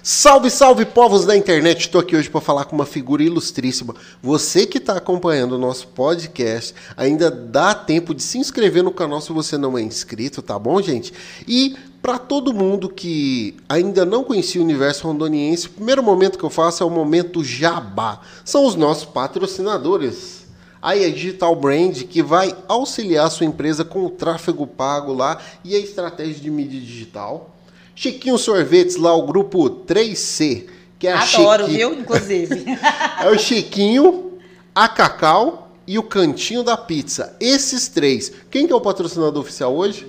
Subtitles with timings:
[0.00, 1.80] Salve, salve, povos da internet!
[1.80, 3.96] Estou aqui hoje para falar com uma figura ilustríssima.
[4.22, 9.20] Você que está acompanhando o nosso podcast, ainda dá tempo de se inscrever no canal
[9.20, 11.12] se você não é inscrito, tá bom, gente?
[11.48, 16.44] E para todo mundo que ainda não conhecia o universo rondoniense, o primeiro momento que
[16.44, 18.20] eu faço é o momento jabá.
[18.44, 20.46] São os nossos patrocinadores.
[20.80, 25.38] Aí a Digital Brand que vai auxiliar a sua empresa com o tráfego pago lá
[25.64, 27.57] e a estratégia de mídia digital.
[28.00, 30.66] Chiquinho Sorvetes, lá o grupo 3C,
[31.00, 31.94] que é a Adoro, Chiqui- viu?
[31.94, 32.64] Inclusive.
[33.20, 34.34] É o Chiquinho,
[34.72, 37.34] a Cacau e o Cantinho da Pizza.
[37.40, 38.30] Esses três.
[38.52, 40.06] Quem que é o patrocinador oficial hoje?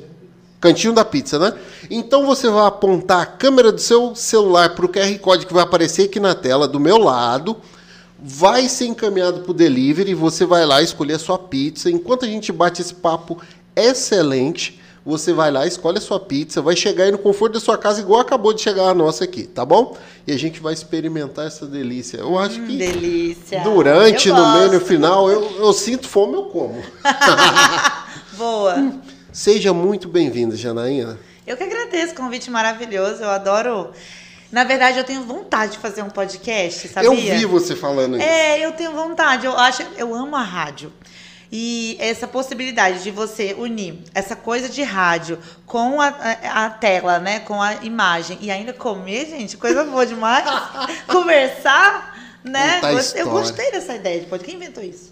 [0.61, 1.53] Cantinho da Pizza, né?
[1.89, 5.63] Então você vai apontar a câmera do seu celular para o QR Code que vai
[5.63, 7.57] aparecer aqui na tela do meu lado.
[8.21, 10.13] Vai ser encaminhado para o delivery.
[10.13, 11.89] Você vai lá escolher a sua pizza.
[11.89, 13.41] Enquanto a gente bate esse papo
[13.75, 17.77] excelente, você vai lá, escolhe a sua pizza, vai chegar aí no conforto da sua
[17.77, 19.97] casa, igual acabou de chegar a nossa aqui, tá bom?
[20.27, 22.17] E a gente vai experimentar essa delícia.
[22.17, 22.77] Eu acho que.
[22.77, 23.61] Delícia.
[23.61, 24.85] Durante, Eu no meio, no gosto.
[24.85, 26.81] final, eu, eu sinto fome, eu como.
[28.37, 28.93] Boa.
[29.31, 31.19] Seja muito bem-vinda, Janaína.
[31.45, 33.23] Eu que agradeço o convite maravilhoso.
[33.23, 33.91] Eu adoro.
[34.51, 37.07] Na verdade, eu tenho vontade de fazer um podcast, sabia?
[37.07, 38.25] Eu vi você falando isso.
[38.25, 39.45] É, eu tenho vontade.
[39.45, 40.91] Eu acho, eu amo a rádio.
[41.51, 47.17] E essa possibilidade de você unir essa coisa de rádio com a, a, a tela,
[47.17, 47.39] né?
[47.39, 50.45] Com a imagem e ainda comer, gente, coisa boa demais.
[51.07, 52.81] Conversar, né?
[53.15, 54.45] Eu gostei dessa ideia de podcast.
[54.45, 55.11] Quem inventou isso?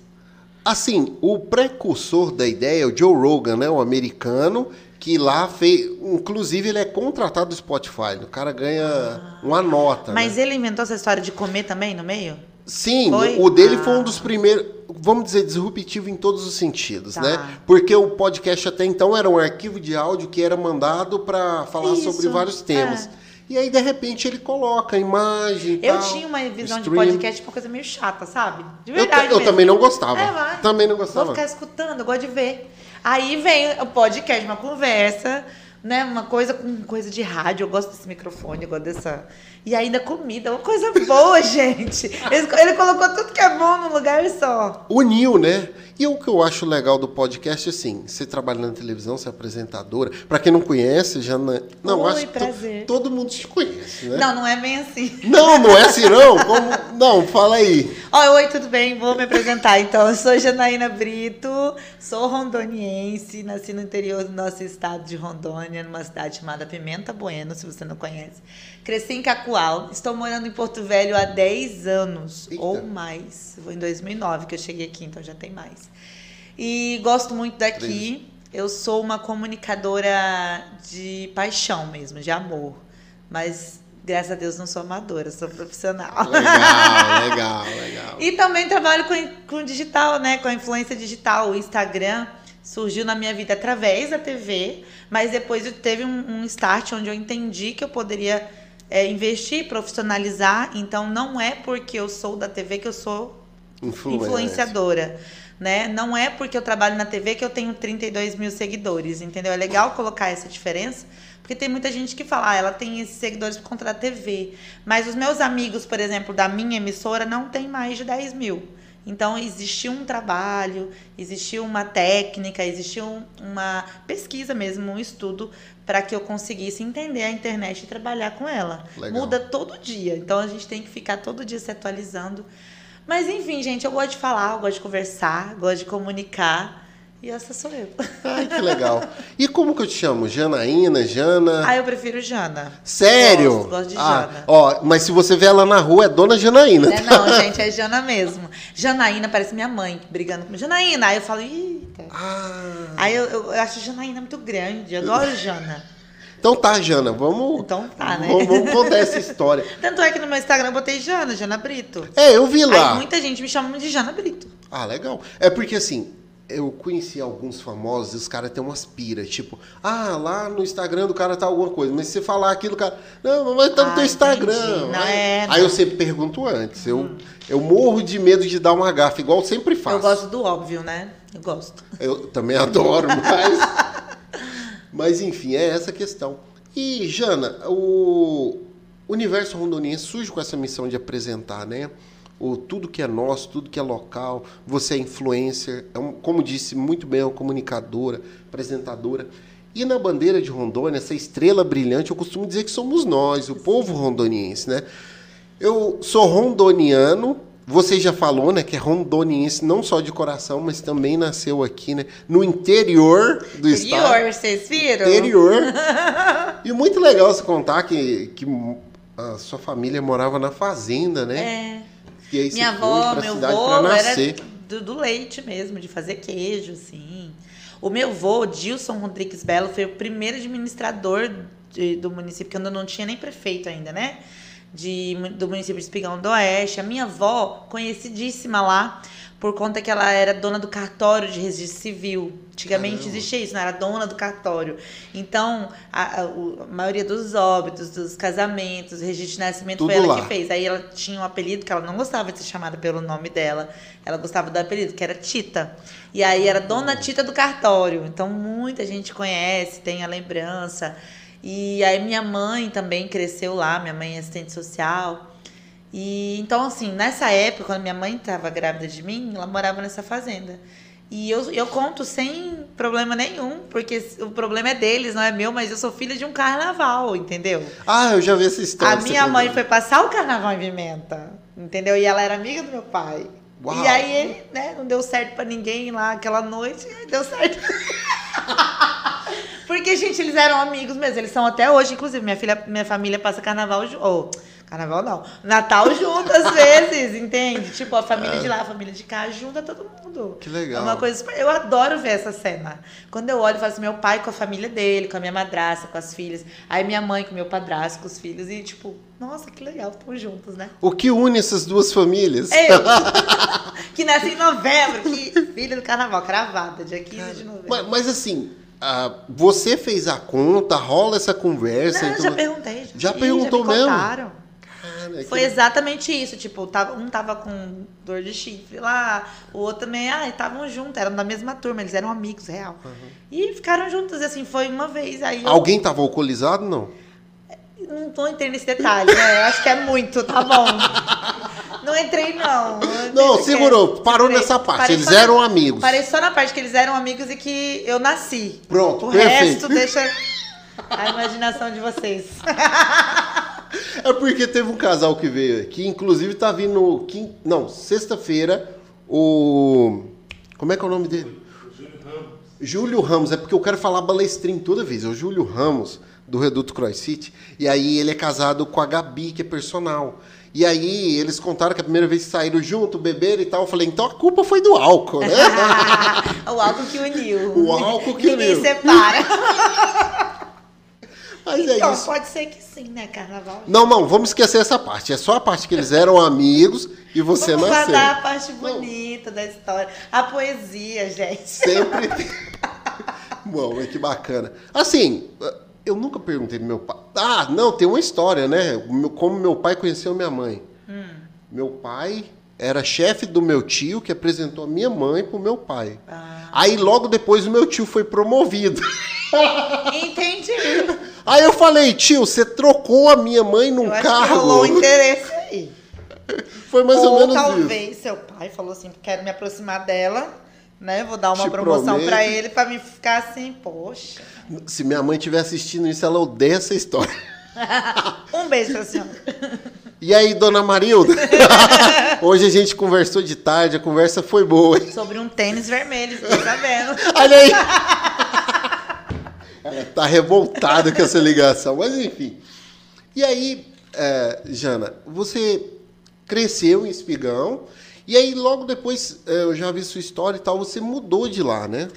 [0.64, 3.70] Assim, o precursor da ideia é o Joe Rogan, né?
[3.70, 5.90] O americano, que lá fez.
[6.02, 8.18] Inclusive, ele é contratado do Spotify.
[8.22, 10.12] O cara ganha uma nota.
[10.12, 10.44] Mas né?
[10.44, 12.38] ele inventou essa história de comer também no meio?
[12.68, 13.38] Sim, Foi?
[13.40, 13.84] o dele Ah.
[13.84, 17.22] foi um dos primeiros, vamos dizer, disruptivo em todos os sentidos, Tá.
[17.22, 17.60] né?
[17.66, 21.94] Porque o podcast até então era um arquivo de áudio que era mandado para falar
[21.94, 23.08] Isso, sobre vários temas.
[23.08, 23.28] é.
[23.50, 25.80] E aí, de repente, ele coloca a imagem.
[25.82, 26.96] Eu tal, tinha uma visão de stream.
[26.96, 28.66] podcast uma coisa meio chata, sabe?
[28.84, 29.28] De Eu, verdade.
[29.28, 29.46] eu mesmo.
[29.46, 30.20] também não gostava.
[30.20, 30.58] É, vai.
[30.62, 31.30] Também não Vou gostava.
[31.34, 32.70] ficar escutando, eu gosto de ver.
[33.02, 35.46] Aí vem o podcast, uma conversa,
[35.88, 36.04] né?
[36.04, 37.64] Uma coisa com coisa de rádio.
[37.64, 39.26] Eu gosto desse microfone, eu gosto dessa.
[39.66, 42.08] E ainda comida, uma coisa boa, gente.
[42.32, 44.86] Ele, ele colocou tudo que é bom num lugar só.
[44.90, 45.70] Uniu, né?
[46.00, 49.32] E o que eu acho legal do podcast, assim, você trabalha na televisão, você é
[49.32, 50.12] apresentadora.
[50.30, 51.60] Pra quem não conhece, já não.
[51.84, 52.86] Não, Oi, acho prazer.
[52.86, 54.18] todo mundo te conhece, né?
[54.18, 55.20] Não, não é bem assim.
[55.24, 56.38] Não, não é assim, não?
[56.46, 56.98] Como...
[57.00, 57.98] Não, fala aí.
[58.12, 59.00] Ó, oi, tudo bem?
[59.00, 59.80] Vou me apresentar.
[59.80, 61.50] Então, eu sou Janaína Brito,
[62.00, 67.56] sou rondoniense, nasci no interior do nosso estado de Rondônia, numa cidade chamada Pimenta Bueno,
[67.56, 68.42] se você não conhece.
[68.84, 72.64] Cresci em Cacoal, estou morando em Porto Velho há 10 anos Eita.
[72.64, 73.58] ou mais.
[73.64, 75.90] Foi em 2009 que eu cheguei aqui, então já tem mais.
[76.58, 78.28] E gosto muito daqui.
[78.54, 82.76] Eu sou uma comunicadora de paixão mesmo, de amor.
[83.30, 86.30] Mas, graças a Deus, não sou amadora, sou profissional.
[86.30, 88.18] Legal, legal, legal.
[88.20, 89.14] E também trabalho com,
[89.48, 90.38] com digital, né?
[90.38, 91.52] Com a influência digital.
[91.52, 92.26] O Instagram
[92.68, 97.14] surgiu na minha vida através da TV, mas depois teve um, um start onde eu
[97.14, 98.46] entendi que eu poderia
[98.90, 100.72] é, investir, profissionalizar.
[100.76, 103.42] Então não é porque eu sou da TV que eu sou
[103.82, 104.26] Influência.
[104.26, 105.18] influenciadora.
[105.58, 105.88] Né?
[105.88, 109.54] Não é porque eu trabalho na TV que eu tenho 32 mil seguidores, entendeu?
[109.54, 111.06] É legal colocar essa diferença,
[111.42, 114.56] porque tem muita gente que fala, ah, ela tem esses seguidores por conta da TV.
[114.86, 118.68] Mas os meus amigos, por exemplo, da minha emissora, não tem mais de 10 mil.
[119.08, 125.50] Então, existiu um trabalho, existiu uma técnica, existiu uma pesquisa mesmo, um estudo,
[125.86, 128.86] para que eu conseguisse entender a internet e trabalhar com ela.
[128.98, 129.22] Legal.
[129.22, 132.46] Muda todo dia, então a gente tem que ficar todo dia se atualizando.
[133.08, 136.86] Mas enfim, gente, eu gosto de falar, eu gosto de conversar, gosto de comunicar.
[137.22, 137.90] E essa sou eu.
[138.24, 139.02] Ai, que legal.
[139.40, 140.28] E como que eu te chamo?
[140.30, 141.64] Janaína, Jana?
[141.68, 142.72] Ah, eu prefiro Jana.
[142.84, 143.54] Sério?
[143.54, 144.44] Gosto, gosto de Ah, Jana.
[144.48, 146.94] ó, mas se você vê ela na rua, é Dona Janaína.
[146.94, 148.48] É, não, gente, é Jana mesmo.
[148.76, 150.60] Janaína parece minha mãe brigando comigo.
[150.62, 152.04] Janaína, aí eu falo, eita.
[152.12, 152.86] Ah.
[152.98, 155.84] Aí eu, eu acho Janaína muito grande, eu adoro Jana.
[156.40, 157.62] Então tá, Jana, vamos.
[157.62, 158.28] Então tá, né?
[158.28, 159.66] Vamos, vamos contar essa história.
[159.82, 162.08] Tanto é que no meu Instagram eu botei Jana, Jana Brito.
[162.16, 162.92] É, eu vi lá.
[162.92, 164.48] Aí muita gente me chama de Jana Brito.
[164.70, 165.20] Ah, legal.
[165.40, 166.14] É porque assim,
[166.50, 171.08] eu conheci alguns famosos e os caras têm umas piras, tipo, ah, lá no Instagram
[171.08, 173.84] do cara tá alguma coisa, mas se você falar aquilo, o cara, não, mas tá
[173.84, 174.88] no Ah, teu Instagram.
[174.88, 176.88] Não, aí, é, aí eu sempre pergunto antes.
[176.88, 177.12] Eu,
[177.50, 179.98] eu morro de medo de dar uma gafa, igual eu sempre faço.
[179.98, 181.12] Eu gosto do óbvio, né?
[181.34, 181.84] Eu gosto.
[182.00, 183.60] Eu também adoro, mas.
[184.94, 186.40] mas enfim, é essa a questão.
[186.76, 188.62] E, Jana, o
[189.08, 191.90] universo rondoniense surge com essa missão de apresentar, né?
[192.40, 194.44] O, tudo que é nosso, tudo que é local.
[194.66, 199.28] Você é influencer, é um, como disse muito bem, é uma comunicadora, apresentadora.
[199.74, 203.56] E na bandeira de Rondônia, essa estrela brilhante, eu costumo dizer que somos nós, o
[203.56, 204.82] povo rondoniense, né?
[205.60, 210.80] Eu sou rondoniano, você já falou, né, que é rondoniense não só de coração, mas
[210.80, 214.06] também nasceu aqui, né, no interior do interior, estado.
[214.06, 215.08] Interior, vocês viram?
[215.10, 215.64] Interior.
[216.64, 218.48] e muito legal você contar que, que
[219.18, 221.40] a sua família morava na fazenda, né?
[221.40, 221.97] É.
[222.32, 224.16] E aí Minha avó, meu avô era
[224.68, 227.32] do, do, leite mesmo, de fazer queijo, assim.
[227.82, 231.32] O meu avô, Dilson Rodrigues Belo, foi o primeiro administrador
[231.72, 234.20] de, do município, quando não tinha nem prefeito ainda, né?
[234.74, 236.80] De, do município de Espigão do Oeste.
[236.80, 239.02] A minha avó, conhecidíssima lá,
[239.40, 242.40] por conta que ela era dona do cartório de registro civil.
[242.52, 243.18] Antigamente Caramba.
[243.18, 244.78] existia isso, não era dona do cartório.
[245.14, 250.16] Então, a, a, a, maioria dos óbitos, dos casamentos, registro de nascimento Tudo foi ela
[250.16, 250.22] lá.
[250.22, 250.50] que fez.
[250.50, 253.70] Aí ela tinha um apelido que ela não gostava de ser chamada pelo nome dela.
[254.04, 255.78] Ela gostava do apelido, que era Tita.
[256.12, 258.06] E aí era dona Tita do cartório.
[258.08, 260.98] Então, muita gente conhece, tem a lembrança.
[261.44, 265.37] E aí minha mãe também cresceu lá, minha mãe é assistente social.
[265.94, 270.04] E então, assim, nessa época, quando minha mãe estava grávida de mim, ela morava nessa
[270.04, 270.60] fazenda.
[271.10, 275.54] E eu, eu conto sem problema nenhum, porque o problema é deles, não é meu,
[275.54, 277.66] mas eu sou filha de um carnaval, entendeu?
[277.86, 278.98] Ah, eu já vi essa história.
[278.98, 281.96] A minha mãe foi passar o carnaval em Vimenta, entendeu?
[281.96, 283.26] E ela era amiga do meu pai.
[283.64, 283.84] Uau.
[283.84, 287.58] E aí, né, não deu certo para ninguém lá aquela noite, deu certo.
[289.68, 293.20] porque, gente, eles eram amigos mesmo, eles são até hoje, inclusive, minha filha, minha família
[293.20, 293.84] passa carnaval.
[294.02, 294.32] Oh,
[294.68, 295.24] Carnaval não.
[295.44, 297.72] Natal junto às vezes, entende?
[297.72, 298.40] Tipo, a família é.
[298.40, 300.38] de lá, a família de cá, junta todo mundo.
[300.42, 300.82] Que legal.
[300.82, 301.40] É uma coisa super...
[301.40, 302.78] Eu adoro ver essa cena.
[303.10, 305.88] Quando eu olho, eu faço meu pai com a família dele, com a minha madrasta,
[305.88, 306.44] com as filhas.
[306.70, 308.50] Aí minha mãe com meu padrasto, com os filhos.
[308.50, 310.70] E tipo, nossa, que legal, estamos juntos, né?
[310.82, 312.50] O que une essas duas famílias?
[312.52, 312.84] Eu,
[313.96, 317.68] que nasce em novembro, que filha do carnaval, cravada, dia 15 de novembro.
[317.70, 322.06] Mas, mas assim, ah, você fez a conta, rola essa conversa.
[322.06, 322.24] Não, então...
[322.24, 322.86] já perguntei.
[322.86, 323.92] Já, já perguntou já me mesmo?
[323.92, 324.32] Contaram.
[324.82, 325.46] Cara, Foi que...
[325.46, 326.38] exatamente isso.
[326.38, 331.16] Tipo, um tava com dor de chifre lá, o outro também, ah, estavam juntos, eram
[331.16, 332.78] da mesma turma, eles eram amigos, real.
[332.84, 332.92] Uhum.
[333.32, 335.24] E ficaram juntos, assim, foi uma vez.
[335.24, 335.50] Aí eu...
[335.50, 336.90] Alguém tava alcoolizado, não?
[337.80, 339.42] Não tô entrando nesse detalhe, né?
[339.42, 340.66] Eu acho que é muito, tá bom.
[341.84, 342.80] Não entrei, não.
[343.14, 344.80] Não, segurou, parou nessa parte.
[344.80, 345.80] Parei eles eram na, amigos.
[345.80, 348.62] Parei só na parte que eles eram amigos e que eu nasci.
[348.68, 349.68] Pronto, o perfeito.
[349.68, 350.12] resto deixa
[350.90, 352.26] a imaginação de vocês.
[354.04, 357.06] É porque teve um casal que veio aqui, inclusive tá vindo.
[357.08, 358.78] Quim, não, sexta-feira,
[359.08, 360.06] o.
[360.58, 361.42] Como é que é o nome dele?
[361.76, 362.30] Júlio Ramos.
[362.60, 365.04] Júlio Ramos, é porque eu quero falar balestrinho toda vez.
[365.04, 367.34] É o Júlio Ramos, do Reduto Cross City.
[367.58, 370.20] E aí ele é casado com a Gabi, que é personal.
[370.54, 373.68] E aí eles contaram que a primeira vez que saíram junto, beberam e tal, eu
[373.68, 375.28] falei, então a culpa foi do álcool, né?
[376.48, 377.58] o álcool que uniu.
[377.58, 378.58] O álcool que Ninguém uniu.
[378.58, 380.48] Ninguém separa.
[381.48, 382.06] Mas é então, isso.
[382.06, 383.64] pode ser que sim, né, carnaval?
[383.66, 385.14] Não, não, vamos esquecer essa parte.
[385.14, 387.94] É só a parte que eles eram amigos e você vamos nasceu.
[387.94, 389.36] Vamos a parte bonita não.
[389.36, 389.88] da história.
[390.12, 391.48] A poesia, gente.
[391.48, 392.10] Sempre.
[393.46, 394.52] Bom, que bacana.
[394.74, 395.30] Assim,
[395.88, 396.98] eu nunca perguntei do meu pai.
[397.16, 398.78] Ah, não, tem uma história, né?
[399.16, 400.62] Como meu pai conheceu minha mãe.
[400.88, 401.06] Hum.
[401.52, 402.26] Meu pai
[402.60, 406.00] era chefe do meu tio que apresentou a minha mãe pro meu pai.
[406.08, 406.50] Ah.
[406.52, 408.82] Aí logo depois o meu tio foi promovido.
[409.94, 410.52] Entendi.
[411.26, 414.08] Aí eu falei, tio, você trocou a minha mãe num eu carro.
[414.08, 415.72] Acho que rolou um interesse aí.
[416.70, 417.70] Foi mais ou, ou menos talvez isso.
[417.70, 420.28] talvez seu pai falou assim, quero me aproximar dela,
[420.80, 421.04] né?
[421.06, 424.22] Vou dar uma Te promoção para ele para me ficar assim, poxa.
[424.66, 427.14] Se minha mãe estiver assistindo isso, ela odeia essa história.
[428.34, 429.10] um beijo pra senhora.
[430.00, 431.14] E aí, dona Marilda?
[432.22, 434.78] Hoje a gente conversou de tarde, a conversa foi boa.
[434.78, 434.92] Hein?
[434.92, 436.96] Sobre um tênis vermelho, você tá vendo?
[437.18, 437.52] Olha aí!
[439.64, 442.38] Ela tá revoltada com essa ligação, mas enfim.
[443.16, 445.64] E aí, é, Jana, você
[446.26, 447.64] cresceu em Espigão,
[448.06, 451.42] e aí logo depois, é, eu já vi sua história e tal, você mudou de
[451.44, 451.90] lá, né?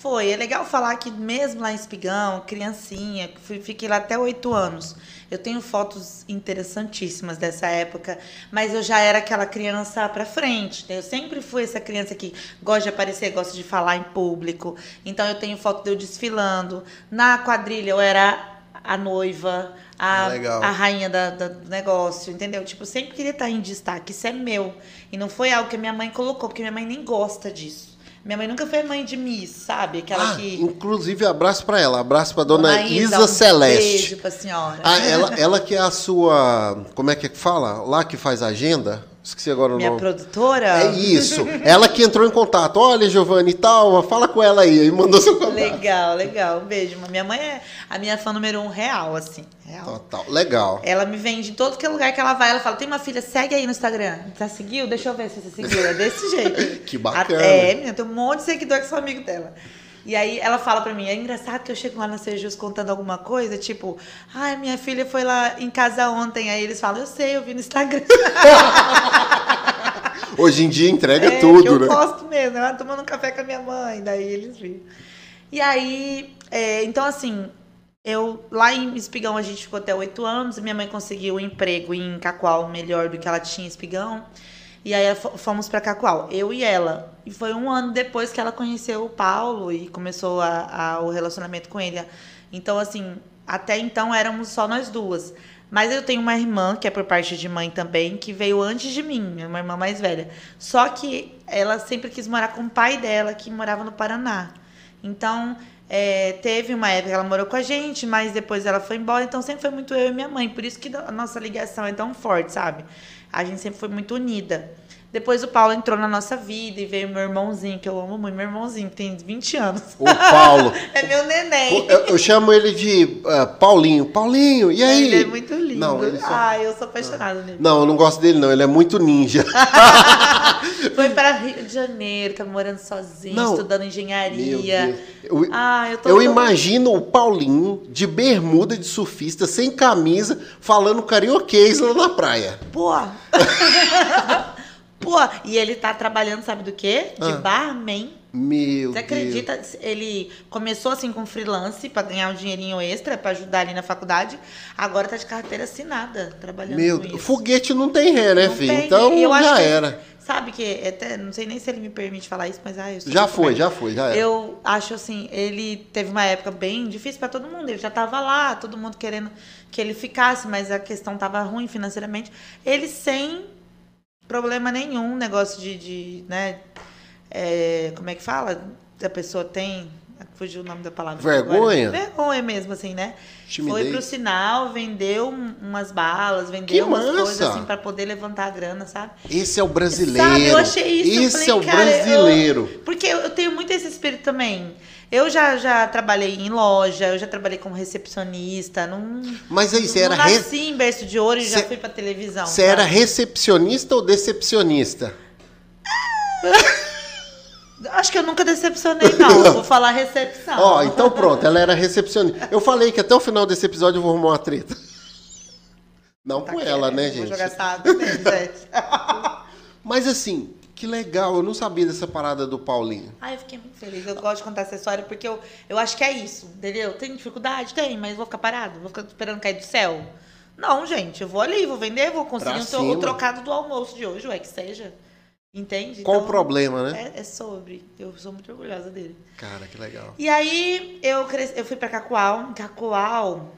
[0.00, 0.30] Foi.
[0.30, 3.28] É legal falar que mesmo lá em Espigão, criancinha,
[3.62, 4.94] fiquei lá até oito anos.
[5.28, 8.16] Eu tenho fotos interessantíssimas dessa época,
[8.52, 10.86] mas eu já era aquela criança para frente.
[10.88, 10.98] Né?
[10.98, 14.76] Eu sempre fui essa criança que gosta de aparecer, gosta de falar em público.
[15.04, 16.84] Então eu tenho foto de eu desfilando.
[17.10, 22.64] Na quadrilha eu era a noiva, a, ah, a rainha da, da, do negócio, entendeu?
[22.64, 24.12] Tipo, sempre queria estar em destaque.
[24.12, 24.72] Isso é meu.
[25.10, 27.97] E não foi algo que minha mãe colocou, porque minha mãe nem gosta disso.
[28.28, 30.00] Minha mãe nunca foi mãe de Miss, sabe?
[30.00, 30.60] Aquela ah, que.
[30.60, 31.98] Inclusive, abraço para ela.
[31.98, 33.88] Abraço para dona, dona Isa, Isa um Celeste.
[33.88, 34.80] Beijo pra senhora.
[34.84, 36.84] Ah, ela, ela que é a sua.
[36.94, 37.82] Como é que fala?
[37.84, 39.02] Lá que faz agenda?
[39.28, 40.00] Esqueci agora o Minha nome.
[40.00, 40.84] produtora?
[40.84, 41.46] É isso.
[41.62, 42.78] Ela que entrou em contato.
[42.78, 44.86] Olha, Giovanni e tal, fala com ela aí.
[44.86, 45.52] E mandou seu contato.
[45.52, 46.60] Legal, legal.
[46.60, 46.96] Um beijo.
[47.10, 49.44] Minha mãe é a minha fã número um real, assim.
[49.66, 49.84] Real.
[49.84, 50.24] Total.
[50.30, 50.80] Legal.
[50.82, 52.48] Ela me vende em todo que é lugar que ela vai.
[52.48, 54.18] Ela fala: tem uma filha, segue aí no Instagram.
[54.38, 54.86] Já seguiu?
[54.86, 55.86] Deixa eu ver se você seguiu.
[55.86, 56.80] É desse jeito.
[56.84, 57.42] Que bacana.
[57.42, 59.52] É, menina, tem um monte de seguidor que são amigo dela.
[60.08, 62.88] E aí ela fala pra mim, é engraçado que eu chego lá na Sejus contando
[62.88, 63.98] alguma coisa, tipo,
[64.34, 66.50] ai, minha filha foi lá em casa ontem.
[66.50, 68.00] Aí eles falam, eu sei, eu vi no Instagram.
[70.38, 71.86] Hoje em dia entrega É, tudo, eu né?
[71.86, 74.80] gosto mesmo, ela tomando um café com a minha mãe, daí eles viram.
[75.52, 77.50] E aí, é, então assim,
[78.02, 81.92] eu lá em Espigão a gente ficou até oito anos, minha mãe conseguiu um emprego
[81.92, 84.24] em Cacoal melhor do que ela tinha em Espigão.
[84.88, 87.12] E aí fo- fomos pra Cacoal, eu e ela.
[87.26, 91.10] E foi um ano depois que ela conheceu o Paulo e começou a- a- o
[91.10, 92.02] relacionamento com ele.
[92.50, 93.16] Então, assim,
[93.46, 95.34] até então éramos só nós duas.
[95.70, 98.90] Mas eu tenho uma irmã, que é por parte de mãe também, que veio antes
[98.90, 100.30] de mim, é uma irmã mais velha.
[100.58, 104.54] Só que ela sempre quis morar com o pai dela, que morava no Paraná.
[105.04, 105.54] Então,
[105.90, 109.22] é, teve uma época que ela morou com a gente, mas depois ela foi embora.
[109.24, 110.48] Então, sempre foi muito eu e minha mãe.
[110.48, 112.86] Por isso que a nossa ligação é tão forte, sabe?
[113.32, 114.70] A gente sempre foi muito unida.
[115.10, 118.34] Depois o Paulo entrou na nossa vida e veio meu irmãozinho, que eu amo muito.
[118.34, 119.82] Meu irmãozinho, que tem 20 anos.
[119.98, 120.72] O Paulo.
[120.92, 121.86] É meu neném.
[121.88, 124.06] Eu, eu chamo ele de ah, Paulinho.
[124.06, 125.04] Paulinho, e aí?
[125.04, 125.78] Ele é muito lindo.
[125.80, 127.56] Não, só- Ah, eu sou apaixonada nele.
[127.60, 128.52] Não, eu não gosto dele, não.
[128.52, 129.44] Ele é muito ninja.
[130.94, 133.52] Foi para Rio de Janeiro, tá morando sozinho, Não.
[133.54, 134.98] estudando engenharia.
[135.24, 141.02] Eu, Ah, eu tô eu imagino o Paulinho de bermuda de surfista, sem camisa, falando
[141.02, 142.58] carioquês lá na praia.
[142.72, 142.92] Pô!
[145.00, 147.12] Pô, e ele tá trabalhando, sabe do quê?
[147.18, 147.36] De Ah.
[147.36, 148.12] barman.
[148.30, 149.58] Meu Você acredita?
[149.80, 154.38] Ele começou assim com freelance pra ganhar um dinheirinho extra pra ajudar ali na faculdade.
[154.76, 156.86] Agora tá de carteira assinada, trabalhando Deus.
[156.88, 157.14] Meu com Deus.
[157.14, 157.22] isso.
[157.24, 158.68] Foguete não tem ré, né, Não filho?
[158.76, 158.84] tem.
[158.86, 160.00] Então eu já que- era.
[160.18, 163.00] Sabe que até não sei nem se ele me permite falar isso, mas ah, eu
[163.00, 164.16] Já foi, já foi, já era.
[164.18, 167.66] Eu acho assim, ele teve uma época bem difícil pra todo mundo.
[167.70, 169.30] Ele já tava lá, todo mundo querendo
[169.70, 172.30] que ele ficasse, mas a questão tava ruim financeiramente.
[172.66, 173.46] Ele sem
[174.28, 176.58] problema nenhum, negócio de, de né,
[177.30, 178.62] é, como é que fala?
[179.02, 179.90] A pessoa tem,
[180.34, 181.22] fugiu o nome da palavra.
[181.22, 181.88] Vergonha?
[181.88, 182.04] Agora.
[182.06, 183.14] Vergonha mesmo, assim, né?
[183.48, 183.82] Timidez.
[183.82, 187.16] Foi pro sinal, vendeu um- umas balas, vendeu Que umas massa!
[187.22, 189.12] coisas assim pra poder levantar a grana, sabe?
[189.30, 190.28] Esse é o brasileiro.
[190.28, 191.22] Sabe, eu achei isso.
[191.22, 192.82] Esse falei, é o cara, eu- brasileiro.
[192.84, 194.74] porque eu tenho muito esse espírito também.
[195.10, 198.86] Eu já, já trabalhei em loja, eu já trabalhei como recepcionista.
[198.86, 200.34] Não, Mas aí, você não era, re...
[200.36, 202.46] nasci em berço de ouro e já Cê- fui pra televisão.
[202.46, 205.14] você era recepcionista ou decepcionista?
[207.90, 209.44] Acho que eu nunca decepcionei, não.
[209.46, 210.58] Eu vou falar recepção.
[210.58, 212.48] Ó, então pronto, ela era recepcionista.
[212.50, 214.76] Eu falei que até o final desse episódio eu vou arrumar uma treta.
[216.24, 217.18] Não Tá com ela, né, gente?
[217.18, 218.68] Vou jogar essa água mesmo, gente.
[219.82, 223.12] Mas assim, que legal, eu não sabia dessa parada do Paulinho.
[223.20, 224.06] Ai, eu fiquei muito feliz.
[224.06, 226.94] Eu gosto de contar essa história porque eu, eu acho que é isso, entendeu?
[226.94, 227.74] Tem dificuldade?
[227.74, 228.78] Tem, mas vou ficar parado?
[228.78, 230.06] Vou ficar esperando cair do céu?
[230.56, 231.20] Não, gente.
[231.22, 234.38] Eu vou ali, vou vender, vou conseguir o, o trocado do almoço de hoje, ué,
[234.38, 234.94] que seja.
[235.52, 236.02] Entende?
[236.02, 237.12] Qual o Então, problema, né?
[237.16, 237.84] É, é sobre.
[237.98, 239.16] Eu sou muito orgulhosa dele.
[239.36, 240.14] Cara, que legal.
[240.16, 242.50] E aí eu, eu fui pra Cacoal.
[242.50, 243.52] Em Cacoal,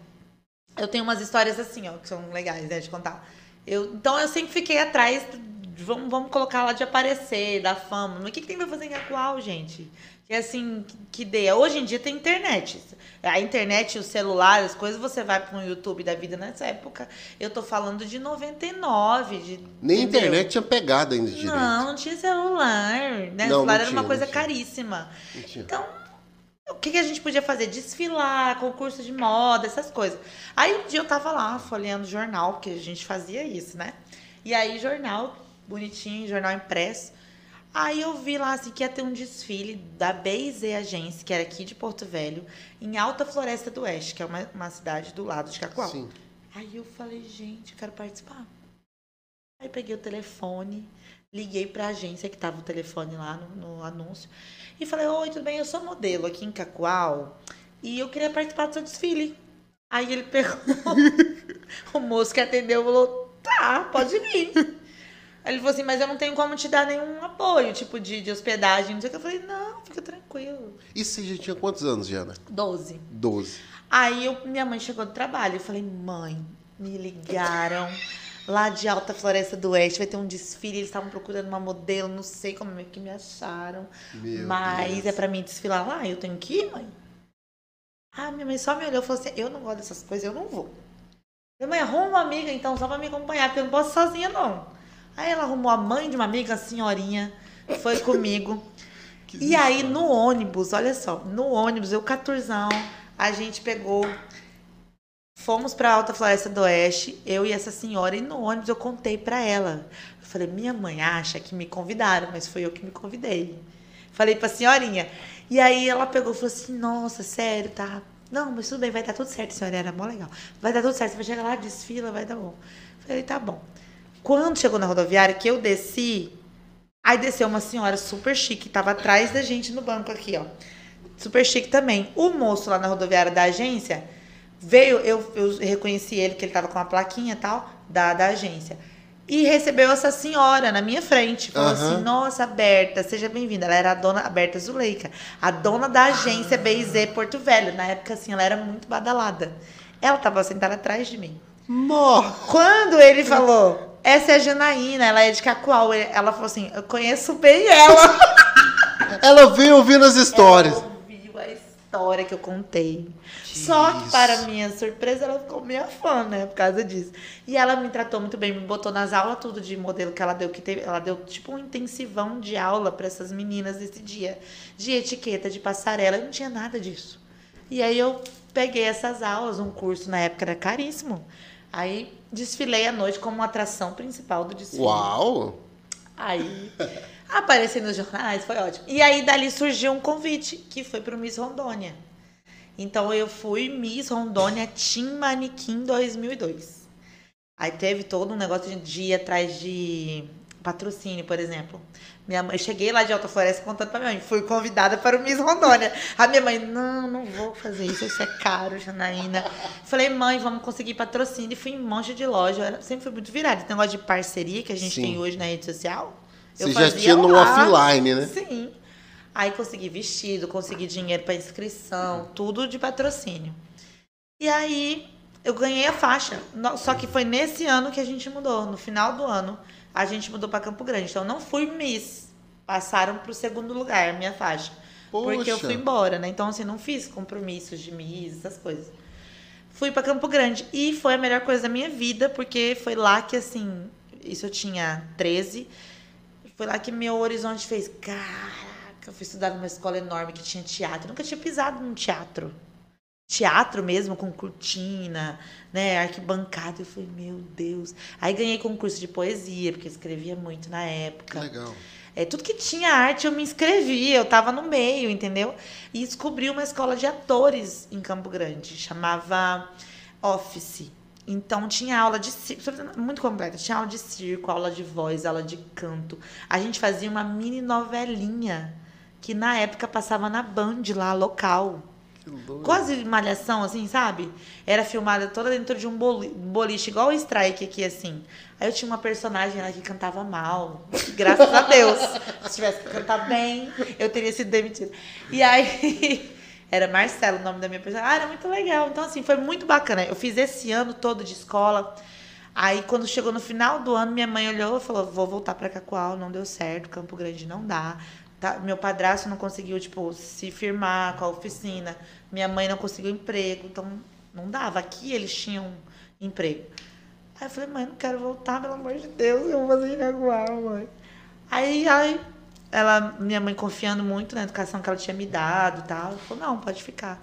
[0.78, 3.28] eu tenho umas histórias assim, ó, que são legais, né, de contar.
[3.66, 5.22] Eu, então eu sempre fiquei atrás,
[5.82, 8.16] vamos, vamos colocar lá de aparecer, da fama.
[8.20, 9.90] Mas o que, que tem pra fazer em Cacoal, gente?
[10.26, 11.56] Que assim, que, ideia.
[11.56, 12.80] Hoje em dia tem internet.
[13.22, 17.08] A internet, o celular, as coisas, você vai para um YouTube da vida nessa época.
[17.40, 19.60] Eu tô falando de 99, de.
[19.82, 20.20] Nem entendeu?
[20.20, 21.52] internet tinha pegado ainda direito.
[21.52, 23.00] Não, não tinha celular.
[23.00, 23.30] Né?
[23.30, 25.10] Não, celular não era tinha, uma coisa caríssima.
[25.56, 25.84] Então,
[26.70, 27.66] o que, que a gente podia fazer?
[27.66, 30.18] Desfilar, concurso de moda, essas coisas.
[30.56, 33.94] Aí um dia eu tava lá folheando jornal, porque a gente fazia isso, né?
[34.44, 35.37] E aí, jornal,
[35.70, 37.12] bonitinho, jornal impresso.
[37.72, 41.44] Aí eu vi lá assim que ia ter um desfile da BZ Agência, que era
[41.44, 42.44] aqui de Porto Velho,
[42.80, 45.88] em Alta Floresta do Oeste, que é uma, uma cidade do lado de Cacoal.
[45.88, 46.08] Sim.
[46.52, 48.44] Aí eu falei, gente, eu quero participar.
[49.60, 50.88] Aí peguei o telefone,
[51.32, 54.28] liguei pra agência que tava o telefone lá no, no anúncio
[54.80, 55.58] e falei, oi, tudo bem?
[55.58, 57.40] Eu sou modelo aqui em Cacoal
[57.80, 59.38] e eu queria participar do seu desfile.
[59.88, 60.58] Aí ele pegou,
[61.94, 64.79] o moço que atendeu falou, tá, pode vir.
[65.50, 68.21] Aí ele falou assim, mas eu não tenho como te dar nenhum apoio, tipo de,
[68.21, 69.16] de hospedagem, não sei o que.
[69.16, 70.78] Eu falei, não, fica tranquilo.
[70.95, 72.35] E você já tinha quantos anos, Jana?
[72.49, 73.00] Doze.
[73.11, 73.59] Doze.
[73.90, 75.57] Aí eu- minha mãe chegou do trabalho.
[75.57, 76.40] Eu falei, mãe,
[76.78, 77.88] me ligaram
[78.47, 79.99] lá de Alta Floresta do Oeste.
[79.99, 80.76] Vai ter um desfile.
[80.76, 82.07] Eles estavam procurando uma modelo.
[82.09, 83.88] Não sei como é que me acharam.
[84.14, 85.07] Meu mas Deus.
[85.07, 86.07] é pra mim desfilar lá.
[86.07, 86.88] Eu tenho que ir, mãe?
[88.16, 90.33] Ah, minha mãe só me olhou e falou assim: Eu não gosto dessas coisas, eu
[90.33, 90.73] não vou.
[91.59, 94.28] Minha mãe, arruma uma amiga então, só pra me acompanhar, porque eu não posso sozinha,
[94.28, 94.78] não.
[95.20, 97.30] Aí ela arrumou a mãe de uma amiga, a senhorinha,
[97.82, 98.62] foi comigo.
[99.34, 102.70] e aí no ônibus, olha só, no ônibus, eu caturzão,
[103.18, 104.06] a gente pegou
[105.38, 109.18] Fomos para Alta Floresta do Oeste, eu e essa senhora, e no ônibus eu contei
[109.18, 109.86] para ela.
[110.20, 113.58] Eu falei, minha mãe acha que me convidaram, mas foi eu que me convidei.
[114.12, 115.06] Falei pra senhorinha.
[115.50, 118.02] E aí ela pegou e falou assim: Nossa, sério, tá?
[118.30, 119.76] Não, mas tudo bem, vai dar tudo certo, senhora.
[119.76, 120.30] Era mó legal.
[120.60, 122.54] Vai dar tudo certo, você vai chegar lá, desfila, vai dar bom.
[123.06, 123.62] Falei, tá bom.
[124.22, 126.32] Quando chegou na rodoviária, que eu desci,
[127.02, 130.44] aí desceu uma senhora super chique, tava atrás da gente no banco aqui, ó.
[131.16, 132.10] Super chique também.
[132.16, 134.04] O moço lá na rodoviária da agência
[134.58, 138.26] veio, eu, eu reconheci ele, que ele tava com uma plaquinha e tal, da, da
[138.26, 138.78] agência.
[139.28, 141.52] E recebeu essa senhora na minha frente.
[141.52, 141.74] Falou uhum.
[141.74, 143.64] assim: Nossa, Berta, seja bem-vinda.
[143.66, 145.08] Ela era a dona, a Berta Zuleika,
[145.40, 146.58] a dona da agência ah.
[146.58, 147.72] BIZ Porto Velho.
[147.74, 149.52] Na época, assim, ela era muito badalada.
[150.02, 151.40] Ela tava sentada atrás de mim.
[151.68, 152.32] Morre.
[152.48, 155.92] Quando ele falou, essa é a Janaína, ela é de Cacoal.
[155.92, 158.19] Ela falou assim: Eu conheço bem ela.
[159.23, 160.75] ela veio ouvindo as histórias.
[160.75, 163.09] Ela ouviu a história que eu contei.
[163.45, 166.47] Só que, para minha surpresa, ela ficou minha fã, né?
[166.47, 167.12] Por causa disso.
[167.47, 170.33] E ela me tratou muito bem, me botou nas aulas tudo de modelo que ela
[170.33, 174.38] deu, que teve, ela deu tipo um intensivão de aula para essas meninas desse dia.
[174.78, 177.21] De etiqueta, de passarela, eu não tinha nada disso.
[177.71, 178.23] E aí eu
[178.54, 181.25] peguei essas aulas, um curso na época era caríssimo.
[181.72, 184.82] Aí desfilei à noite como atração principal do desfile.
[184.82, 185.60] Uau!
[186.16, 186.72] Aí
[187.28, 188.84] apareci nos jornais, foi ótimo.
[188.88, 191.94] E aí dali surgiu um convite, que foi para o Miss Rondônia.
[192.76, 196.88] Então eu fui Miss Rondônia Team Manequim 2002.
[197.56, 200.24] Aí teve todo um negócio de ir atrás de
[200.62, 201.80] patrocínio, por exemplo.
[202.30, 205.20] Minha mãe, cheguei lá de Alta Floresta contando pra minha mãe, fui convidada para o
[205.20, 205.92] Miss Rondônia.
[206.16, 209.44] A minha mãe, não, não vou fazer isso, isso é caro, Janaína.
[209.84, 211.54] Falei, mãe, vamos conseguir patrocínio.
[211.54, 213.62] E fui em monte de loja, eu sempre fui muito virada.
[213.62, 215.02] Esse negócio de parceria que a gente Sim.
[215.02, 216.22] tem hoje na rede social.
[216.54, 218.26] Você já tinha no offline, né?
[218.32, 218.70] Sim.
[219.34, 223.52] Aí consegui vestido, consegui dinheiro para inscrição, tudo de patrocínio.
[224.40, 225.12] E aí
[225.44, 226.40] eu ganhei a faixa.
[226.78, 228.66] Só que foi nesse ano que a gente mudou.
[228.66, 229.58] No final do ano,
[229.94, 231.11] a gente mudou para Campo Grande.
[231.11, 232.28] Então não fui Miss.
[232.67, 234.73] Passaram para o segundo lugar, minha faixa.
[235.10, 235.34] Poxa.
[235.34, 236.28] Porque eu fui embora, né?
[236.28, 238.86] Então, assim, não fiz compromissos de Miss, essas coisas.
[239.71, 240.64] Fui para Campo Grande.
[240.73, 243.91] E foi a melhor coisa da minha vida, porque foi lá que, assim,
[244.25, 245.67] isso eu tinha 13.
[246.56, 248.71] Foi lá que meu horizonte fez, cara
[249.10, 251.06] eu fui estudar numa escola enorme que tinha teatro.
[251.06, 252.54] Eu nunca tinha pisado num teatro.
[253.30, 255.38] Teatro mesmo, com cortina,
[255.73, 256.82] né, arquibancada.
[256.82, 257.95] Eu falei, meu Deus.
[258.21, 261.38] Aí ganhei concurso de poesia, porque eu escrevia muito na época.
[261.38, 261.73] Legal.
[262.16, 265.54] É, tudo que tinha arte eu me inscrevia, eu estava no meio, entendeu?
[265.95, 269.71] E descobri uma escola de atores em Campo Grande, chamava
[270.21, 270.90] Office.
[271.25, 272.62] Então tinha aula de circo,
[272.99, 273.56] muito completa.
[273.56, 276.19] Tinha aula de circo, aula de voz, aula de canto.
[276.49, 278.75] A gente fazia uma mini novelinha
[279.21, 281.80] que na época passava na Band lá, local.
[282.62, 284.30] Quase malhação, assim, sabe?
[284.66, 288.23] Era filmada toda dentro de um boliche, igual o Strike aqui, assim.
[288.58, 290.88] Aí eu tinha uma personagem lá que cantava mal.
[291.16, 291.99] Graças a Deus.
[292.47, 294.90] Se tivesse que cantar bem, eu teria sido demitida.
[295.30, 296.38] E aí.
[296.73, 298.12] Era Marcelo o nome da minha personagem.
[298.12, 298.88] Ah, era muito legal.
[298.88, 300.04] Então, assim, foi muito bacana.
[300.04, 301.97] Eu fiz esse ano todo de escola.
[302.54, 305.69] Aí, quando chegou no final do ano, minha mãe olhou e falou: vou voltar para
[305.69, 307.97] Cacoal, não deu certo, Campo Grande não dá.
[308.40, 311.94] Tá, meu padrasto não conseguiu, tipo, se firmar com a oficina.
[312.32, 313.66] Minha mãe não conseguiu emprego.
[313.66, 314.00] Então,
[314.32, 314.78] não dava.
[314.78, 315.70] Aqui eles tinham
[316.18, 316.64] emprego.
[317.38, 320.50] Aí eu falei, mãe, não quero voltar, pelo amor de Deus, eu vou fazer Jaguar,
[320.52, 320.88] mãe.
[321.50, 322.20] Aí, aí,
[322.70, 326.58] ela, minha mãe confiando muito na educação que ela tinha me dado tal, falou, não,
[326.58, 327.18] pode ficar.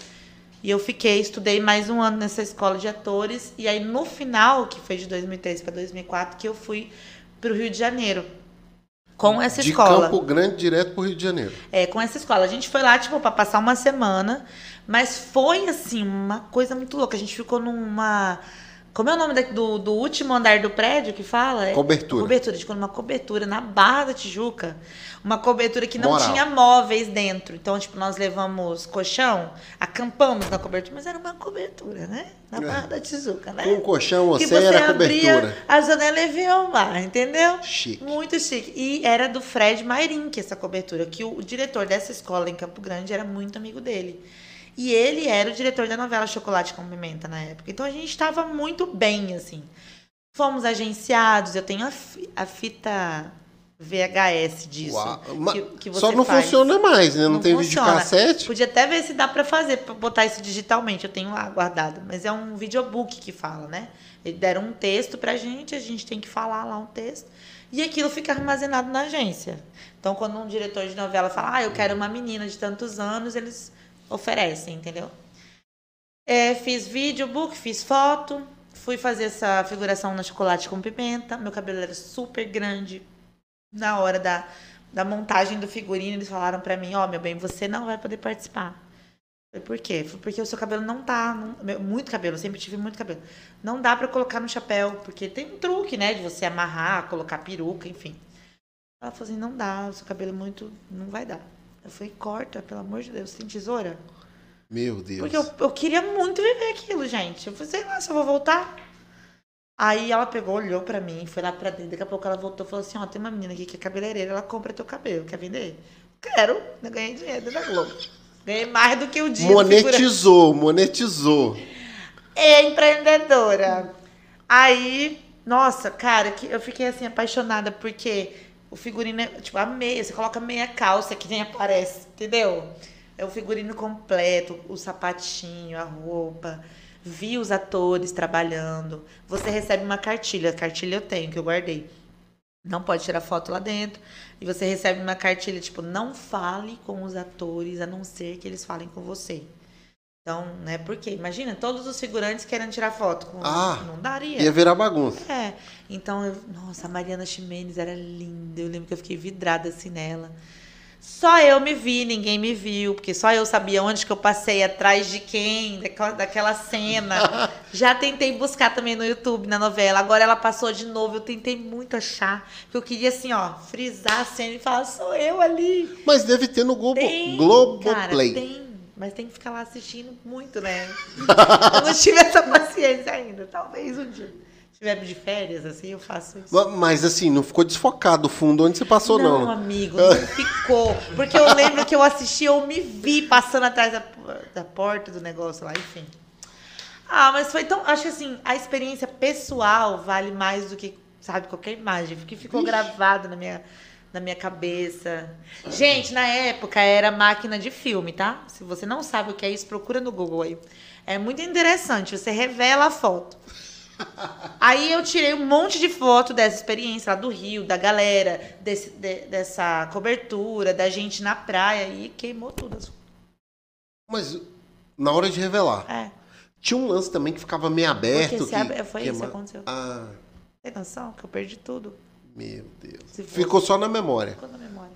[0.63, 3.53] E eu fiquei, estudei mais um ano nessa escola de atores.
[3.58, 6.91] E aí, no final, que foi de 2003 para 2004, que eu fui
[7.39, 8.25] para o Rio de Janeiro
[9.17, 10.06] com essa de escola.
[10.06, 11.51] De Campo Grande direto pro Rio de Janeiro.
[11.71, 12.45] É, com essa escola.
[12.45, 14.45] A gente foi lá, tipo, para passar uma semana,
[14.88, 17.17] mas foi, assim, uma coisa muito louca.
[17.17, 18.39] A gente ficou numa
[18.98, 21.68] como é o nome do, do último andar do prédio que fala?
[21.68, 22.24] É cobertura.
[22.24, 22.52] Cobertura.
[22.52, 24.76] A gente ficou numa cobertura na Barra da Tijuca.
[25.24, 26.32] Uma cobertura que não Moral.
[26.32, 27.56] tinha móveis dentro.
[27.56, 32.32] Então, tipo, nós levamos colchão, acampamos na cobertura, mas era uma cobertura, né?
[32.50, 33.66] Na Barra da Tijuca, né?
[33.66, 35.56] Com um colchão, você, você era cobertura.
[35.68, 37.62] A janela e via o mar, entendeu?
[37.62, 38.04] Chique.
[38.04, 38.74] Muito chique.
[38.76, 42.56] E era do Fred Mairin, que essa cobertura, que o, o diretor dessa escola em
[42.56, 44.26] Campo Grande era muito amigo dele.
[44.78, 47.70] E ele era o diretor da novela Chocolate com Pimenta na época.
[47.72, 49.63] Então a gente estava muito bem, assim.
[50.36, 51.92] Fomos agenciados, eu tenho a,
[52.36, 53.32] a fita
[53.80, 54.96] VHS disso.
[54.96, 55.22] Uau.
[55.54, 56.46] que- que você Só não faz.
[56.46, 57.24] funciona mais, né?
[57.24, 57.88] Não, Não tem funciona.
[57.88, 58.46] videocassete?
[58.46, 61.06] Podia até ver se dá pra fazer, pra botar isso digitalmente.
[61.06, 62.02] Eu tenho lá guardado.
[62.08, 63.88] Mas é um videobook que fala, né?
[64.26, 67.28] Eles deram um texto pra gente, a gente tem que falar lá um texto.
[67.72, 69.60] E aquilo fica armazenado na agência.
[70.00, 73.36] Então, quando um diretor de novela fala, ah, eu quero uma menina de tantos anos,
[73.36, 73.72] eles
[74.10, 75.12] oferecem, entendeu?
[76.26, 81.38] É, fiz videobook, fiz foto, fui fazer essa figuração na chocolate com pimenta.
[81.38, 83.02] Meu cabelo era super grande.
[83.74, 84.48] Na hora da,
[84.93, 88.17] da montagem do figurino, eles falaram pra mim: Ó, meu bem, você não vai poder
[88.17, 88.84] participar.
[89.52, 90.04] Falei, por quê?
[90.06, 91.34] Foi porque o seu cabelo não tá.
[91.36, 93.22] não- muito cabelo, sempre tive muito cabelo.
[93.63, 96.13] Não dá pra colocar no chapéu, porque tem um truque, né?
[96.13, 98.15] De você amarrar, colocar peruca, enfim.
[99.02, 100.72] Ela falou assim: não dá, o seu cabelo é muito.
[100.91, 101.41] Não vai dar.
[101.88, 103.97] Eu falei: corta, pelo amor de Deus, tem tesoura?
[104.69, 105.21] Meu Deus.
[105.21, 107.47] Porque eu, eu queria muito viver aquilo, gente.
[107.47, 108.76] Eu falei, sei lá se eu vou voltar.
[109.80, 111.91] Aí ela pegou, olhou pra mim, foi lá pra dentro.
[111.91, 113.80] Daqui a pouco ela voltou e falou assim: Ó, tem uma menina aqui que é
[113.80, 115.23] cabeleireira, ela compra teu cabelo.
[115.23, 115.80] Quer vender?
[116.21, 116.62] Quero.
[116.84, 117.93] Eu ganhei dinheiro da Globo.
[118.45, 119.47] Ganhei mais do que o dia.
[119.47, 119.84] figurante.
[119.84, 121.58] Monetizou, monetizou.
[122.39, 123.95] É empreendedora.
[124.47, 128.32] Aí, nossa, cara, que eu fiquei assim apaixonada porque
[128.78, 132.70] o figurino é tipo a meia, você coloca meia calça que nem aparece, entendeu?
[133.18, 136.63] É o figurino completo, o sapatinho, a roupa.
[137.04, 139.04] Vi os atores trabalhando.
[139.28, 141.90] Você recebe uma cartilha, a cartilha eu tenho que eu guardei.
[142.63, 144.00] Não pode tirar foto lá dentro.
[144.40, 148.48] E você recebe uma cartilha tipo, não fale com os atores a não ser que
[148.48, 149.42] eles falem com você.
[150.28, 150.78] Então, né?
[150.78, 154.42] Porque imagina, todos os figurantes querendo tirar foto com Ah, não daria.
[154.42, 155.20] Ia virar bagunça.
[155.32, 155.54] É.
[155.90, 158.60] Então, eu, nossa, a Mariana Ximenes era linda.
[158.60, 160.30] Eu lembro que eu fiquei vidrada assim nela.
[161.00, 164.62] Só eu me vi, ninguém me viu, porque só eu sabia onde que eu passei,
[164.62, 167.50] atrás de quem, daquela, daquela cena.
[167.72, 170.00] Já tentei buscar também no YouTube, na novela.
[170.00, 172.52] Agora ela passou de novo, eu tentei muito achar.
[172.63, 176.04] Porque eu queria, assim, ó, frisar a cena e falar, sou eu ali.
[176.06, 177.94] Mas deve ter no Globo, Tem, Globoplay.
[177.94, 178.66] Cara, tem.
[178.98, 180.88] Mas tem que ficar lá assistindo muito, né?
[181.76, 183.46] eu não tive essa paciência ainda.
[183.46, 184.34] Talvez um dia.
[184.74, 186.70] Se tiver de férias, assim, eu faço isso.
[186.72, 189.46] Mas assim, não ficou desfocado o fundo onde você passou, não.
[189.46, 190.96] Não, amigo, não ficou.
[191.16, 194.04] Porque eu lembro que eu assisti, eu me vi passando atrás da,
[194.54, 196.06] da porta do negócio lá, enfim.
[197.08, 197.82] Ah, mas foi tão.
[197.86, 202.18] Acho que assim, a experiência pessoal vale mais do que, sabe, qualquer imagem.
[202.18, 203.64] Porque ficou gravado na minha,
[204.13, 205.30] na minha cabeça.
[205.70, 208.43] Gente, na época era máquina de filme, tá?
[208.48, 210.58] Se você não sabe o que é isso, procura no Google aí.
[211.06, 213.38] É muito interessante, você revela a foto.
[214.60, 218.91] Aí eu tirei um monte de foto dessa experiência lá do Rio, da galera, desse,
[218.91, 222.78] de- dessa cobertura, da gente na praia e queimou tudo.
[222.78, 223.00] as fotos.
[224.12, 224.39] Mas
[224.98, 225.86] na hora de revelar.
[225.91, 226.12] É,
[226.60, 228.30] Tinha um lance também que ficava meio aberto.
[228.30, 229.63] Porque se que, abre- foi isso que aconteceu.
[229.65, 230.08] Ah,
[230.62, 231.96] tem noção que eu perdi tudo.
[232.38, 233.28] Meu Deus.
[233.30, 234.34] Ficou só na memória.
[234.34, 234.95] Ficou na memória.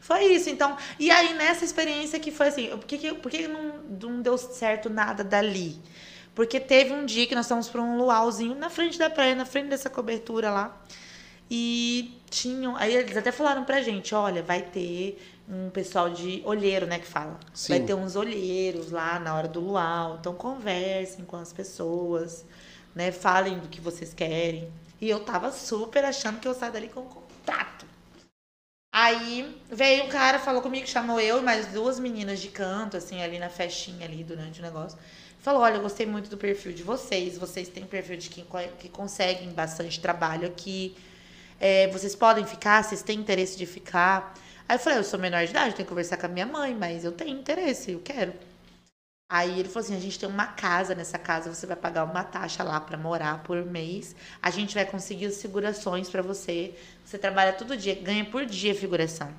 [0.00, 0.76] Foi isso, então.
[1.00, 4.38] E aí, nessa experiência que foi assim, por que, que, por que não, não deu
[4.38, 5.76] certo nada dali?
[6.32, 9.44] Porque teve um dia que nós estávamos para um luauzinho na frente da praia, na
[9.44, 10.80] frente dessa cobertura lá.
[11.50, 12.76] E tinham.
[12.76, 17.00] Aí eles até falaram pra gente: olha, vai ter um pessoal de olheiro, né?
[17.00, 17.40] Que fala.
[17.52, 17.72] Sim.
[17.72, 20.18] Vai ter uns olheiros lá na hora do luau.
[20.20, 22.44] Então conversem com as pessoas,
[22.94, 23.10] né?
[23.10, 24.70] Falem do que vocês querem.
[25.00, 27.86] E eu tava super achando que eu saio dali com um contrato.
[28.92, 33.22] Aí veio um cara, falou comigo, chamou eu e mais duas meninas de canto, assim,
[33.22, 34.98] ali na festinha ali durante o negócio.
[35.38, 37.36] Falou, olha, eu gostei muito do perfil de vocês.
[37.36, 38.46] Vocês têm perfil de quem
[38.78, 40.96] que conseguem bastante trabalho aqui.
[41.60, 44.34] É, vocês podem ficar, vocês têm interesse de ficar.
[44.68, 46.74] Aí eu falei, eu sou menor de idade, tenho que conversar com a minha mãe,
[46.74, 48.32] mas eu tenho interesse, eu quero.
[49.28, 52.22] Aí ele falou assim: a gente tem uma casa, nessa casa você vai pagar uma
[52.24, 54.14] taxa lá pra morar por mês.
[54.40, 56.74] A gente vai conseguir as figurações pra você.
[57.04, 59.32] Você trabalha todo dia, ganha por dia figuração.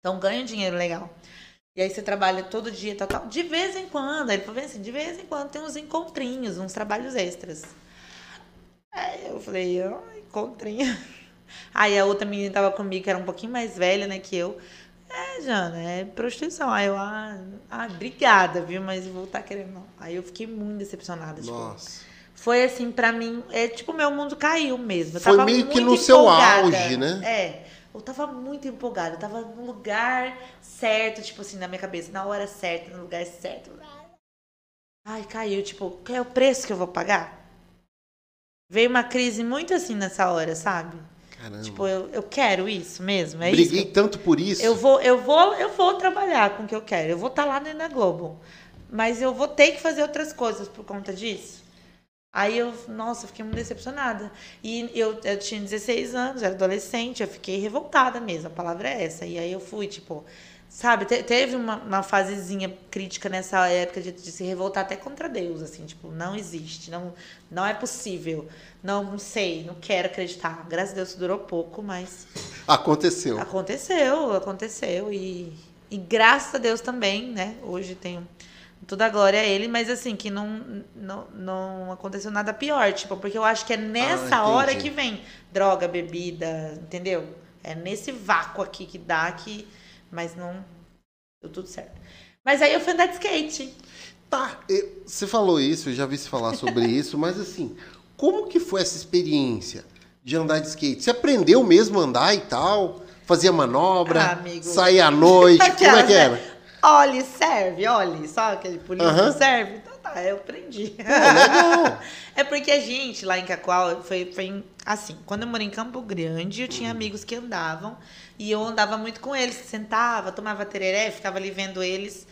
[0.00, 1.10] Então ganha um dinheiro legal.
[1.76, 3.26] E aí você trabalha todo dia, tal, tal.
[3.26, 6.56] De vez em quando, aí ele falou assim, de vez em quando tem uns encontrinhos,
[6.56, 7.64] uns trabalhos extras.
[8.92, 10.86] Aí eu falei, ó, encontrinho.
[11.72, 14.58] Aí a outra menina tava comigo, que era um pouquinho mais velha, né, que eu.
[15.14, 16.68] É, Jana, é prostituição.
[16.70, 17.38] Aí eu, ah,
[17.70, 18.82] ah obrigada, viu?
[18.82, 19.86] Mas vou estar querendo não.
[19.98, 21.40] Aí eu fiquei muito decepcionada.
[21.40, 22.00] Tipo, Nossa.
[22.34, 25.16] foi assim, pra mim, é tipo, meu mundo caiu mesmo.
[25.16, 26.62] Eu Foi tava meio que no seu empolgada.
[26.66, 27.20] auge, né?
[27.24, 27.66] É.
[27.94, 29.14] Eu tava muito empolgada.
[29.14, 33.24] Eu tava no lugar certo, tipo assim, na minha cabeça, na hora certa, no lugar
[33.24, 33.70] certo.
[35.06, 35.62] Ai, caiu.
[35.62, 37.40] Tipo, qual é o preço que eu vou pagar?
[38.68, 40.98] Veio uma crise muito assim nessa hora, sabe?
[41.44, 41.62] Caramba.
[41.62, 43.42] Tipo, eu, eu quero isso mesmo.
[43.42, 43.56] É isso.
[43.56, 44.62] Briguei tanto por isso.
[44.62, 47.10] eu vou, eu vou, eu vou trabalhar com o que eu quero.
[47.10, 48.40] Eu vou estar lá dentro da Globo.
[48.90, 51.62] Mas eu vou ter que fazer outras coisas por conta disso.
[52.32, 54.32] Aí eu, nossa, fiquei muito decepcionada.
[54.62, 59.04] E eu, eu tinha 16 anos, era adolescente, eu fiquei revoltada mesmo, a palavra é
[59.04, 59.26] essa.
[59.26, 60.24] E aí eu fui, tipo,
[60.74, 65.28] sabe, te, teve uma, uma fasezinha crítica nessa época de, de, se revoltar até contra
[65.28, 67.14] Deus, assim, tipo, não existe, não,
[67.48, 68.48] não é possível,
[68.82, 70.66] não, não sei, não quero acreditar.
[70.68, 72.26] Graças a Deus durou pouco, mas.
[72.66, 73.40] Aconteceu.
[73.40, 75.12] Aconteceu, aconteceu.
[75.12, 75.56] E,
[75.88, 77.54] e graças a Deus também, né?
[77.62, 78.26] Hoje tenho
[78.84, 83.16] toda a glória a ele, mas assim, que não, não, não aconteceu nada pior, tipo,
[83.16, 87.24] porque eu acho que é nessa ah, hora que vem droga, bebida, entendeu?
[87.62, 89.68] É nesse vácuo aqui que dá que.
[90.14, 90.64] Mas não.
[91.42, 92.00] Deu tudo certo.
[92.44, 93.74] Mas aí eu fui andar de skate.
[94.30, 94.58] Tá,
[95.04, 97.76] você falou isso, eu já vi você falar sobre isso, mas assim,
[98.16, 99.84] como que foi essa experiência
[100.22, 101.02] de andar de skate?
[101.02, 103.02] Você aprendeu mesmo a andar e tal?
[103.26, 104.20] Fazia manobra?
[104.22, 105.58] Ah, saía à noite?
[105.58, 106.54] como é que era?
[106.82, 108.28] Olhe, serve, olhe.
[108.28, 109.32] Só aquele pulinho uhum.
[109.32, 109.76] serve?
[109.76, 110.90] Então tá, eu aprendi.
[110.90, 111.96] Pô,
[112.36, 115.16] é porque a gente lá em Cacoal foi, foi assim.
[115.24, 117.96] Quando eu morei em Campo Grande, eu tinha amigos que andavam.
[118.38, 119.54] E eu andava muito com eles.
[119.54, 122.26] Sentava, tomava tereré, ficava ali vendo eles.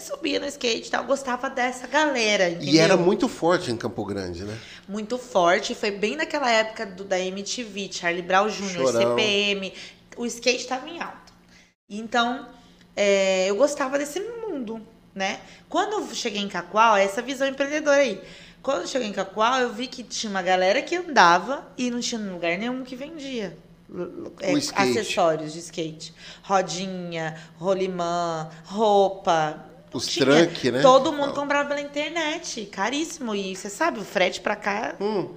[0.00, 2.50] Subia no skate e tal, gostava dessa galera.
[2.50, 2.74] Entendeu?
[2.74, 4.58] E era muito forte em Campo Grande, né?
[4.88, 5.74] Muito forte.
[5.74, 9.72] Foi bem naquela época do, da MTV, Charlie Brown Jr., CPM.
[10.16, 11.32] O skate estava em alta.
[11.88, 12.48] Então,
[12.96, 14.80] é, eu gostava desse mundo,
[15.14, 15.40] né?
[15.68, 18.20] Quando eu cheguei em Cacoal, essa visão empreendedora aí.
[18.60, 22.00] Quando eu cheguei em Cacoal, eu vi que tinha uma galera que andava e não
[22.00, 23.56] tinha lugar nenhum que vendia.
[24.40, 26.14] É, acessórios de skate.
[26.42, 29.64] Rodinha, rolimã, roupa.
[29.92, 30.82] Os trunk, né?
[30.82, 32.66] Todo mundo comprava pela internet.
[32.66, 33.34] Caríssimo.
[33.34, 34.94] E você sabe, o frete pra cá.
[35.00, 35.34] Hum.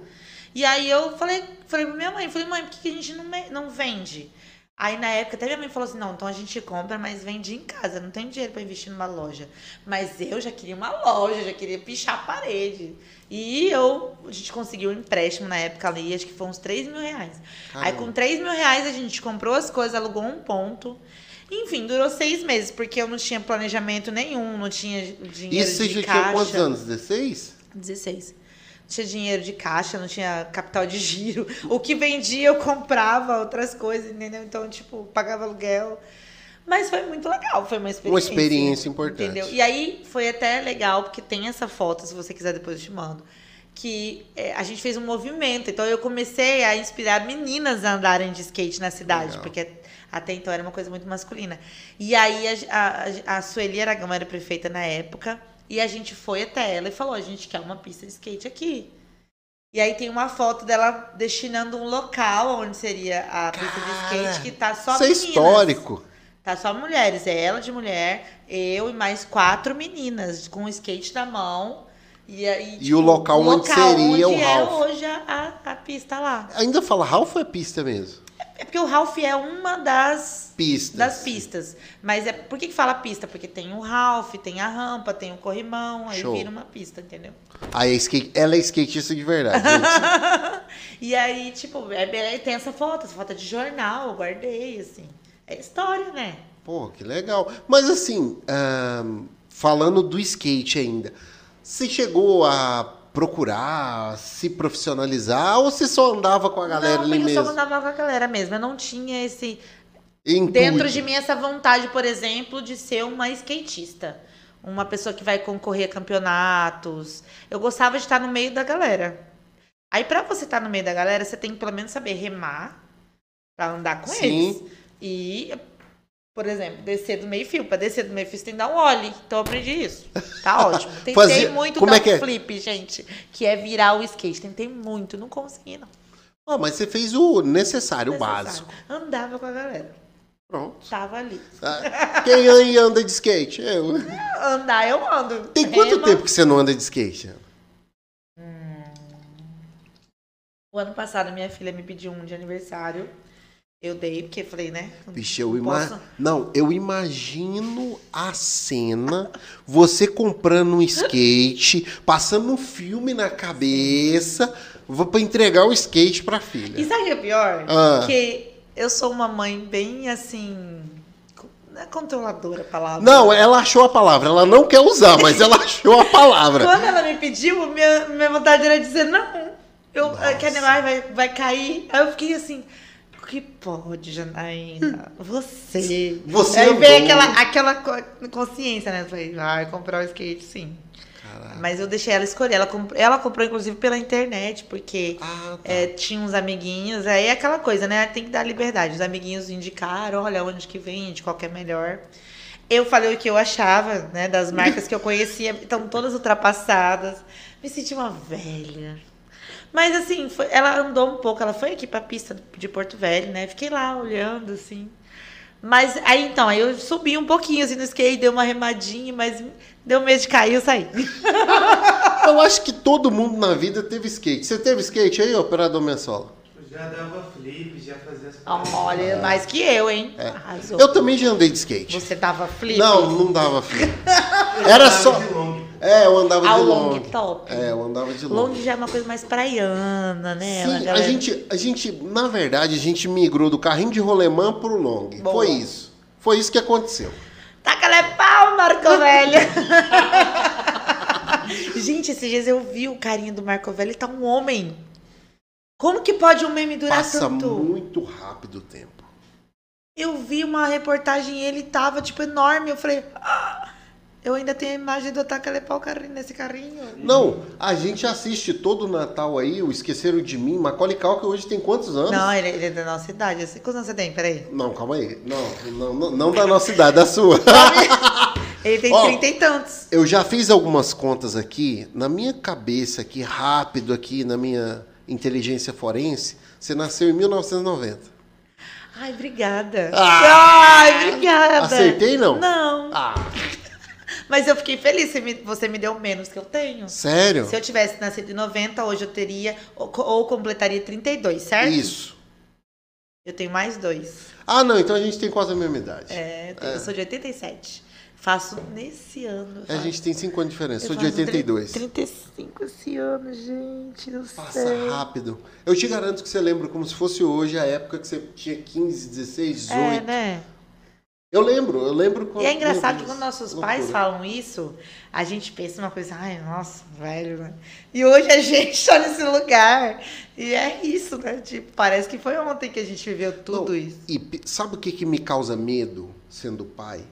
[0.54, 3.24] E aí eu falei, falei pra minha mãe, falei, mãe, por que a gente não,
[3.50, 4.30] não vende?
[4.76, 7.54] Aí na época até minha mãe falou assim: não, então a gente compra, mas vende
[7.54, 9.48] em casa, não tem dinheiro para investir numa loja.
[9.86, 12.96] Mas eu já queria uma loja, já queria pichar a parede.
[13.34, 16.86] E eu, a gente conseguiu um empréstimo na época ali, acho que foi uns 3
[16.86, 17.32] mil reais.
[17.72, 17.90] Caramba.
[17.90, 20.98] Aí com 3 mil reais a gente comprou as coisas, alugou um ponto.
[21.50, 26.02] Enfim, durou seis meses, porque eu não tinha planejamento nenhum, não tinha dinheiro Isso de
[26.02, 26.02] caixa.
[26.02, 26.80] Isso você já tinha quantos anos?
[26.84, 27.54] 16?
[27.74, 28.34] 16
[28.86, 31.46] tinha dinheiro de caixa, não tinha capital de giro.
[31.70, 34.44] O que vendia eu comprava outras coisas, entendeu?
[34.44, 35.98] Então, tipo, pagava aluguel.
[36.66, 38.10] Mas foi muito legal, foi uma experiência.
[38.10, 39.24] Uma experiência importante.
[39.24, 39.48] Entendeu?
[39.50, 42.92] E aí foi até legal, porque tem essa foto, se você quiser depois eu te
[42.92, 43.24] mando,
[43.74, 45.70] que é, a gente fez um movimento.
[45.70, 49.42] Então eu comecei a inspirar meninas a andarem de skate na cidade, legal.
[49.42, 49.68] porque
[50.10, 51.58] até então era uma coisa muito masculina.
[51.98, 55.40] E aí a, a, a Sueli Aragão era prefeita na época.
[55.68, 58.46] E a gente foi até ela e falou: a gente quer uma pista de skate
[58.46, 58.90] aqui.
[59.74, 64.42] E aí tem uma foto dela destinando um local onde seria a pista de skate
[64.42, 65.24] que tá só isso é meninas.
[65.24, 66.04] é histórico.
[66.42, 67.26] Tá só mulheres.
[67.26, 71.86] É ela de mulher, eu e mais quatro meninas com o skate na mão.
[72.26, 74.70] E, aí, tipo, e o local, o onde local seria onde o Ralph.
[74.70, 76.48] é hoje a, a, pista lá.
[76.54, 78.22] Ainda fala Ralph ou é pista mesmo?
[78.56, 80.96] É porque o Ralph é uma das pistas.
[80.96, 81.76] Das pistas.
[82.00, 83.26] Mas é por que, que fala pista?
[83.26, 86.34] Porque tem o Ralph, tem a rampa, tem o corrimão, aí Show.
[86.36, 87.32] vira uma pista, entendeu?
[87.72, 89.64] Aí é skate, ela é skatista de verdade.
[91.00, 92.06] e aí, tipo, é,
[92.38, 95.08] tem essa foto, essa foto de jornal, eu guardei, assim.
[95.46, 96.36] É história, né?
[96.64, 97.50] Pô, que legal.
[97.66, 98.40] Mas assim,
[99.48, 101.12] falando do skate ainda,
[101.62, 107.18] você chegou a procurar se profissionalizar ou você só andava com a galera não, ali
[107.18, 107.40] mesmo?
[107.40, 108.54] Eu só andava com a galera mesmo.
[108.54, 109.60] Eu não tinha esse.
[110.24, 110.52] Intuito.
[110.52, 114.20] Dentro de mim, essa vontade, por exemplo, de ser uma skatista.
[114.62, 117.24] Uma pessoa que vai concorrer a campeonatos.
[117.50, 119.28] Eu gostava de estar no meio da galera.
[119.92, 122.82] Aí, para você estar no meio da galera, você tem que pelo menos saber remar
[123.56, 124.24] para andar com Sim.
[124.24, 124.62] eles.
[125.04, 125.52] E
[126.34, 127.64] por exemplo, descer do meio fio.
[127.64, 129.12] Para descer do meio fio, você tem que dar um ollie.
[129.26, 130.06] Então eu aprendi isso.
[130.42, 130.92] Tá ótimo.
[130.96, 131.50] Tentei Fazia...
[131.50, 132.18] muito Como dar é que um é?
[132.18, 133.06] flip, gente.
[133.30, 134.40] Que é virar o skate.
[134.40, 135.88] Tentei muito, não consegui, não.
[136.46, 138.72] Oh, mas você fez o necessário, o básico.
[138.88, 139.94] Andava com a galera.
[140.48, 140.86] Pronto.
[140.88, 141.40] Tava ali.
[141.62, 143.62] Ah, quem aí anda de skate?
[143.62, 143.96] Eu.
[144.40, 145.48] Andar, eu ando.
[145.48, 146.06] Tem quanto Rema.
[146.06, 147.30] tempo que você não anda de skate?
[148.38, 148.82] Hum.
[150.72, 153.08] O ano passado, minha filha me pediu um de aniversário.
[153.82, 154.90] Eu dei, porque falei, né?
[155.08, 156.00] Bicho, eu ima...
[156.16, 159.28] Não, eu imagino a cena,
[159.66, 164.54] você comprando um skate, passando um filme na cabeça,
[165.10, 166.80] para entregar o skate pra filha.
[166.80, 167.64] E sabe o que é pior?
[167.68, 168.04] Ah.
[168.06, 170.80] Que eu sou uma mãe bem assim.
[171.72, 173.02] Não é controladora a palavra.
[173.02, 174.28] Não, ela achou a palavra.
[174.28, 176.66] Ela não quer usar, mas ela achou a palavra.
[176.66, 179.50] Quando ela me pediu, minha, minha vontade era dizer não.
[179.92, 181.88] Eu, que animal vai, vai cair.
[181.90, 182.62] Aí eu fiquei assim
[183.26, 185.12] que pode, Janaína?
[185.18, 186.20] Você.
[186.26, 187.74] Você Aí vem aquela, aquela
[188.30, 189.04] consciência, né?
[189.08, 190.76] Falei, vai comprar o skate, sim.
[191.22, 191.56] Caraca.
[191.60, 192.54] Mas eu deixei ela escolher.
[192.56, 195.72] Ela, comp- ela comprou, inclusive, pela internet, porque Ah, tá.
[195.72, 197.06] é, tinha uns amiguinhos.
[197.06, 198.06] Aí é aquela coisa, né?
[198.06, 198.94] Tem que dar liberdade.
[198.94, 201.98] Os amiguinhos indicaram, olha onde que vende, qual que é melhor.
[202.68, 204.28] Eu falei o que eu achava, né?
[204.28, 207.18] Das marcas que eu conhecia, estão todas ultrapassadas.
[207.62, 208.98] Me senti uma velha.
[209.72, 213.32] Mas assim, foi- ela andou um pouco, ela foi aqui pra pista de Porto Velho,
[213.32, 213.46] né?
[213.46, 214.90] Fiquei lá olhando, assim.
[215.62, 219.42] Mas aí então, aí eu subi um pouquinho assim no skate, dei uma remadinha, mas
[219.86, 220.88] deu medo de cair, eu saí.
[222.26, 224.44] Eu acho que todo mundo na vida teve skate.
[224.46, 226.32] Você teve skate aí, operador Mensola?
[226.56, 230.14] Eu já dava flip, já fazia as Olha, mais que eu, hein?
[230.18, 230.78] Arrasou.
[230.78, 232.00] Eu também já andei de skate.
[232.00, 232.78] Você dava flip?
[232.78, 233.92] Não, não dava flip.
[234.66, 235.20] Era só.
[235.84, 237.00] É, eu andava Ah, de long long.
[237.00, 237.52] top.
[237.52, 238.46] É, eu andava de long.
[238.46, 240.64] Long já é uma coisa mais praiana, né?
[240.64, 244.52] Sim, a galera- gente, a gente, na verdade, a gente migrou do carrinho de rolemã
[244.52, 245.10] pro long.
[245.20, 245.34] Boa.
[245.34, 245.92] Foi isso.
[246.20, 247.10] Foi isso que aconteceu.
[247.64, 249.40] Taca-lhe pau, Marco Velho!
[251.76, 254.76] gente, esses dias eu vi o carinha do Marco Velho, ele tá um homem.
[255.78, 257.48] Como que pode um meme durar Passa tanto?
[257.48, 259.02] muito rápido o tempo.
[259.96, 262.70] Eu vi uma reportagem e ele tava, tipo, enorme.
[262.70, 263.68] Eu falei, ah,
[264.24, 266.82] eu ainda tenho a imagem do Taca-lhe pau carrinho, nesse carrinho.
[266.96, 270.58] Não, a gente assiste todo o Natal aí, o Esqueceram de Mim.
[270.58, 272.12] Macaulay Culkin hoje tem quantos anos?
[272.12, 273.42] Não, ele, ele é da nossa idade.
[273.42, 273.58] assim.
[273.58, 274.12] Quantos anos você tem?
[274.12, 274.46] Peraí.
[274.52, 275.20] Não, calma aí.
[275.26, 277.40] Não, não, não, não da nossa idade, da sua.
[278.64, 279.06] Ele tem Ó.
[279.06, 279.88] trinta e tantos.
[279.90, 285.72] Eu já fiz algumas contas aqui, na minha cabeça aqui, rápido aqui, na minha inteligência
[285.72, 287.98] forense, você nasceu em 1990.
[288.94, 289.90] Ai, obrigada.
[289.92, 290.78] Ah!
[290.78, 291.66] Ai, obrigada.
[291.66, 292.38] Acertei, não?
[292.38, 292.90] Não.
[292.92, 293.14] Ah,
[294.32, 296.88] Mas eu fiquei feliz, você me, você me deu menos que eu tenho.
[296.88, 297.44] sério?
[297.46, 301.70] Se eu tivesse nascido em 90, hoje eu teria, ou, ou completaria 32, certo?
[301.70, 302.16] Isso.
[303.26, 304.28] Eu tenho mais dois.
[304.46, 306.14] Ah, não, então a gente tem quase a mesma idade.
[306.14, 307.84] É, eu, tenho- eu sou de 87.
[308.16, 309.64] Faço nesse ano.
[309.68, 310.84] A gente tem 5 anos de diferença.
[310.84, 311.72] eu Sou de faço 82.
[311.72, 314.90] 35 esse ano, gente do Passa céu.
[314.92, 315.38] rápido.
[315.66, 318.56] Eu te garanto que você lembra como se fosse hoje, a época que você tinha
[318.56, 319.76] 15, 16, 18.
[319.78, 320.42] É, né?
[321.32, 322.44] Eu lembro, eu lembro quando.
[322.44, 323.66] E é engraçado que quando nossos loucura.
[323.68, 324.74] pais falam isso,
[325.10, 327.54] a gente pensa uma coisa, ai, nossa, velho, né?
[327.94, 330.02] E hoje a gente tá nesse lugar.
[330.36, 331.40] E é isso, né?
[331.40, 333.98] Tipo, parece que foi ontem que a gente viveu tudo Não, isso.
[334.06, 337.02] E sabe o que, que me causa medo, sendo pai?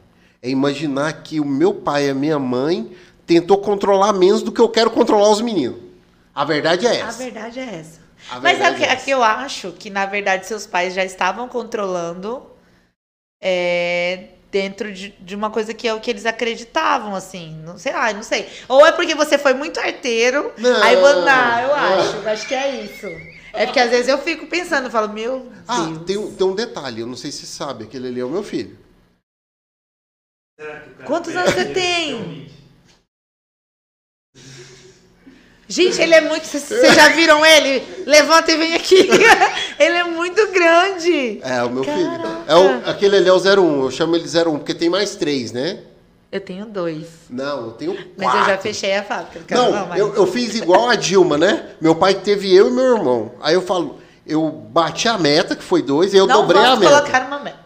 [0.43, 2.95] É imaginar que o meu pai e a minha mãe
[3.27, 5.79] tentou controlar menos do que eu quero controlar os meninos.
[6.35, 7.17] A verdade é A essa.
[7.19, 8.01] verdade é essa.
[8.31, 11.03] A Mas é que, é é que eu acho que, na verdade, seus pais já
[11.07, 12.50] estavam controlando
[13.41, 17.57] é, dentro de, de uma coisa que é o que eles acreditavam, assim.
[17.65, 18.49] Não sei, ah, não sei.
[18.69, 20.53] Ou é porque você foi muito arteiro.
[20.59, 20.83] Não.
[20.83, 22.29] Aí, vou- não, eu acho.
[22.29, 23.07] Acho que é isso.
[23.53, 25.65] É porque às vezes eu fico pensando, eu falo, meu Deus.
[25.69, 28.25] Ah, tem, um- tem um detalhe, eu não sei se você sabe, aquele ali é
[28.25, 28.79] o meu filho.
[30.59, 32.17] Será que o cara Quantos anos você tem?
[32.17, 32.61] realmente?
[35.71, 36.45] Gente, ele é muito.
[36.49, 37.87] Vocês já viram ele?
[38.05, 39.09] Levanta e vem aqui.
[39.79, 41.41] ele é muito grande.
[41.45, 42.03] É, o meu Caraca.
[42.03, 42.37] filho.
[42.49, 45.53] É o, aquele ali é o 01, eu chamo ele 01, porque tem mais três,
[45.53, 45.79] né?
[46.33, 47.07] Eu tenho dois.
[47.31, 48.13] Não, eu tenho quatro.
[48.17, 49.55] Mas eu já fechei a fábrica.
[49.55, 51.71] Não, Não, não, eu, eu fiz igual a Dilma, né?
[51.81, 53.33] Meu pai teve eu e meu irmão.
[53.41, 56.75] Aí eu falo, eu bati a meta, que foi dois, e eu não dobrei a
[56.75, 56.97] meta.
[56.99, 57.59] colocar uma meta.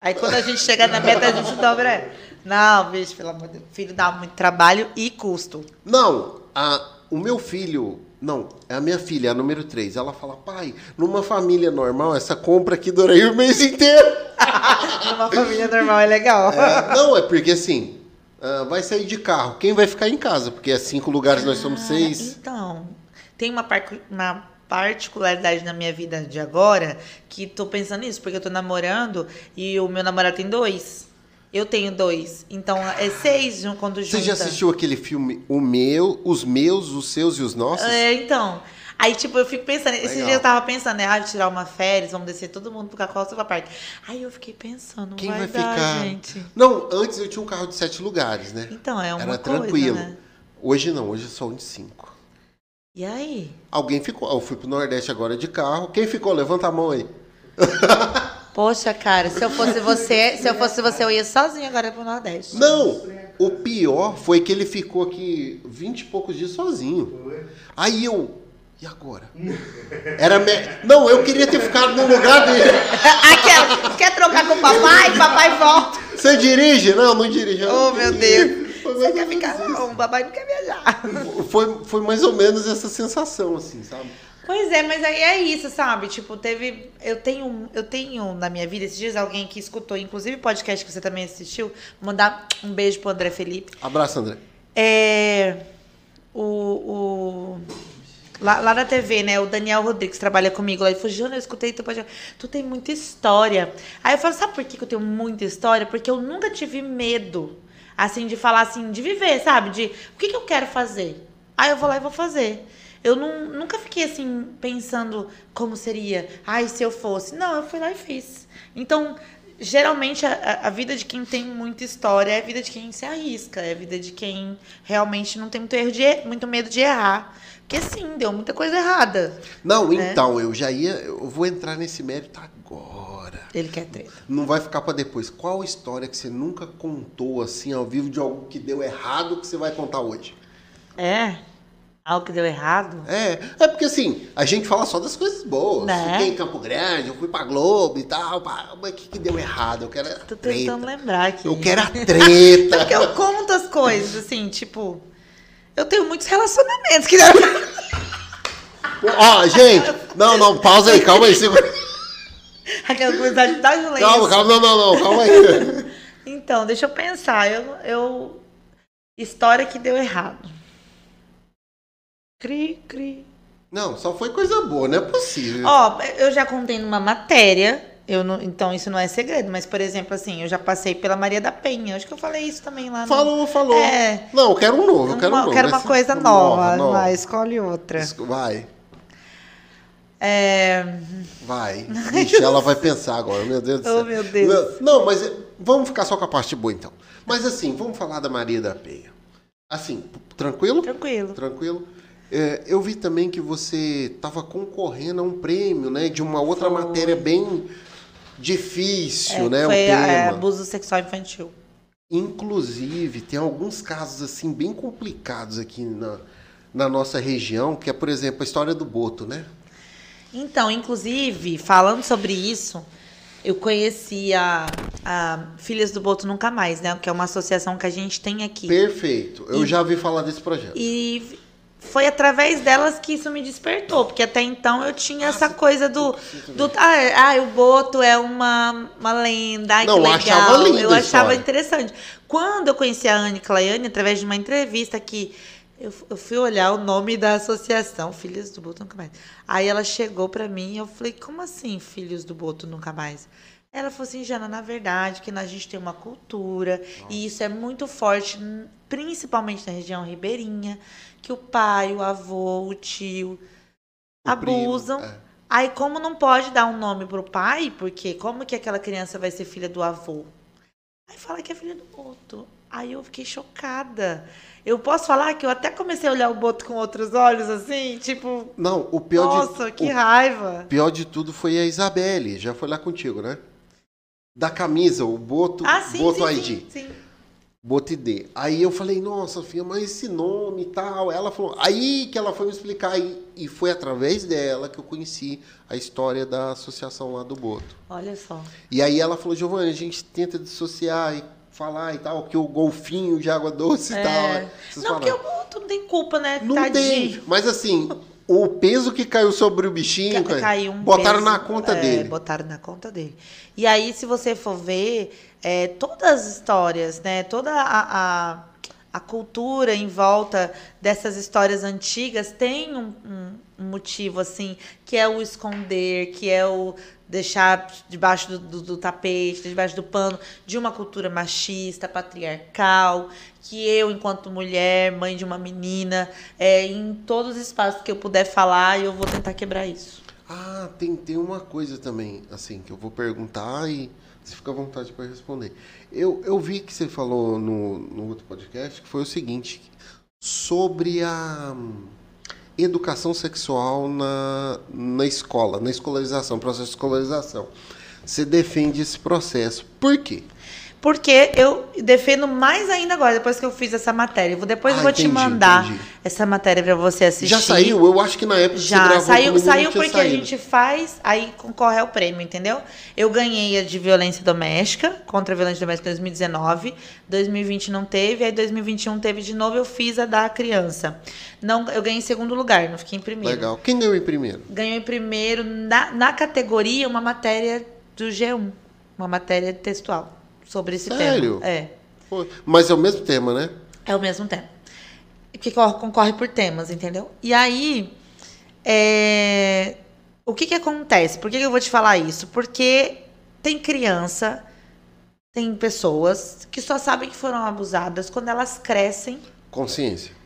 [0.00, 2.10] Aí quando a gente chegar na meta, a gente dobra ela.
[2.42, 3.64] Não, bicho, pelo amor de Deus.
[3.72, 5.62] Filho dá muito trabalho e custo.
[5.84, 8.00] Não, a, o meu filho.
[8.20, 9.96] Não, é a minha filha, a número 3.
[9.96, 14.28] Ela fala, pai, numa família normal, essa compra aqui duraria o mês inteiro.
[15.10, 16.52] Numa família normal é legal.
[16.52, 18.00] É, não, é porque assim,
[18.42, 19.56] ah, vai sair de carro.
[19.58, 20.50] Quem vai ficar em casa?
[20.50, 22.36] Porque é cinco lugares, nós somos seis.
[22.40, 22.88] Então,
[23.36, 28.36] tem uma, par- uma particularidade na minha vida de agora que tô pensando nisso, porque
[28.36, 31.07] eu tô namorando e o meu namorado tem dois.
[31.52, 32.44] Eu tenho dois.
[32.50, 34.18] Então, é seis quando junta.
[34.18, 37.86] Você já assistiu aquele filme O Meu, Os Meus, Os Seus e os Nossos?
[37.86, 38.62] É, então.
[38.98, 40.12] Aí, tipo, eu fico pensando, Legal.
[40.12, 41.06] dias eu tava pensando, né?
[41.06, 43.70] Ah, tirar uma férias, vamos descer todo mundo pro Cacau pra parte.
[44.08, 46.02] Aí eu fiquei pensando, Quem vai, vai dar, ficar?
[46.02, 46.44] gente.
[46.54, 48.66] Não, antes eu tinha um carro de sete lugares, né?
[48.72, 49.94] Então, é uma Era coisa, tranquilo.
[49.94, 50.16] né?
[50.60, 52.12] Hoje não, hoje é só um de cinco.
[52.92, 53.52] E aí?
[53.70, 54.28] Alguém ficou.
[54.28, 55.88] Eu fui pro Nordeste agora de carro.
[55.92, 56.32] Quem ficou?
[56.32, 57.06] Levanta a mão aí.
[58.58, 62.02] Poxa, cara, se eu fosse você, se eu fosse você, eu ia sozinha agora pro
[62.02, 62.56] Nordeste.
[62.56, 63.06] Não!
[63.38, 67.32] O pior foi que ele ficou aqui vinte e poucos dias sozinho.
[67.76, 68.42] Aí eu.
[68.82, 69.30] E agora?
[70.18, 70.50] Era me...
[70.82, 72.68] Não, eu queria ter ficado no lugar dele.
[73.32, 75.16] Aquela, quer trocar com o papai?
[75.16, 76.00] Papai volta.
[76.16, 76.96] Você dirige?
[76.96, 77.64] Não, não dirige.
[77.64, 78.12] Oh, não meu.
[78.12, 78.68] Deus.
[78.82, 79.56] Você quer ficar?
[79.68, 81.00] Não, o papai não quer viajar.
[81.48, 84.10] Foi, foi mais ou menos essa sensação, assim, sabe?
[84.48, 86.08] Pois é, mas aí é isso, sabe?
[86.08, 86.90] Tipo, teve.
[87.02, 90.90] Eu tenho, eu tenho na minha vida, esses dias, alguém que escutou, inclusive podcast que
[90.90, 91.70] você também assistiu,
[92.00, 93.72] mandar um beijo pro André Felipe.
[93.82, 94.38] Abraço, André.
[94.74, 95.66] É,
[96.32, 97.60] o, o-
[98.40, 99.38] lá, lá na TV, né?
[99.38, 100.88] O Daniel Rodrigues trabalha comigo lá.
[100.90, 102.10] Ele falou, Jana, eu escutei teu podcast.
[102.38, 103.70] Tu tem muita história.
[104.02, 105.84] Aí eu falo, sabe por que que eu tenho muita história?
[105.84, 107.58] Porque eu nunca tive medo,
[107.94, 109.68] assim, de falar assim, de viver, sabe?
[109.68, 111.22] De o que, que eu quero fazer.
[111.54, 112.64] Aí eu vou lá e vou fazer.
[113.02, 116.28] Eu não, nunca fiquei assim, pensando como seria.
[116.46, 117.34] Ai, se eu fosse.
[117.36, 118.46] Não, eu fui lá e fiz.
[118.74, 119.14] Então,
[119.58, 123.04] geralmente, a- a, vida de quem tem muita história é a vida de quem se
[123.06, 123.60] arrisca.
[123.60, 127.34] É a vida de quem realmente não tem muito, erro de, muito medo de errar.
[127.68, 129.38] Porque sim, deu muita coisa errada.
[129.62, 130.10] Não, É.
[130.12, 130.92] então, eu já ia.
[130.92, 133.40] Eu vou entrar nesse mérito agora.
[133.54, 134.10] Ele quer treta.
[134.28, 135.28] Não vai ficar pra depois.
[135.30, 139.46] Qual história que você nunca contou assim ao vivo de algo que deu errado que
[139.46, 140.34] você vai contar hoje?
[140.96, 141.36] É?
[142.08, 143.04] Algo que deu errado?
[143.06, 145.84] É, é porque assim, a gente fala só das coisas boas.
[145.84, 146.12] Né?
[146.12, 148.40] Fiquei em Campo Grande, eu fui pra Globo e tal.
[148.40, 149.82] pá, Mas o que, que deu errado?
[149.82, 151.46] Eu quero a Tô tentando lembrar aqui.
[151.46, 152.78] Eu quero a treta.
[152.78, 155.02] Porque eu conto as coisas, assim, tipo.
[155.76, 157.40] Eu tenho muitos relacionamentos que deram.
[159.18, 161.34] Ó, gente, não, não, pausa aí, calma aí.
[161.34, 161.62] Segura.
[162.88, 163.98] Aquela curiosidade da Juliana.
[163.98, 165.92] Calma, calma, não, não, não, calma aí.
[166.24, 167.52] Então, deixa eu pensar.
[167.52, 168.40] Eu, eu...
[169.18, 170.56] História que deu errado.
[172.38, 173.26] Cri, cri.
[173.70, 175.66] Não, só foi coisa boa, não é possível.
[175.66, 177.84] Ó, eu já contei numa matéria.
[178.06, 179.50] Eu não, então, isso não é segredo.
[179.50, 181.94] Mas, por exemplo, assim, eu já passei pela Maria da Penha.
[181.96, 183.06] Acho que eu falei isso também lá no...
[183.08, 183.76] Falou, falou.
[183.76, 184.28] É.
[184.32, 185.50] Não, eu quero um novo, eu quero um uma, novo.
[185.50, 186.90] eu quero uma coisa nova.
[186.92, 188.00] Vai, escolhe outra.
[188.20, 188.66] Vai,
[190.20, 190.84] É...
[191.42, 191.86] vai.
[192.22, 194.04] Ixi, ela vai pensar agora, meu Deus do Oh, céu.
[194.04, 194.80] meu Deus.
[194.80, 196.92] Não, mas é, vamos ficar só com a parte boa então.
[197.26, 199.12] Mas assim, vamos falar da Maria da Penha.
[199.68, 200.02] Assim,
[200.36, 200.80] tranquilo?
[200.80, 201.34] Tranquilo.
[201.34, 201.86] Tranquilo.
[202.30, 206.08] É, eu vi também que você estava concorrendo a um prêmio, né?
[206.08, 206.82] De uma outra Foi.
[206.82, 207.66] matéria bem
[208.38, 209.62] difícil, É, né?
[209.66, 210.06] o foi tema.
[210.06, 211.50] é, abuso sexual infantil.
[212.10, 216.18] Inclusive, tem alguns casos assim bem complicados aqui na,
[216.72, 219.44] na nossa região, que é, por exemplo, a história do Boto, né?
[220.32, 222.84] Então, inclusive, falando sobre isso,
[223.44, 224.66] eu conheci a,
[225.04, 226.98] a Filhas do Boto Nunca Mais, né?
[227.00, 228.66] Que é uma associação que a gente tem aqui.
[228.66, 229.44] Perfeito.
[229.48, 230.72] Eu E- já vi falar desse projeto.
[230.76, 231.38] E
[231.88, 236.14] foi através delas que isso me despertou, porque até então eu tinha essa coisa do.
[236.48, 240.18] do ah, ah, o Boto é uma, uma lenda, ai, Não, que eu legal.
[240.18, 241.92] achava linda eu achava interessante.
[242.26, 245.34] Quando eu conheci a Anne Claiane, através de uma entrevista que.
[245.80, 249.10] Eu, eu fui olhar o nome da associação, Filhos do Boto Nunca Mais.
[249.46, 253.28] Aí ela chegou pra mim e eu falei, como assim, Filhos do Boto Nunca Mais?
[253.70, 257.48] Ela falou assim, Jana, na verdade, que a gente tem uma cultura, e isso é
[257.48, 258.38] muito forte,
[258.88, 260.78] principalmente na região ribeirinha,
[261.22, 263.38] que o pai, o avô, o tio
[264.26, 265.00] O primo, abusam.
[265.00, 265.18] é.
[265.50, 269.30] Aí, como não pode dar um nome pro pai, porque como que aquela criança vai
[269.30, 270.24] ser filha do avô?
[271.10, 272.46] Aí fala que é filha do Boto.
[272.70, 274.28] Aí eu fiquei chocada.
[274.64, 277.96] Eu posso falar que eu até comecei a olhar o Boto com outros olhos, assim,
[277.98, 280.66] tipo, Não, o pior nossa, de que o raiva.
[280.68, 283.38] pior de tudo foi a Isabelle, já foi lá contigo, né?
[284.36, 286.44] Da camisa, o Boto, Ah, sim, Boto sim, ID.
[286.44, 286.88] sim, sim.
[287.68, 288.28] Boto ID.
[288.34, 291.12] Aí eu falei, nossa, filha, mas esse nome e tal.
[291.12, 292.98] Ela falou, aí que ela foi me explicar.
[292.98, 295.38] E, e foi através dela que eu conheci
[295.68, 297.76] a história da associação lá do Boto.
[297.90, 298.42] Olha só.
[298.70, 302.44] E aí ela falou, Giovanni, a gente tenta dissociar e falar e tal, que o
[302.48, 304.02] golfinho de água doce e É.
[304.02, 304.50] tal.
[304.70, 306.40] Vocês Não, porque o Boto não tem culpa, né?
[306.42, 306.72] Não Tadinho.
[306.72, 307.22] tem.
[307.26, 307.90] Mas assim,
[308.26, 311.80] o peso que caiu sobre o bichinho, Ca- caiu um botaram peso, na conta é,
[311.80, 312.08] dele.
[312.08, 313.14] Botaram na conta dele.
[313.56, 315.10] E aí, se você for ver,
[315.42, 317.22] é, todas as histórias, né?
[317.22, 318.44] Toda a, a,
[318.92, 325.20] a cultura em volta dessas histórias antigas tem um, um- motivo, assim, que é o
[325.20, 326.74] esconder, que é o
[327.08, 330.16] deixar debaixo do, do- do tapete, debaixo do pano,
[330.46, 333.08] de uma cultura machista, patriarcal,
[333.42, 336.08] que eu, enquanto mulher, mãe de uma menina,
[336.38, 340.02] é, em todos os espaços que eu puder falar, eu vou tentar quebrar isso.
[340.28, 343.90] Ah, tem, tem uma coisa também, assim, que eu vou perguntar e
[344.28, 345.52] você fica à vontade para responder.
[345.92, 349.62] Eu, eu vi que você falou no, no outro podcast que foi o seguinte,
[350.20, 351.86] sobre a hum,
[352.56, 357.48] educação sexual na, na escola, na escolarização, processo de escolarização.
[358.04, 359.64] Você defende esse processo.
[359.78, 360.22] Por quê?
[360.80, 364.34] Porque eu defendo mais ainda agora, depois que eu fiz essa matéria.
[364.34, 365.80] Eu vou- Depois eu Ah, vou te entendi, mandar entendi.
[366.04, 367.26] essa matéria para você assistir.
[367.26, 367.84] Já saiu?
[367.84, 370.14] Eu acho que na época que você Já, gravou saiu, saiu porque a saído.
[370.14, 372.60] gente faz, aí concorre ao prêmio, entendeu?
[372.96, 376.72] Eu ganhei a de violência doméstica, contra a violência doméstica em 2019,
[377.08, 380.96] 2020 não teve, aí 2021 teve de novo, eu fiz a da criança.
[381.42, 383.34] Não, eu ganhei em segundo lugar, não fiquei em primeiro.
[383.34, 383.58] Legal.
[383.64, 384.42] Quem deu em primeiro?
[384.48, 387.66] Ganhou em primeiro, na, na categoria, uma matéria
[387.96, 388.50] do G1,
[388.96, 390.14] uma matéria textual
[390.48, 391.40] sobre esse Sério?
[391.40, 391.46] tema.
[391.46, 391.68] É.
[392.44, 393.50] Mas é o mesmo tema, né?
[393.84, 394.48] É o mesmo tema.
[395.32, 397.10] que concorre por temas, entendeu?
[397.22, 397.94] E aí,
[398.64, 399.76] é,
[400.24, 401.18] o que que acontece?
[401.18, 402.28] Por que, que eu vou te falar isso?
[402.28, 403.02] Porque
[403.42, 404.42] tem criança,
[405.32, 409.20] tem pessoas que só sabem que foram abusadas quando elas crescem.
[409.50, 410.16] Consciência.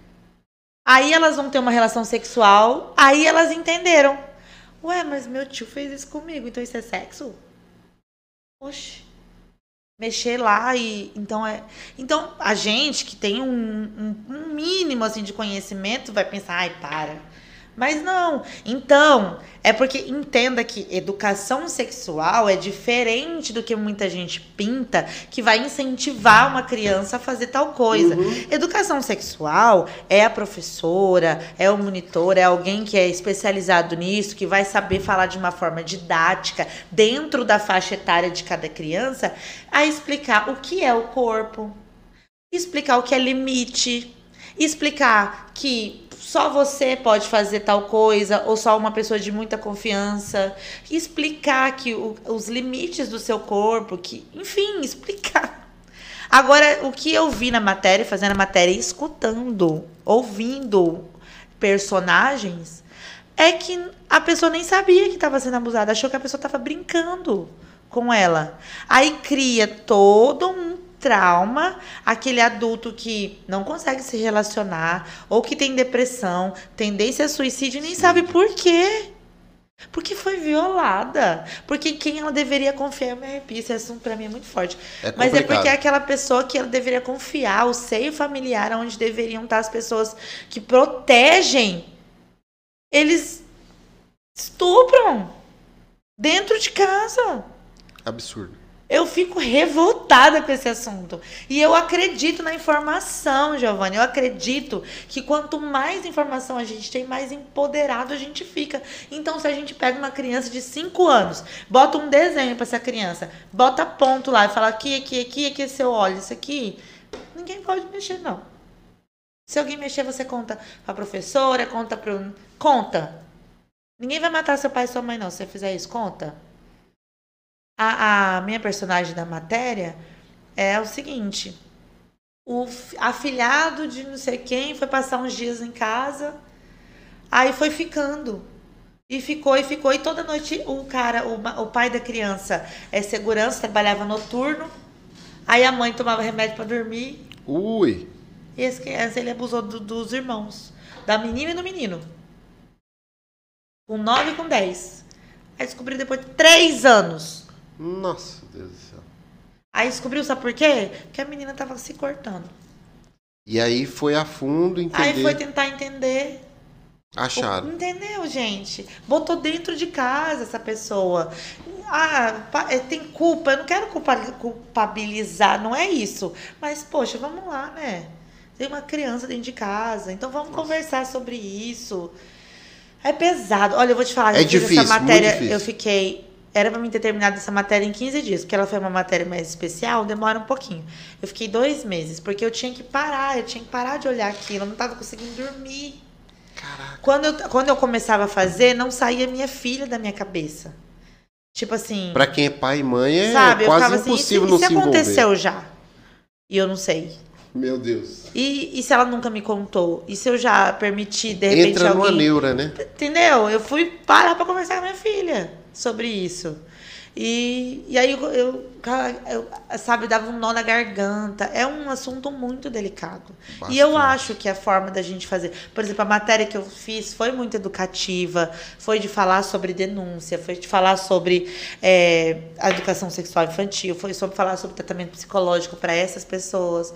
[0.86, 4.18] Aí elas vão ter uma relação sexual, aí elas entenderam.
[4.84, 7.34] Ué, mas meu tio fez isso comigo, então isso é sexo?
[8.60, 9.11] Oxe.
[10.02, 11.12] Mexer lá e.
[11.14, 11.62] Então é.
[11.96, 16.70] Então, a gente que tem um, um, um mínimo assim de conhecimento vai pensar, ai,
[16.80, 17.18] para
[17.76, 18.42] mas não.
[18.64, 25.40] Então, é porque entenda que educação sexual é diferente do que muita gente pinta, que
[25.40, 28.16] vai incentivar uma criança a fazer tal coisa.
[28.16, 28.46] Uhum.
[28.50, 34.46] Educação sexual é a professora, é o monitor, é alguém que é especializado nisso, que
[34.46, 39.34] vai saber falar de uma forma didática, dentro da faixa etária de cada criança,
[39.70, 41.74] a explicar o que é o corpo,
[42.52, 44.14] explicar o que é limite,
[44.58, 50.56] explicar que só você pode fazer tal coisa, ou só uma pessoa de muita confiança.
[50.90, 55.68] explicar que o, os limites do seu corpo, que, enfim, explicar.
[56.30, 61.04] Agora, o que eu vi na matéria, fazendo a matéria, escutando, ouvindo
[61.60, 62.82] personagens,
[63.36, 63.78] é que
[64.08, 67.46] a pessoa nem sabia que estava sendo abusada, achou que a pessoa estava brincando
[67.90, 68.58] com ela.
[68.88, 75.74] Aí cria todo um trauma, aquele adulto que não consegue se relacionar, ou que tem
[75.74, 79.10] depressão, tendência a suicídio e nem sabe por quê.
[79.90, 81.44] Porque foi violada.
[81.66, 84.78] Porque quem ela deveria confiar, eu me arrepio, esse assunto pra mim é muito forte.
[85.02, 88.96] É Mas é porque é aquela pessoa que ela deveria confiar, o seio familiar, onde
[88.96, 90.14] deveriam estar as pessoas
[90.48, 91.84] que protegem.
[92.92, 93.42] Eles
[94.36, 95.34] estupram
[96.16, 97.44] dentro de casa.
[98.04, 98.61] Absurdo.
[98.92, 101.18] Eu fico revoltada com esse assunto.
[101.48, 103.96] E eu acredito na informação, Giovanni.
[103.96, 108.82] Eu acredito que quanto mais informação a gente tem, mais empoderado a gente fica.
[109.10, 112.78] Então, se a gente pega uma criança de 5 anos, bota um desenho para essa
[112.78, 116.78] criança, bota ponto lá e fala aqui, aqui, aqui, aqui, seu olho, isso aqui,
[117.34, 118.42] ninguém pode mexer, não.
[119.48, 122.34] Se alguém mexer, você conta pra professora, conta pro.
[122.58, 123.24] Conta.
[123.98, 125.30] Ninguém vai matar seu pai e sua mãe, não.
[125.30, 126.51] Se você fizer isso, conta.
[127.82, 129.96] A, a minha personagem da matéria
[130.56, 131.58] é o seguinte:
[132.46, 132.66] o
[132.98, 136.34] afilhado de não sei quem foi passar uns dias em casa,
[137.30, 138.44] aí foi ficando.
[139.10, 139.92] E ficou, e ficou.
[139.92, 144.70] E toda noite o cara, o, o pai da criança é segurança, trabalhava noturno.
[145.46, 147.26] Aí a mãe tomava remédio para dormir.
[147.46, 148.08] Ui!
[148.56, 150.72] E esse criança, ele abusou do, dos irmãos.
[151.04, 152.00] Da menina e do menino.
[153.88, 155.04] Com 9 e com 10.
[155.58, 157.51] Aí descobriu depois de 3 anos.
[157.78, 159.00] Nossa, Deus do céu.
[159.74, 160.90] Aí descobriu, sabe por quê?
[161.04, 162.44] Porque a menina tava se cortando.
[163.46, 165.02] E aí foi a fundo entender.
[165.02, 166.40] Aí foi tentar entender.
[167.16, 167.68] Acharam.
[167.68, 168.86] Entendeu, gente?
[169.06, 171.32] Botou dentro de casa essa pessoa.
[171.88, 173.52] Ah, é, tem culpa.
[173.52, 173.88] Eu não quero
[174.38, 176.32] culpabilizar, não é isso.
[176.60, 178.08] Mas, poxa, vamos lá, né?
[178.56, 180.62] Tem uma criança dentro de casa, então vamos Nossa.
[180.62, 182.10] conversar sobre isso.
[183.02, 183.74] É pesado.
[183.74, 187.00] Olha, eu vou te falar, é difícil, essa matéria, eu fiquei era para mim ter
[187.00, 190.44] terminado essa matéria em 15 dias, porque ela foi uma matéria mais especial, demora um
[190.44, 190.84] pouquinho.
[191.20, 194.28] Eu fiquei dois meses, porque eu tinha que parar, eu tinha que parar de olhar
[194.28, 195.94] aquilo, eu não estava conseguindo dormir.
[196.54, 196.98] Caraca.
[197.00, 200.74] Quando eu, quando eu começava a fazer, não saía minha filha da minha cabeça.
[201.54, 202.10] Tipo assim.
[202.12, 204.76] Para quem é pai e mãe é sabe, quase assim, impossível assim, não se, se
[204.76, 205.64] aconteceu já?
[206.50, 207.16] E eu não sei.
[207.54, 208.26] Meu Deus.
[208.34, 210.04] E, e se ela nunca me contou?
[210.06, 212.10] E se eu já permiti, de repente, Entra alguém...
[212.10, 212.72] numa neura, né?
[212.78, 213.48] Entendeu?
[213.48, 216.56] Eu fui parar para conversar com a minha filha sobre isso.
[217.14, 218.70] E, e aí eu, eu,
[219.28, 221.44] eu, sabe, dava um nó na garganta.
[221.44, 223.34] É um assunto muito delicado.
[223.60, 223.74] Bastante.
[223.74, 225.52] E eu acho que a forma da gente fazer.
[225.74, 230.38] Por exemplo, a matéria que eu fiz foi muito educativa, foi de falar sobre denúncia,
[230.38, 235.76] foi de falar sobre é, a educação sexual infantil, foi sobre falar sobre tratamento psicológico
[235.76, 236.94] para essas pessoas.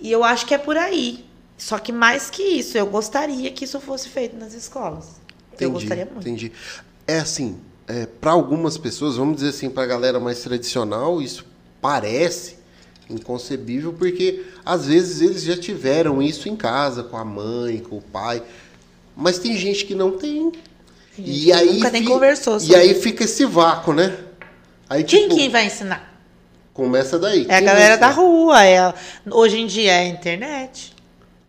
[0.00, 1.26] E eu acho que é por aí.
[1.58, 5.20] Só que mais que isso, eu gostaria que isso fosse feito nas escolas.
[5.52, 6.20] Entendi, eu gostaria muito.
[6.20, 6.52] Entendi.
[7.06, 7.60] É assim,
[7.92, 11.44] é, para algumas pessoas, vamos dizer assim, para a galera mais tradicional, isso
[11.78, 12.56] parece
[13.10, 18.00] inconcebível, porque às vezes eles já tiveram isso em casa, com a mãe, com o
[18.00, 18.42] pai.
[19.14, 20.52] Mas tem gente que não tem.
[21.18, 24.16] e aí nunca nem conversou sobre E aí fica esse vácuo, né?
[24.88, 26.18] Aí, Quem tipo, que vai ensinar?
[26.72, 27.44] Começa daí.
[27.46, 28.64] É a galera da rua.
[28.64, 28.94] É,
[29.30, 30.94] hoje em dia é a internet.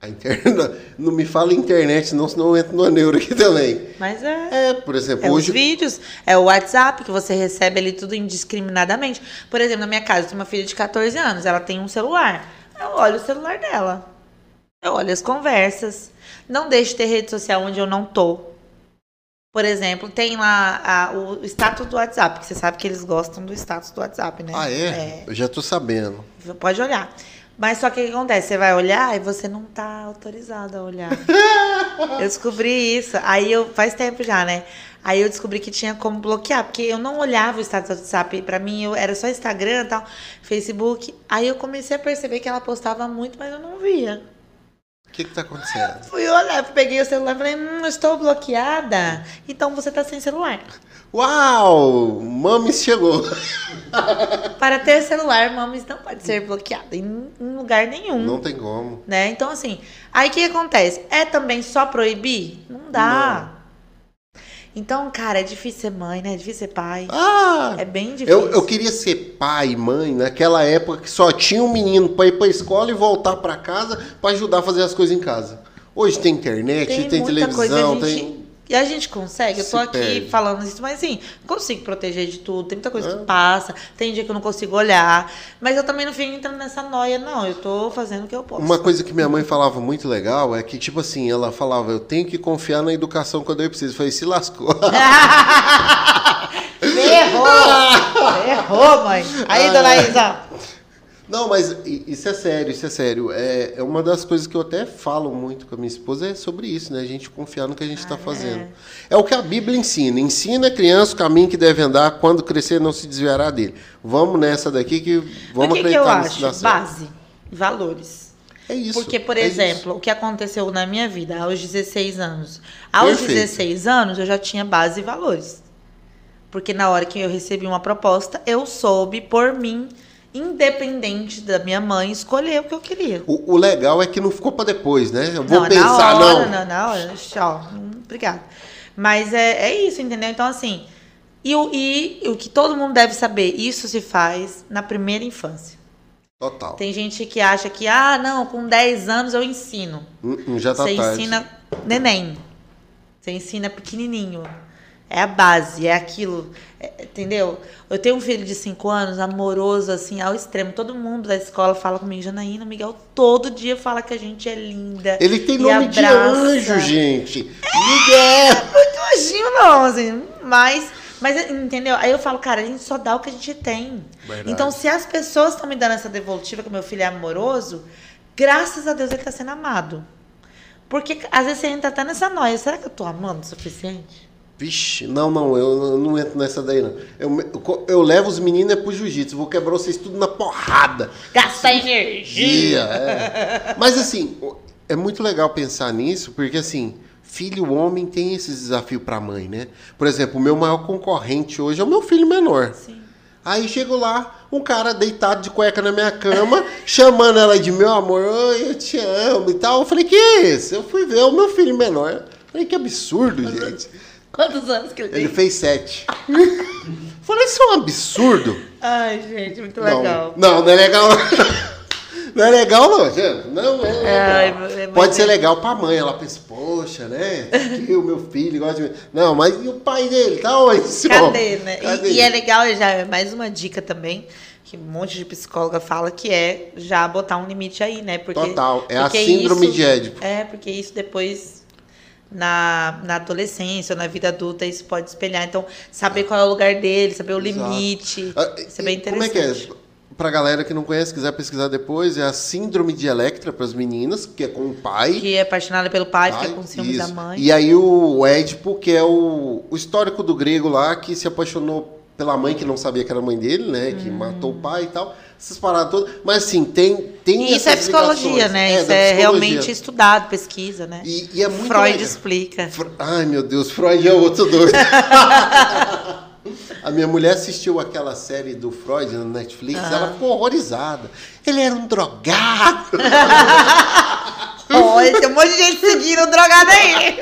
[0.03, 0.43] A internet,
[0.99, 3.87] não me fala internet, senão, senão eu entro no neuro aqui também.
[3.97, 4.69] Mas é.
[4.69, 5.47] É, por exemplo, é hoje.
[5.49, 9.21] Os vídeos, é o WhatsApp que você recebe ali tudo indiscriminadamente.
[9.49, 11.87] Por exemplo, na minha casa, eu tenho uma filha de 14 anos, ela tem um
[11.87, 12.45] celular.
[12.77, 14.05] Eu olho o celular dela.
[14.83, 16.11] Eu olho as conversas.
[16.49, 18.41] Não deixo de ter rede social onde eu não tô.
[19.53, 23.45] Por exemplo, tem lá a- o status do WhatsApp, que você sabe que eles gostam
[23.45, 24.51] do status do WhatsApp, né?
[24.53, 25.23] Ah, é?
[25.27, 26.25] Eu já tô sabendo.
[26.59, 27.15] Pode olhar.
[27.57, 28.47] Mas só que o que acontece?
[28.47, 31.11] Você vai olhar e você não tá autorizado a olhar.
[32.19, 33.17] eu descobri isso.
[33.23, 33.69] Aí eu.
[33.73, 34.63] Faz tempo já, né?
[35.03, 38.41] Aí eu descobri que tinha como bloquear, porque eu não olhava o status do WhatsApp.
[38.43, 40.05] Pra mim, eu, era só Instagram e tal,
[40.41, 41.13] Facebook.
[41.27, 44.23] Aí eu comecei a perceber que ela postava muito, mas eu não via.
[45.07, 46.05] O que que tá acontecendo?
[46.05, 49.23] Fui olhar, peguei o celular e falei, hum, estou bloqueada.
[49.47, 50.59] Então você tá sem celular.
[51.13, 52.19] Uau!
[52.21, 53.23] Mames chegou.
[54.59, 58.19] Para ter celular, mames não pode ser bloqueada em, em lugar nenhum.
[58.23, 59.03] Não tem como.
[59.07, 59.27] né?
[59.29, 59.79] Então, assim,
[60.11, 61.01] aí o que acontece?
[61.11, 62.59] É também só proibir?
[62.69, 63.51] Não dá.
[64.75, 66.33] Então, cara, é difícil ser mãe, né?
[66.33, 67.05] É difícil ser pai.
[67.11, 67.75] Ah!
[67.77, 68.33] É bem difícil.
[68.47, 72.25] Eu, eu queria ser pai e mãe naquela época que só tinha um menino pra
[72.25, 75.61] ir pra escola e voltar pra casa pra ajudar a fazer as coisas em casa.
[75.95, 78.42] Hoje tem internet, tem, coisa, televisão, a gente- tem.
[78.73, 80.29] E a gente consegue, eu tô aqui perde.
[80.31, 83.11] falando isso, mas assim, consigo proteger de tudo, tem muita coisa É.
[83.17, 86.57] que passa, tem dia que eu não consigo olhar, mas eu também não fico entrando
[86.57, 88.63] nessa noia, não, eu tô fazendo o que eu posso.
[88.63, 91.99] Uma coisa que minha mãe falava muito legal é que, tipo assim, ela falava, eu
[91.99, 93.93] tenho que confiar na educação quando eu preciso.
[93.93, 94.73] Eu falei, se lascou.
[96.81, 97.47] Errou!
[98.47, 99.25] Errou, mãe!
[99.47, 100.35] Aí, dona Isa!
[101.33, 103.31] Não, mas isso é sério, isso é sério.
[103.31, 106.35] É, é uma das coisas que eu até falo muito com a minha esposa é
[106.35, 106.99] sobre isso, né?
[106.99, 108.67] A gente confiar no que a gente está fazendo.
[109.09, 110.19] É o que a Bíblia ensina.
[110.19, 113.73] Ensina a criança o caminho que deve andar, quando crescer não se desviará dele.
[114.03, 115.23] Vamos nessa daqui que
[115.55, 116.61] vamos o que, que eu acreditar acho?
[116.61, 117.09] Base,
[117.51, 118.35] valores.
[118.69, 118.93] É isso.
[118.93, 122.61] Porque, por é exemplo, o que aconteceu na minha vida aos 16 anos?
[122.91, 123.33] Aos Perfeito.
[123.33, 125.63] 16 anos, eu já tinha base e valores.
[126.51, 129.89] Porque na hora que eu recebi uma proposta, eu soube, por mim,
[130.33, 133.23] independente da minha mãe, escolher o que eu queria.
[133.27, 135.31] O, o legal é que não ficou para depois, né?
[135.35, 136.59] Eu vou não, pensar, na hora, não.
[136.59, 136.65] não.
[136.65, 137.69] Na hora, tchau.
[137.73, 138.41] Hum, Obrigada.
[138.95, 140.29] Mas é, é isso, entendeu?
[140.29, 140.85] Então, assim,
[141.43, 145.77] e o, e o que todo mundo deve saber, isso se faz na primeira infância.
[146.39, 146.73] Total.
[146.73, 150.05] Tem gente que acha que, ah, não, com 10 anos eu ensino.
[150.23, 151.21] Hum, hum, já tá Você tarde.
[151.21, 151.47] ensina
[151.85, 152.37] neném.
[153.19, 154.43] Você ensina pequenininho.
[155.15, 156.51] É a base, é aquilo.
[156.79, 157.61] é- entendeu?
[157.87, 160.73] Eu tenho um filho de 5 anos, amoroso, assim, ao extremo.
[160.73, 164.55] Todo mundo da escola fala comigo, Janaína, Miguel, todo dia fala que a gente é
[164.55, 165.17] linda.
[165.21, 166.35] Ele tem nome de abraça.
[166.35, 167.43] anjo, gente.
[167.43, 168.55] Miguel!
[168.73, 170.23] Muito anjinho, não, assim.
[170.41, 170.89] Mas,
[171.21, 171.95] mas, entendeu?
[171.97, 174.03] Aí eu falo, cara, a gente só dá o que a gente tem.
[174.25, 174.51] Verdade.
[174.51, 177.83] Então, se as pessoas estão me dando essa devolutiva que meu filho é amoroso,
[178.35, 180.03] graças a Deus ele tá sendo amado.
[180.89, 182.57] Porque às vezes você entra até nessa noia.
[182.57, 184.32] Será que eu tô amando o suficiente?
[184.57, 186.93] Vixe, não, não, eu não entro nessa daí, não.
[187.19, 191.09] Eu, eu, eu levo os meninos é pro jiu-jitsu, vou quebrar vocês tudo na porrada.
[191.33, 192.81] Gasta energia!
[192.81, 193.75] É.
[193.77, 194.37] Mas assim,
[194.87, 199.67] é muito legal pensar nisso, porque assim, filho homem tem esse desafio pra mãe, né?
[199.97, 202.73] Por exemplo, o meu maior concorrente hoje é o meu filho menor.
[202.75, 203.01] Sim.
[203.45, 207.91] Aí chego lá, um cara deitado de cueca na minha cama, chamando ela de meu
[207.91, 209.81] amor, oi, eu te amo e tal.
[209.81, 210.75] Eu falei, que é isso?
[210.75, 212.23] Eu fui ver o meu filho menor.
[212.51, 213.89] Falei, que absurdo, gente.
[214.33, 215.23] Quantos anos que ele tem?
[215.25, 216.05] Ele fez sete.
[217.21, 218.57] Falei, isso é um absurdo.
[218.81, 220.33] Ai, gente, muito Não, legal.
[220.35, 221.09] Não, não é legal.
[222.35, 223.47] Não é legal, não, gente.
[223.49, 224.59] Não é legal.
[224.59, 225.95] Mas- Pode ser legal pra mãe.
[225.97, 227.47] Ela pensa, poxa, né?
[227.53, 228.95] Aqui o meu filho gosta de mim.
[229.13, 230.37] Não, mas e o pai dele?
[230.41, 230.81] Tá onde?
[231.07, 231.77] Cadê, né?
[231.79, 232.09] E- Cadê?
[232.11, 234.27] E, é legal, já é mais uma dica também,
[234.65, 238.17] que um monte de psicóloga fala, que é já botar um limite aí, né?
[238.17, 240.25] Porque, Total, é a porque síndrome isso- de Édipo.
[240.25, 241.62] É, porque isso depois,
[242.33, 245.43] na, na adolescência, na vida adulta, isso pode espelhar.
[245.43, 247.69] Então, saber qual é o lugar dele, saber o Exato.
[247.69, 249.67] limite, Ah, isso é bem e Como é interessante.
[249.67, 249.83] que é?
[250.17, 254.27] Pra galera que não conhece, quiser pesquisar depois, é a síndrome de Electra pras meninas,
[254.27, 255.13] que é com o pai.
[255.13, 257.39] Que é apaixonada pelo pai, Pai, fica com ciúmes da mãe.
[257.39, 261.99] E aí o Édipo, que é o, o histórico do grego lá, que se apaixonou
[262.15, 263.91] pela mãe que não sabia que era a mãe dele, né?
[263.93, 265.15] Que matou o pai e tal.
[265.39, 266.13] Essas paradas todas.
[266.23, 267.13] Mas assim, tem.
[267.23, 268.75] tem E isso é psicologia, né?
[268.75, 271.01] da isso é realmente estudado, pesquisa, né?
[271.05, 272.05] E, e é muito Freud legal.
[272.05, 272.69] explica.
[272.99, 274.71] Ai, meu Deus, Freud é outro doido.
[276.83, 279.95] A minha mulher assistiu aquela série do Freud na Netflix, Ah.
[279.95, 281.09] ela ficou horrorizada.
[281.45, 282.97] Ele era um drogado.
[284.69, 287.17] Olha, tem um monte de gente seguindo drogada aí.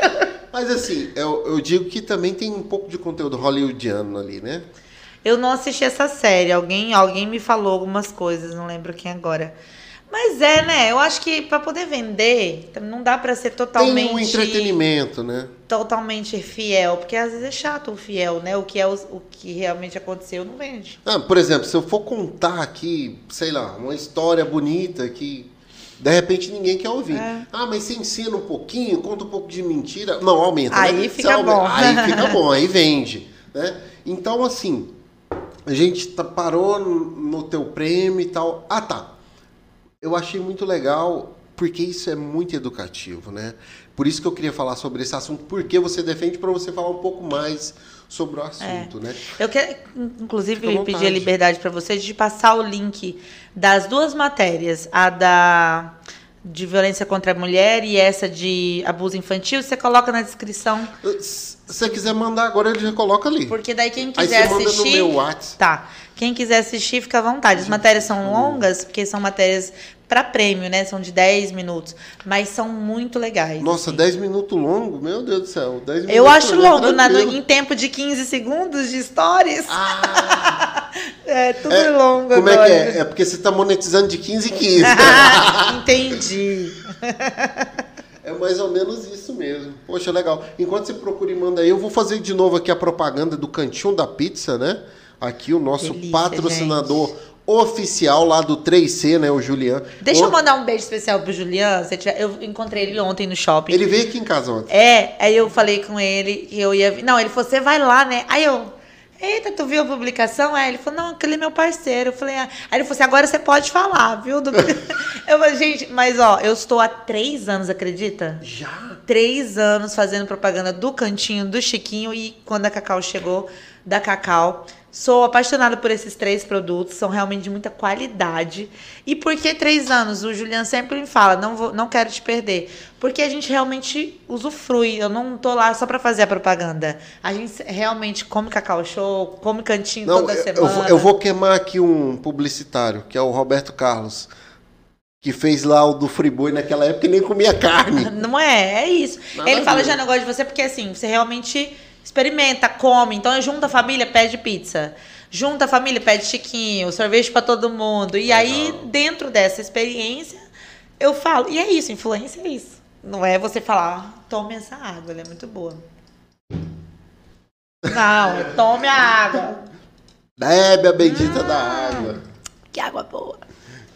[0.51, 4.61] Mas assim, eu, eu digo que também tem um pouco de conteúdo hollywoodiano ali, né?
[5.23, 6.51] Eu não assisti essa série.
[6.51, 9.53] Alguém, alguém me falou algumas coisas, não lembro quem agora.
[10.11, 10.91] Mas é, né?
[10.91, 15.47] Eu acho que pra poder vender, não dá pra ser totalmente Tem um entretenimento, né?
[15.69, 18.57] totalmente fiel, porque às vezes é chato o fiel, né?
[18.57, 20.99] O que é o, o que realmente aconteceu não vende.
[21.05, 25.49] Ah, por exemplo, se eu for contar aqui, sei lá, uma história bonita que
[25.97, 27.15] De repente ninguém quer ouvir.
[27.15, 27.47] É.
[27.53, 30.19] Ah, mas você ensina um pouquinho, conta um pouco de mentira.
[30.19, 30.77] Não, aumenta.
[30.77, 31.07] Aí né?
[31.07, 31.67] fica aumenta- bom.
[31.67, 33.29] Aí fica bom, aí vende.
[33.53, 33.81] Né?
[34.05, 34.89] Então, assim,
[35.71, 38.65] a gente tá- parou no teu prêmio e tal.
[38.69, 39.11] Ah, tá.
[40.01, 43.53] Eu achei muito legal, porque isso é muito educativo, né?
[43.95, 46.89] Por isso que eu queria falar sobre esse assunto, porque você defende para você falar
[46.89, 47.73] um pouco mais
[48.09, 49.15] sobre o assunto, né?
[49.39, 49.75] Eu quero,
[50.19, 53.21] inclusive, pedir a liberdade para vocês de passar o link
[53.55, 55.93] das duas matérias, a da
[56.43, 60.87] de violência contra a mulher e essa de abuso infantil, você coloca na descrição,
[61.71, 63.45] Se você quiser mandar agora, ele já coloca ali.
[63.45, 65.57] porque daí quem Aí quiser você manda no assistir, meu WhatsApp.
[65.57, 65.89] tá.
[66.15, 67.61] Quem quiser assistir, fica à vontade.
[67.61, 69.73] As matérias são longas, porque são matérias
[70.07, 70.83] para prêmio, né?
[70.85, 71.95] São de 10 minutos,
[72.25, 73.61] mas são muito legais.
[73.63, 73.97] Nossa, assim.
[73.97, 75.01] 10 minutos longo?
[75.01, 75.81] Meu Deus do céu.
[75.83, 79.65] 10 minutos Eu acho é longo, na- em tempo de 15 segundos de stories.
[79.69, 80.89] Ah,
[81.25, 82.67] É tudo é, longo como agora.
[82.69, 83.01] é que é?
[83.01, 84.83] É porque você tá monetizando de 15 em 15.
[85.81, 86.71] Entendi.
[88.31, 89.73] é mais ou menos isso mesmo.
[89.87, 90.43] Poxa, legal.
[90.57, 93.47] Enquanto você procura e manda aí, eu vou fazer de novo aqui a propaganda do
[93.47, 94.79] Cantinho da Pizza, né?
[95.19, 97.11] Aqui o nosso Delícia, patrocinador
[97.45, 99.29] oficial lá do 3C, né?
[99.31, 99.81] O Julian.
[100.01, 101.83] Deixa eu Ont- mandar um beijo especial pro Julian.
[101.83, 103.73] Se tiver- eu encontrei ele ontem no shopping.
[103.73, 104.73] Ele veio aqui em casa ontem.
[104.75, 106.91] É, aí eu falei com ele que eu ia.
[106.91, 108.25] vir- Não, ele falou, você vai lá, né?
[108.27, 108.65] Aí eu.
[109.21, 110.55] Eita, tu viu a publicação?
[110.55, 112.09] Aí ele falou, não, aquele é meu parceiro.
[112.09, 112.49] Eu falei, ah.
[112.71, 114.41] Aí ele falou assim, agora você pode falar, viu?
[114.41, 114.51] Do-
[115.27, 118.39] eu falei, gente, mas ó, eu estou há três anos, acredita?
[118.41, 118.91] Já?
[119.05, 123.49] três anos fazendo propaganda do cantinho do Chiquinho e quando a Cacau chegou,
[123.85, 124.65] da Cacau.
[124.91, 128.69] Sou apaixonada por esses três produtos, são realmente de muita qualidade.
[129.07, 130.21] E por que três anos?
[130.25, 132.69] O Julian sempre me fala, não, vou, não quero te perder.
[132.99, 134.97] Porque a gente realmente usufrui.
[134.97, 136.99] Eu não tô lá só pra fazer a propaganda.
[137.23, 140.59] A gente realmente come Cacau Show, come cantinho Não, toda eu, semana.
[140.59, 144.27] eu vou, eu vou queimar aqui um publicitário, que é o Roberto Carlos.
[145.23, 148.09] Que fez lá o do Friboi naquela época e nem comia carne.
[148.11, 149.19] Não é, é isso.
[149.35, 153.15] Nada Ele fala, já não gosto de você porque assim, você realmente experimenta, come.
[153.15, 154.95] Então, junta a família, pede pizza.
[155.29, 158.17] Junta a família, pede chiquinho, sorvete pra todo mundo.
[158.17, 160.39] E aí, dentro dessa experiência,
[160.99, 161.49] eu falo.
[161.49, 162.81] E é isso, influência é isso.
[163.03, 165.75] Não é você falar, "Ah, tome essa água, ela é muito boa.
[167.83, 169.63] Não, tome a água.
[170.37, 172.21] Bebe a bendita da água.
[172.71, 173.39] Que água boa.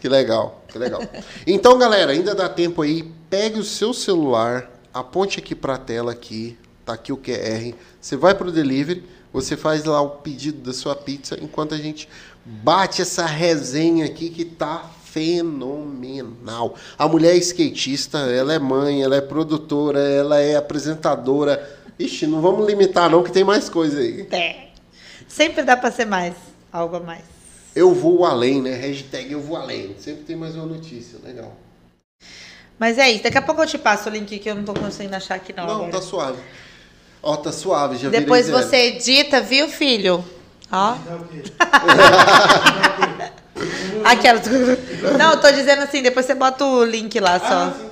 [0.00, 1.00] Que legal, que legal.
[1.46, 3.02] Então, galera, ainda dá tempo aí.
[3.28, 6.56] Pegue o seu celular, aponte aqui pra tela aqui,
[6.86, 7.74] tá aqui o QR.
[8.00, 12.08] Você vai pro delivery, você faz lá o pedido da sua pizza, enquanto a gente
[12.44, 16.76] bate essa resenha aqui que tá fenomenal.
[16.96, 21.76] A mulher é skatista, ela é mãe, ela é produtora, ela é apresentadora.
[21.98, 24.28] Ixi, não vamos limitar não, que tem mais coisa aí.
[24.30, 24.68] É.
[25.26, 26.34] Sempre dá pra ser mais.
[26.72, 27.24] Algo a mais.
[27.74, 28.74] Eu vou além, né?
[28.74, 29.96] Hashtag eu vou além.
[29.98, 31.56] Sempre tem mais uma notícia, legal.
[32.78, 33.22] Mas é isso.
[33.22, 35.52] Daqui a pouco eu te passo o link que eu não tô conseguindo achar aqui
[35.52, 35.66] não.
[35.66, 35.92] Não, agora.
[35.92, 36.38] tá suave.
[37.28, 38.70] Ó, tá suave, já Depois virei zero.
[38.70, 40.24] você edita, viu, filho?
[40.70, 40.94] Ó.
[44.04, 44.40] Aquela.
[45.18, 47.70] Não, eu tô dizendo assim, depois você bota o link lá Ah, só.
[47.80, 47.86] sim.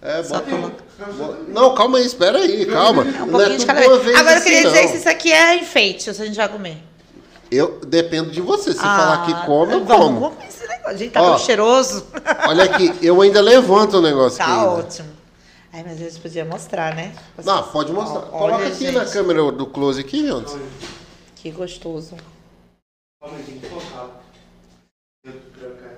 [0.00, 0.84] É, Só bota- coloca.
[1.48, 3.02] Não, calma aí, espera aí, calma.
[3.02, 4.02] Um não pouquinho é de cada vez.
[4.04, 4.88] vez Agora eu assim, queria dizer não.
[4.90, 6.78] se isso aqui é enfeite, ou se a gente vai comer.
[7.50, 8.72] Eu dependo de você.
[8.72, 10.30] Se Ah, falar que come, eu vamos como.
[10.30, 10.98] comer esse negócio.
[10.98, 11.30] Gente, tá Ó.
[11.30, 12.06] tão cheiroso.
[12.46, 14.50] Olha aqui, eu ainda levanto o negócio aqui.
[14.50, 14.70] Tá ainda.
[14.70, 15.08] ótimo.
[15.78, 17.14] Ai, mas a gente podia mostrar, né?
[17.44, 18.18] Não, pode mostrar.
[18.18, 20.28] Ó, Coloca olha, aqui na gente, câmera do close aqui.
[20.28, 20.44] Olha,
[21.36, 22.16] Que gostoso.
[23.20, 23.60] que.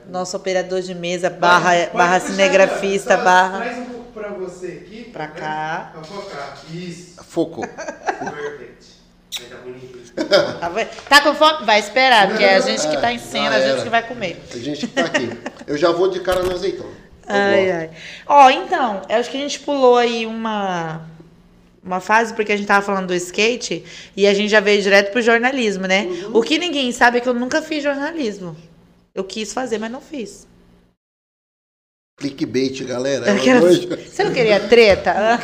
[0.06, 3.58] Nosso operador de mesa, barra, Pode- pode barra cinegrafista, só barra.
[3.60, 5.04] Traz um pouco pra você aqui.
[5.04, 5.32] Pra né?
[5.34, 5.90] cá.
[5.94, 6.58] Pra focar.
[6.70, 7.24] Isso.
[7.24, 7.64] Focou.
[10.28, 10.70] Tá?
[11.08, 11.64] Tá com fome?
[11.64, 13.82] Vai esperar, porque é a gente que tá em cena, a gente era.
[13.82, 14.42] que vai comer.
[14.52, 15.30] A gente tá aqui.
[15.66, 16.99] Eu já vou de cara no azeitona.
[17.32, 17.90] Ai, ai.
[18.26, 21.02] Ó, então, acho que a gente pulou aí uma,
[21.82, 23.84] uma fase, porque a gente tava falando do skate
[24.16, 26.02] e a gente já veio direto pro jornalismo, né?
[26.04, 26.30] Uhum.
[26.36, 28.56] O que ninguém sabe é que eu nunca fiz jornalismo.
[29.14, 30.46] Eu quis fazer, mas não fiz.
[32.18, 33.32] Clickbait, galera.
[33.32, 35.14] Aquelas- Hoje- Você não queria treta?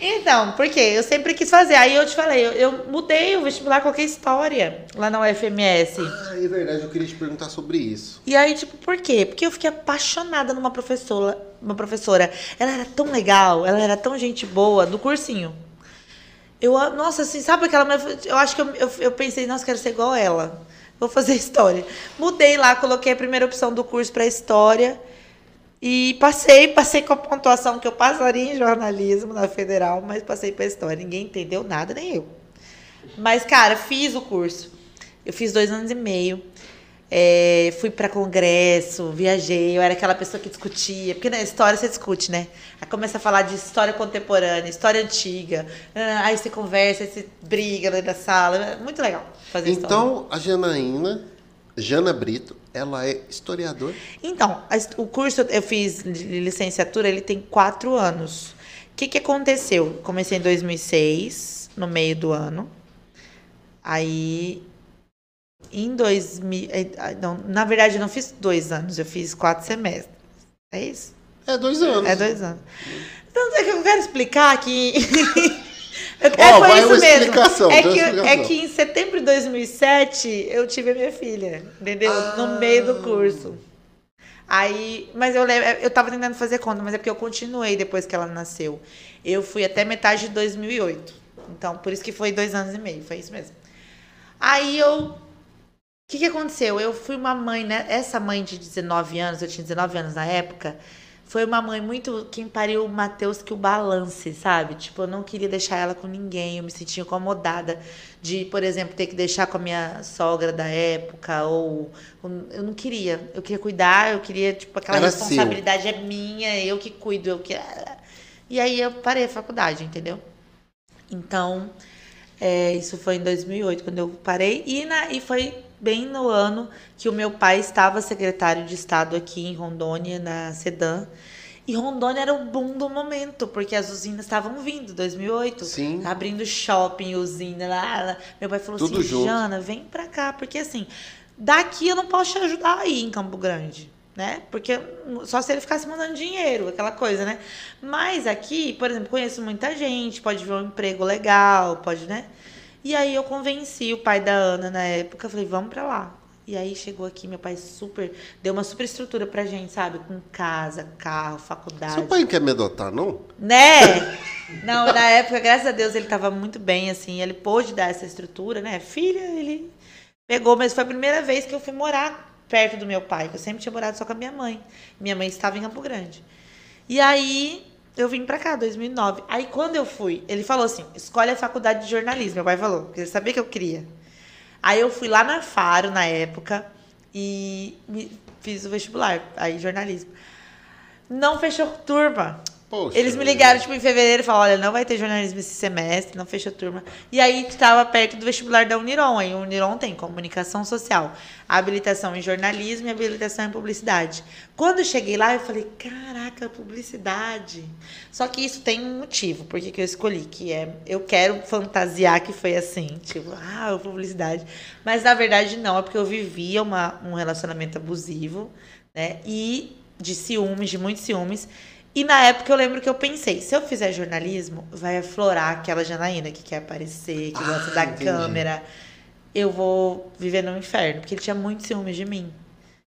[0.00, 0.92] então, por quê?
[0.94, 1.74] Eu sempre quis fazer.
[1.74, 6.00] Aí eu te falei, eu, eu mudei o vestibular, coloquei história lá na UFMS.
[6.00, 8.22] Ah, é verdade, eu queria te perguntar sobre isso.
[8.26, 9.24] E aí, tipo, por quê?
[9.26, 12.32] Porque eu fiquei apaixonada numa professora, uma professora.
[12.58, 15.54] Ela era tão legal, ela era tão gente boa, do cursinho.
[16.60, 17.86] Eu, nossa, assim, sabe aquela.
[18.24, 20.62] Eu acho que eu, eu, eu pensei, nossa, quero ser igual ela.
[20.98, 21.84] Vou fazer história.
[22.18, 24.98] Mudei lá, coloquei a primeira opção do curso para história.
[25.88, 30.50] E passei, passei com a pontuação que eu passaria em jornalismo na federal, mas passei
[30.50, 30.96] para história.
[30.96, 32.26] Ninguém entendeu nada, nem eu.
[33.16, 34.72] Mas, cara, fiz o curso.
[35.24, 36.42] Eu fiz dois anos e meio.
[37.08, 41.88] É, fui para congresso, viajei, eu era aquela pessoa que discutia, porque na história você
[41.88, 42.48] discute, né?
[42.80, 47.28] Aí começa a falar de história contemporânea, história antiga, ah, aí você conversa, aí você
[47.42, 49.94] briga dentro da sala, muito legal fazer história.
[49.94, 51.26] Então, a Janaína,
[51.76, 53.94] Jana Brito, ela é historiadora.
[54.22, 54.62] Então,
[54.96, 58.50] o curso eu fiz de licenciatura, ele tem quatro anos.
[58.92, 60.00] O que, que aconteceu?
[60.02, 62.70] Comecei em 2006, no meio do ano.
[63.82, 64.62] Aí,
[65.72, 66.68] em 2000...
[66.70, 70.16] eh, ah, Não, na verdade, eu não fiz dois anos, eu fiz quatro semestres.
[70.72, 71.14] É isso?
[71.46, 72.08] É dois anos.
[72.08, 72.60] É dois anos.
[73.30, 74.94] Então, é eu quero explicar que...
[76.20, 77.32] Ó, é, foi vai isso mesmo.
[77.70, 82.12] é, que, é que em setembro de 2007 eu tive a minha filha, entendeu?
[82.12, 82.34] Ah.
[82.36, 83.56] No meio do curso.
[84.48, 88.06] Aí, mas eu lembro, eu tava tentando fazer conta, mas é porque eu continuei depois
[88.06, 88.80] que ela nasceu.
[89.24, 91.12] Eu fui até metade de 2008.
[91.50, 93.54] Então, por isso que foi dois anos e meio, foi isso mesmo.
[94.38, 95.10] Aí eu.
[95.10, 96.78] O que, que aconteceu?
[96.78, 97.84] Eu fui uma mãe, né?
[97.88, 100.76] Essa mãe de 19 anos, eu tinha 19 anos na época,
[101.26, 102.26] foi uma mãe muito.
[102.30, 104.76] Quem pariu o Matheus que o balance, sabe?
[104.76, 107.80] Tipo, eu não queria deixar ela com ninguém, eu me sentia incomodada
[108.22, 111.90] de, por exemplo, ter que deixar com a minha sogra da época, ou.
[112.50, 113.30] Eu não queria.
[113.34, 117.38] Eu queria cuidar, eu queria, tipo, aquela Era responsabilidade é minha, eu que cuido, eu
[117.40, 117.58] que.
[118.48, 120.20] E aí eu parei a faculdade, entendeu?
[121.10, 121.70] Então,
[122.40, 124.62] é, isso foi em 2008, quando eu parei.
[124.64, 126.68] E, na, e foi bem no ano
[126.98, 131.06] que o meu pai estava secretário de Estado aqui em Rondônia, na Sedan.
[131.64, 135.64] E Rondônia era o boom do momento, porque as usinas estavam vindo, 2008.
[135.64, 136.04] Sim.
[136.04, 138.02] Abrindo shopping, usina lá.
[138.02, 138.16] lá.
[138.40, 139.26] Meu pai falou Tudo assim, junto.
[139.26, 140.32] Jana, vem pra cá.
[140.32, 140.88] Porque assim,
[141.38, 143.88] daqui eu não posso te ajudar aí em Campo Grande.
[144.16, 144.42] Né?
[144.50, 144.80] Porque
[145.24, 147.38] só se ele ficasse mandando dinheiro, aquela coisa, né?
[147.80, 152.24] Mas aqui, por exemplo, conheço muita gente, pode ver um emprego legal, pode, né?
[152.86, 156.14] E aí eu convenci o pai da Ana na época, falei, vamos pra lá.
[156.46, 159.98] E aí chegou aqui, meu pai super, deu uma super estrutura pra gente, sabe?
[159.98, 161.94] Com casa, carro, faculdade.
[161.94, 163.22] Seu pai não quer me adotar, não?
[163.36, 164.16] Né?
[164.62, 168.06] Não, na época, graças a Deus, ele tava muito bem, assim, ele pôde dar essa
[168.06, 168.78] estrutura, né?
[168.78, 169.68] Filha, ele
[170.28, 173.34] pegou, mas foi a primeira vez que eu fui morar perto do meu pai, que
[173.34, 174.62] eu sempre tinha morado só com a minha mãe.
[175.00, 176.22] Minha mãe estava em Campo Grande.
[176.88, 177.66] E aí
[177.96, 179.24] eu vim pra cá, 2009.
[179.28, 182.36] Aí quando eu fui, ele falou assim: escolhe a faculdade de jornalismo.
[182.36, 183.86] Meu pai falou, porque ele sabia que eu queria.
[184.62, 186.66] Aí eu fui lá na Faro, na época,
[187.14, 187.78] e
[188.40, 190.10] fiz o vestibular, aí jornalismo.
[191.08, 192.42] Não fechou turma.
[192.68, 192.98] Poxa.
[192.98, 196.18] Eles me ligaram, tipo, em fevereiro e falaram, olha, não vai ter jornalismo esse semestre,
[196.18, 196.82] não fechou turma.
[197.12, 199.18] E aí estava perto do vestibular da Uniron.
[199.18, 201.14] Aí o Uniron tem comunicação social,
[201.48, 204.24] habilitação em jornalismo e habilitação em publicidade.
[204.56, 207.64] Quando eu cheguei lá, eu falei, caraca, publicidade.
[208.10, 212.20] Só que isso tem um motivo, porque que eu escolhi, que é, eu quero fantasiar
[212.20, 214.44] que foi assim, tipo, ah, publicidade.
[214.84, 218.50] Mas na verdade não, é porque eu vivia uma, um relacionamento abusivo,
[218.92, 219.20] né?
[219.24, 221.48] E de ciúmes, de muitos ciúmes.
[221.96, 225.82] E na época eu lembro que eu pensei, se eu fizer jornalismo, vai aflorar aquela
[225.82, 228.04] Janaína que quer aparecer, que gosta Ah, da entendi.
[228.04, 228.62] câmera.
[229.34, 232.30] Eu vou viver no inferno, porque ele tinha muito ciúmes de mim.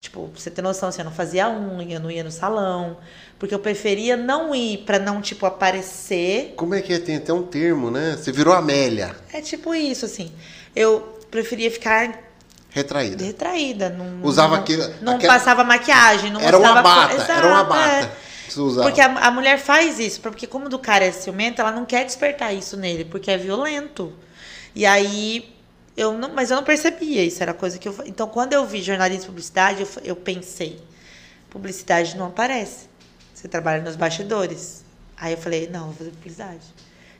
[0.01, 2.97] Tipo, pra você ter noção, assim, eu não fazia unha, não ia no salão,
[3.37, 6.53] porque eu preferia não ir pra não, tipo, aparecer.
[6.57, 6.97] Como é que é?
[6.99, 8.15] Tem até um termo, né?
[8.17, 9.15] Você virou Amélia.
[9.31, 10.31] É tipo isso, assim.
[10.75, 12.23] Eu preferia ficar
[12.71, 13.23] Retraída.
[13.23, 13.89] retraída.
[13.89, 17.61] Não, Usava não, aquele- Não aquela- passava maquiagem, não Era uma bata, co- era uma
[17.61, 18.24] Exato, é.
[18.83, 22.05] Porque a, a mulher faz isso, porque como do cara é ciumento, ela não quer
[22.05, 24.13] despertar isso nele, porque é violento.
[24.73, 25.55] E aí,
[25.95, 27.95] eu não, mas eu não percebia isso, era coisa que eu.
[28.05, 30.81] Então, quando eu vi jornalismo e publicidade, eu, eu pensei,
[31.49, 32.87] publicidade não aparece.
[33.33, 34.83] Você trabalha nos bastidores.
[35.17, 36.65] Aí eu falei, não, vou fazer publicidade.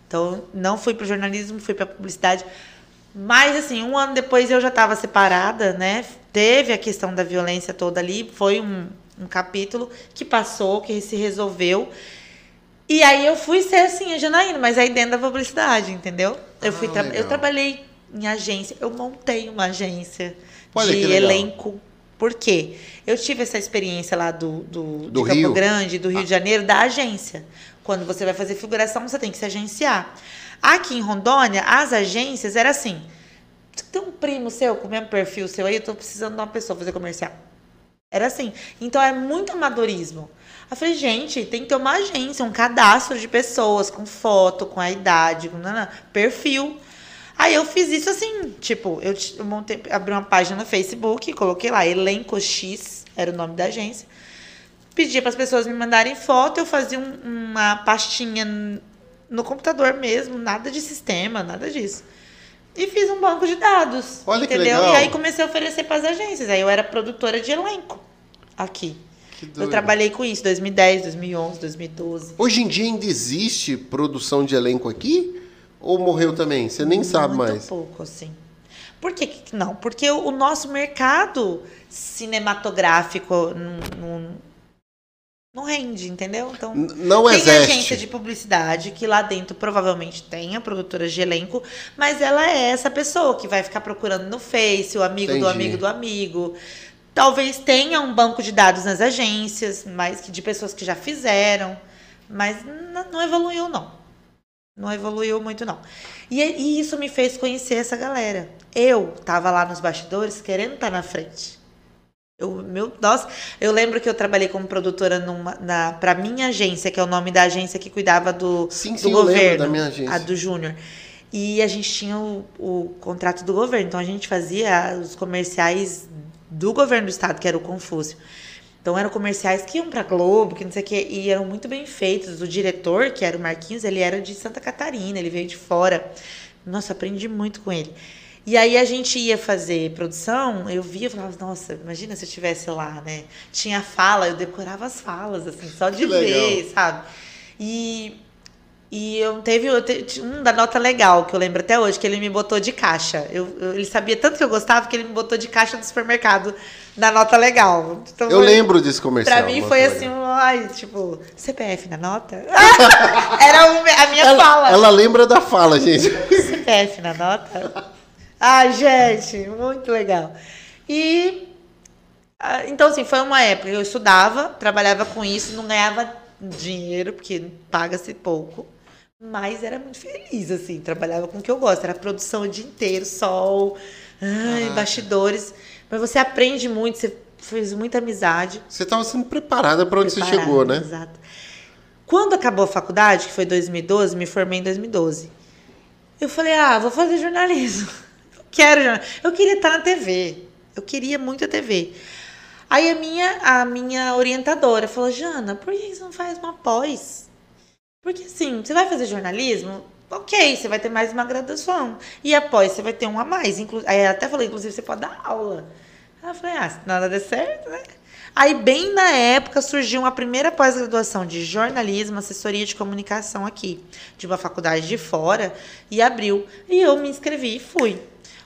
[0.07, 2.45] Então, não fui para jornalismo, fui para publicidade.
[3.13, 6.03] Mas, assim, um ano depois eu já estava separada, né?
[6.34, 8.88] Teve a questão da violência toda ali, foi um,
[9.20, 11.89] um capítulo que passou, que se resolveu.
[12.88, 16.38] E aí eu fui ser assim, a Janaína, mas aí dentro da publicidade, entendeu?
[16.61, 17.18] Eu, fui Ah, tra- legal.
[17.18, 20.36] eu trabalhei em agência, eu montei uma agência
[20.74, 21.80] Olha de elenco.
[22.18, 22.76] Por quê?
[23.05, 25.53] Eu tive essa experiência lá do, do, Do de Campo Rio?
[25.53, 27.43] Grande, do Rio de Janeiro, da agência.
[27.84, 30.16] Quando você vai fazer figuração, você tem que se agenciar.
[30.61, 33.01] Aqui em Rondônia, as agências era assim:
[33.91, 36.47] tem um primo seu com o mesmo perfil seu aí, eu tô precisando de uma
[36.47, 37.32] pessoa fazer comercial.
[38.16, 38.53] Era assim.
[38.80, 40.30] Então é muito amadorismo.
[40.63, 44.66] Aí Eu falei, gente, tem que ter uma agência, um cadastro de pessoas com foto,
[44.66, 46.80] com a idade, com nanã, perfil.
[47.38, 49.13] Aí eu fiz isso assim, tipo, eu,
[49.43, 54.07] montei, abri uma página no Facebook, coloquei lá, Elenco X, era o nome da agência.
[54.95, 58.45] Pedia para as pessoas me mandarem foto, eu fazia um- uma pastinha
[59.30, 62.01] no computador mesmo, nada de sistema, nada disso.
[62.78, 64.22] E fiz um banco de dados.
[64.26, 64.80] Olha que entendeu?
[64.80, 64.93] legal.
[64.93, 66.49] E aí comecei a oferecer para as agências.
[66.49, 67.99] Aí eu era produtora de elenco
[68.58, 68.95] aqui.
[69.58, 72.34] Eu trabalhei com isso 2010, 2011, 2012.
[72.38, 75.41] Hoje em dia ainda existe produção de elenco aqui?
[75.80, 76.70] Ou morreu também?
[76.70, 77.66] Você nem sabe Muito mais.
[77.68, 78.32] pouco, assim.
[78.99, 79.76] Por que não?
[79.76, 84.32] Porque o, nosso mercado cinematográfico não, não,
[85.53, 86.51] não rende, entendeu?
[86.51, 87.51] Então, Não tem existe.
[87.51, 91.62] agência de publicidade que lá dentro provavelmente tenha produtora de elenco,
[91.95, 95.53] mas ela é essa pessoa que vai ficar procurando no Face, o amigo do Entendi.
[95.53, 96.56] amigo do amigo.
[97.16, 101.80] Talvez tenha um banco de dados nas agências, mas de pessoas que já fizeram,
[102.30, 102.57] mas
[103.09, 103.89] não evoluiu não.
[104.78, 105.80] Não evoluiu muito não.
[106.30, 108.49] E, e isso me fez conhecer essa galera.
[108.76, 111.57] Eu tava lá nos bastidores querendo estar na frente.
[112.38, 113.30] Eu, meu, nossa,
[113.61, 117.07] eu lembro que eu trabalhei como produtora numa, na, pra minha agência, que é o
[117.07, 120.13] nome da agência que cuidava do, Sim, do sim, governo, da minha agência.
[120.13, 120.76] a do Júnior.
[121.32, 126.09] E a gente tinha o, o contrato do governo, então a gente fazia os comerciais
[126.49, 128.17] do governo do estado, que era o Confúcio.
[128.81, 131.67] Então eram comerciais que iam pra Globo, que não sei o quê, e eram muito
[131.67, 132.41] bem feitos.
[132.41, 136.11] O diretor, que era o Marquinhos, ele era de Santa Catarina, ele veio de fora.
[136.65, 137.91] Nossa, aprendi muito com ele.
[138.45, 142.27] E aí a gente ia fazer produção, eu via e falava, nossa, imagina se eu
[142.27, 143.23] estivesse lá, né?
[143.51, 147.07] Tinha fala, eu decorava as falas, assim, só de Que ver, sabe?
[147.59, 148.19] E,
[148.91, 149.83] e eu teve eu
[150.23, 153.27] um da nota legal, que eu lembro até hoje, que ele me botou de caixa.
[153.31, 155.83] Eu, eu- ele sabia tanto que eu gostava que ele me botou de caixa do
[155.83, 156.53] supermercado
[156.95, 158.03] na nota legal.
[158.13, 159.38] Então, Eu foi- lembro desse comercial.
[159.38, 159.95] Pra mim foi coisa.
[159.95, 162.36] assim, um, ai, tipo, CPF na nota?
[163.41, 163.63] Era
[164.03, 164.69] a minha Ela, fala.
[164.71, 166.09] ela lembra da fala, gente.
[166.29, 167.86] CPF na nota?
[168.39, 170.33] Ai, gente, muito legal.
[170.88, 171.49] E
[172.39, 176.07] ah, então assim, foi uma época que eu estudava, trabalhava com isso, não ganhava
[176.39, 178.67] dinheiro, porque paga-se pouco.
[179.22, 181.84] Mas era muito feliz, assim, trabalhava com o que eu gosto.
[181.86, 183.78] Era produção o dia inteiro, sol,
[184.22, 185.53] ai, bastidores.
[185.89, 188.61] Mas você aprende muito, você fez muita amizade.
[188.68, 190.78] Você estava sendo preparada para onde você Preparada, chegou, né?
[190.78, 191.18] Exato.
[192.05, 195.32] Quando acabou a faculdade, que foi 2012, me formei em 2012.
[196.20, 197.89] Eu falei, ah, vou fazer jornalismo.
[198.38, 199.20] Eu quero jornalismo.
[199.24, 200.43] Eu queria estar na TV.
[200.76, 201.93] Eu queria muito a TV.
[202.70, 207.24] Aí a minha, a minha orientadora falou, Jana, por que você não faz uma pós?
[208.06, 209.84] Porque assim, você vai fazer jornalismo?
[210.12, 211.97] Ok, você vai ter mais uma graduação.
[212.24, 213.58] E após você vai ter um a mais.
[213.58, 215.66] Inclu Aí até falou, inclusive, você pode dar aula.
[216.22, 217.82] Aí eu falei, ah, se nada der certo, né?
[218.36, 223.84] Aí, bem na época, surgiu uma primeira pós-graduação de jornalismo, assessoria de comunicação aqui,
[224.20, 225.51] de uma faculdade de fora,
[225.89, 226.45] e abriu.
[226.70, 227.99] E eu me inscrevi e fui.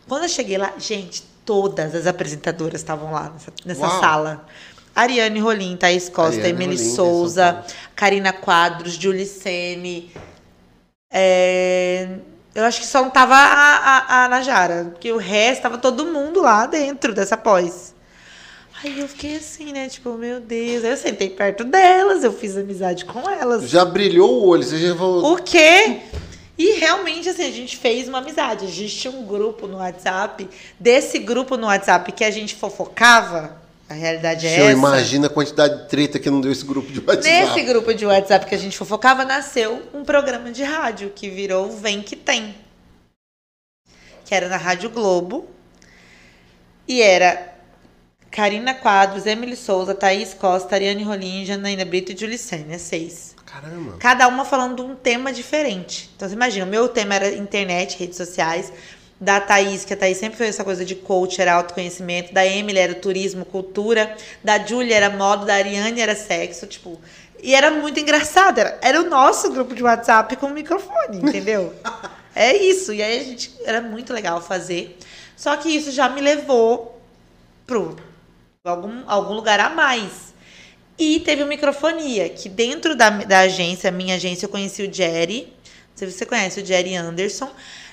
[0.08, 4.48] Quando eu cheguei lá, gente, todas as apresentadoras estavam lá nessa, nessa sala.
[5.00, 7.66] Ariane Rolim, Thaís Costa, Ariane Emily Rolim, Souza.
[7.96, 10.12] Karina Quadros, Julie Sene.
[11.12, 12.08] É,
[12.56, 16.06] eu acho que só não tava a, a, a Najara, porque o resto tava todo
[16.06, 17.94] mundo lá dentro dessa pós.
[18.82, 19.90] Aí eu fiquei assim, né?
[19.90, 20.86] Tipo, meu Deus.
[20.86, 23.70] Aí eu sentei perto delas, eu fiz amizade com elas.
[23.70, 25.34] Já brilhou o olho, você já falou.
[25.34, 26.00] O quê?
[26.58, 28.66] E realmente, assim, a gente fez uma amizade.
[28.66, 30.48] A gente tinha um grupo no WhatsApp.
[30.80, 34.78] Desse grupo no WhatsApp que a gente fofocava, a realidade é Senhor, essa.
[34.78, 37.28] imagina a quantidade de treta que não deu esse grupo de WhatsApp.
[37.28, 41.72] Nesse grupo de WhatsApp que a gente fofocava, nasceu um programa de rádio que virou
[41.72, 42.56] Vem Que Tem.
[44.26, 45.50] Que era na Rádio Globo.
[46.88, 47.56] E era
[48.30, 53.36] Karina Quadros, Emily Souza, Thaís Costa, Ariane Rolim, Janaína Brito e Julicene, as seis.
[53.44, 53.98] Caramba.
[53.98, 56.12] Cada uma falando de um tema diferente.
[56.16, 58.72] Então você imagina, o meu tema era internet, redes sociais.
[59.20, 62.34] Da Thaís, que a Thaís sempre fez essa coisa de coach, era autoconhecimento.
[62.34, 64.16] Da Emily era turismo, cultura.
[64.44, 65.46] Da Julia era moda.
[65.46, 66.66] Da Ariane era sexo.
[66.66, 67.00] Tipo,
[67.42, 68.60] e era muito engraçado.
[68.60, 71.74] Era, era o nosso grupo de WhatsApp com microfone, entendeu?
[72.36, 72.94] é isso.
[72.94, 74.98] E aí a gente era muito legal fazer.
[75.36, 77.02] Só que isso já me levou
[77.66, 77.98] pro
[78.64, 80.34] algum, algum lugar a mais.
[80.98, 85.54] E teve o microfonia, que dentro da, da agência, minha agência, eu conheci o Jerry.
[85.64, 87.50] Não sei se você conhece o Jerry Anderson.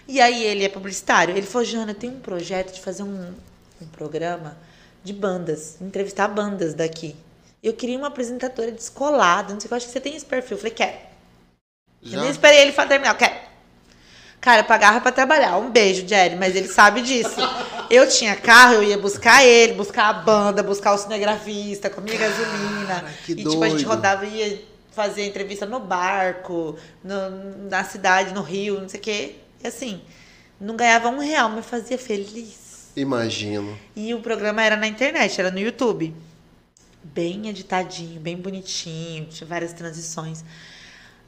[0.09, 1.36] E aí ele é publicitário.
[1.36, 3.34] Ele falou, Jana, eu tenho um projeto de fazer um,
[3.80, 4.57] um programa
[5.02, 7.16] de bandas, entrevistar bandas daqui.
[7.62, 10.24] Eu queria uma apresentadora descolada, não sei o que, eu acho que você tem esse
[10.26, 10.57] perfil.
[10.57, 10.96] Eu falei, quero.
[12.02, 12.20] Eu Já?
[12.20, 13.34] nem esperei ele terminar, eu quero.
[14.40, 15.57] Cara, eu pagava pra trabalhar.
[15.57, 17.34] Um beijo, Jerry, mas ele sabe disso.
[17.90, 23.04] Eu tinha carro, eu ia buscar ele, buscar a banda, buscar o cinegrafista, comia gasolina.
[23.24, 23.88] que e tipo, a gente doido.
[23.88, 29.02] rodava e ia fazer entrevista no barco, no- na cidade, no Rio, não sei o
[29.02, 29.34] quê.
[29.69, 30.01] Assim,
[30.61, 32.93] não ganhava um real, mas fazia feliz.
[32.97, 33.79] Imagino.
[33.95, 36.14] E o programa era na internet, era no YouTube.
[37.05, 40.45] Bem editadinho, bem bonitinho, tinha várias transições.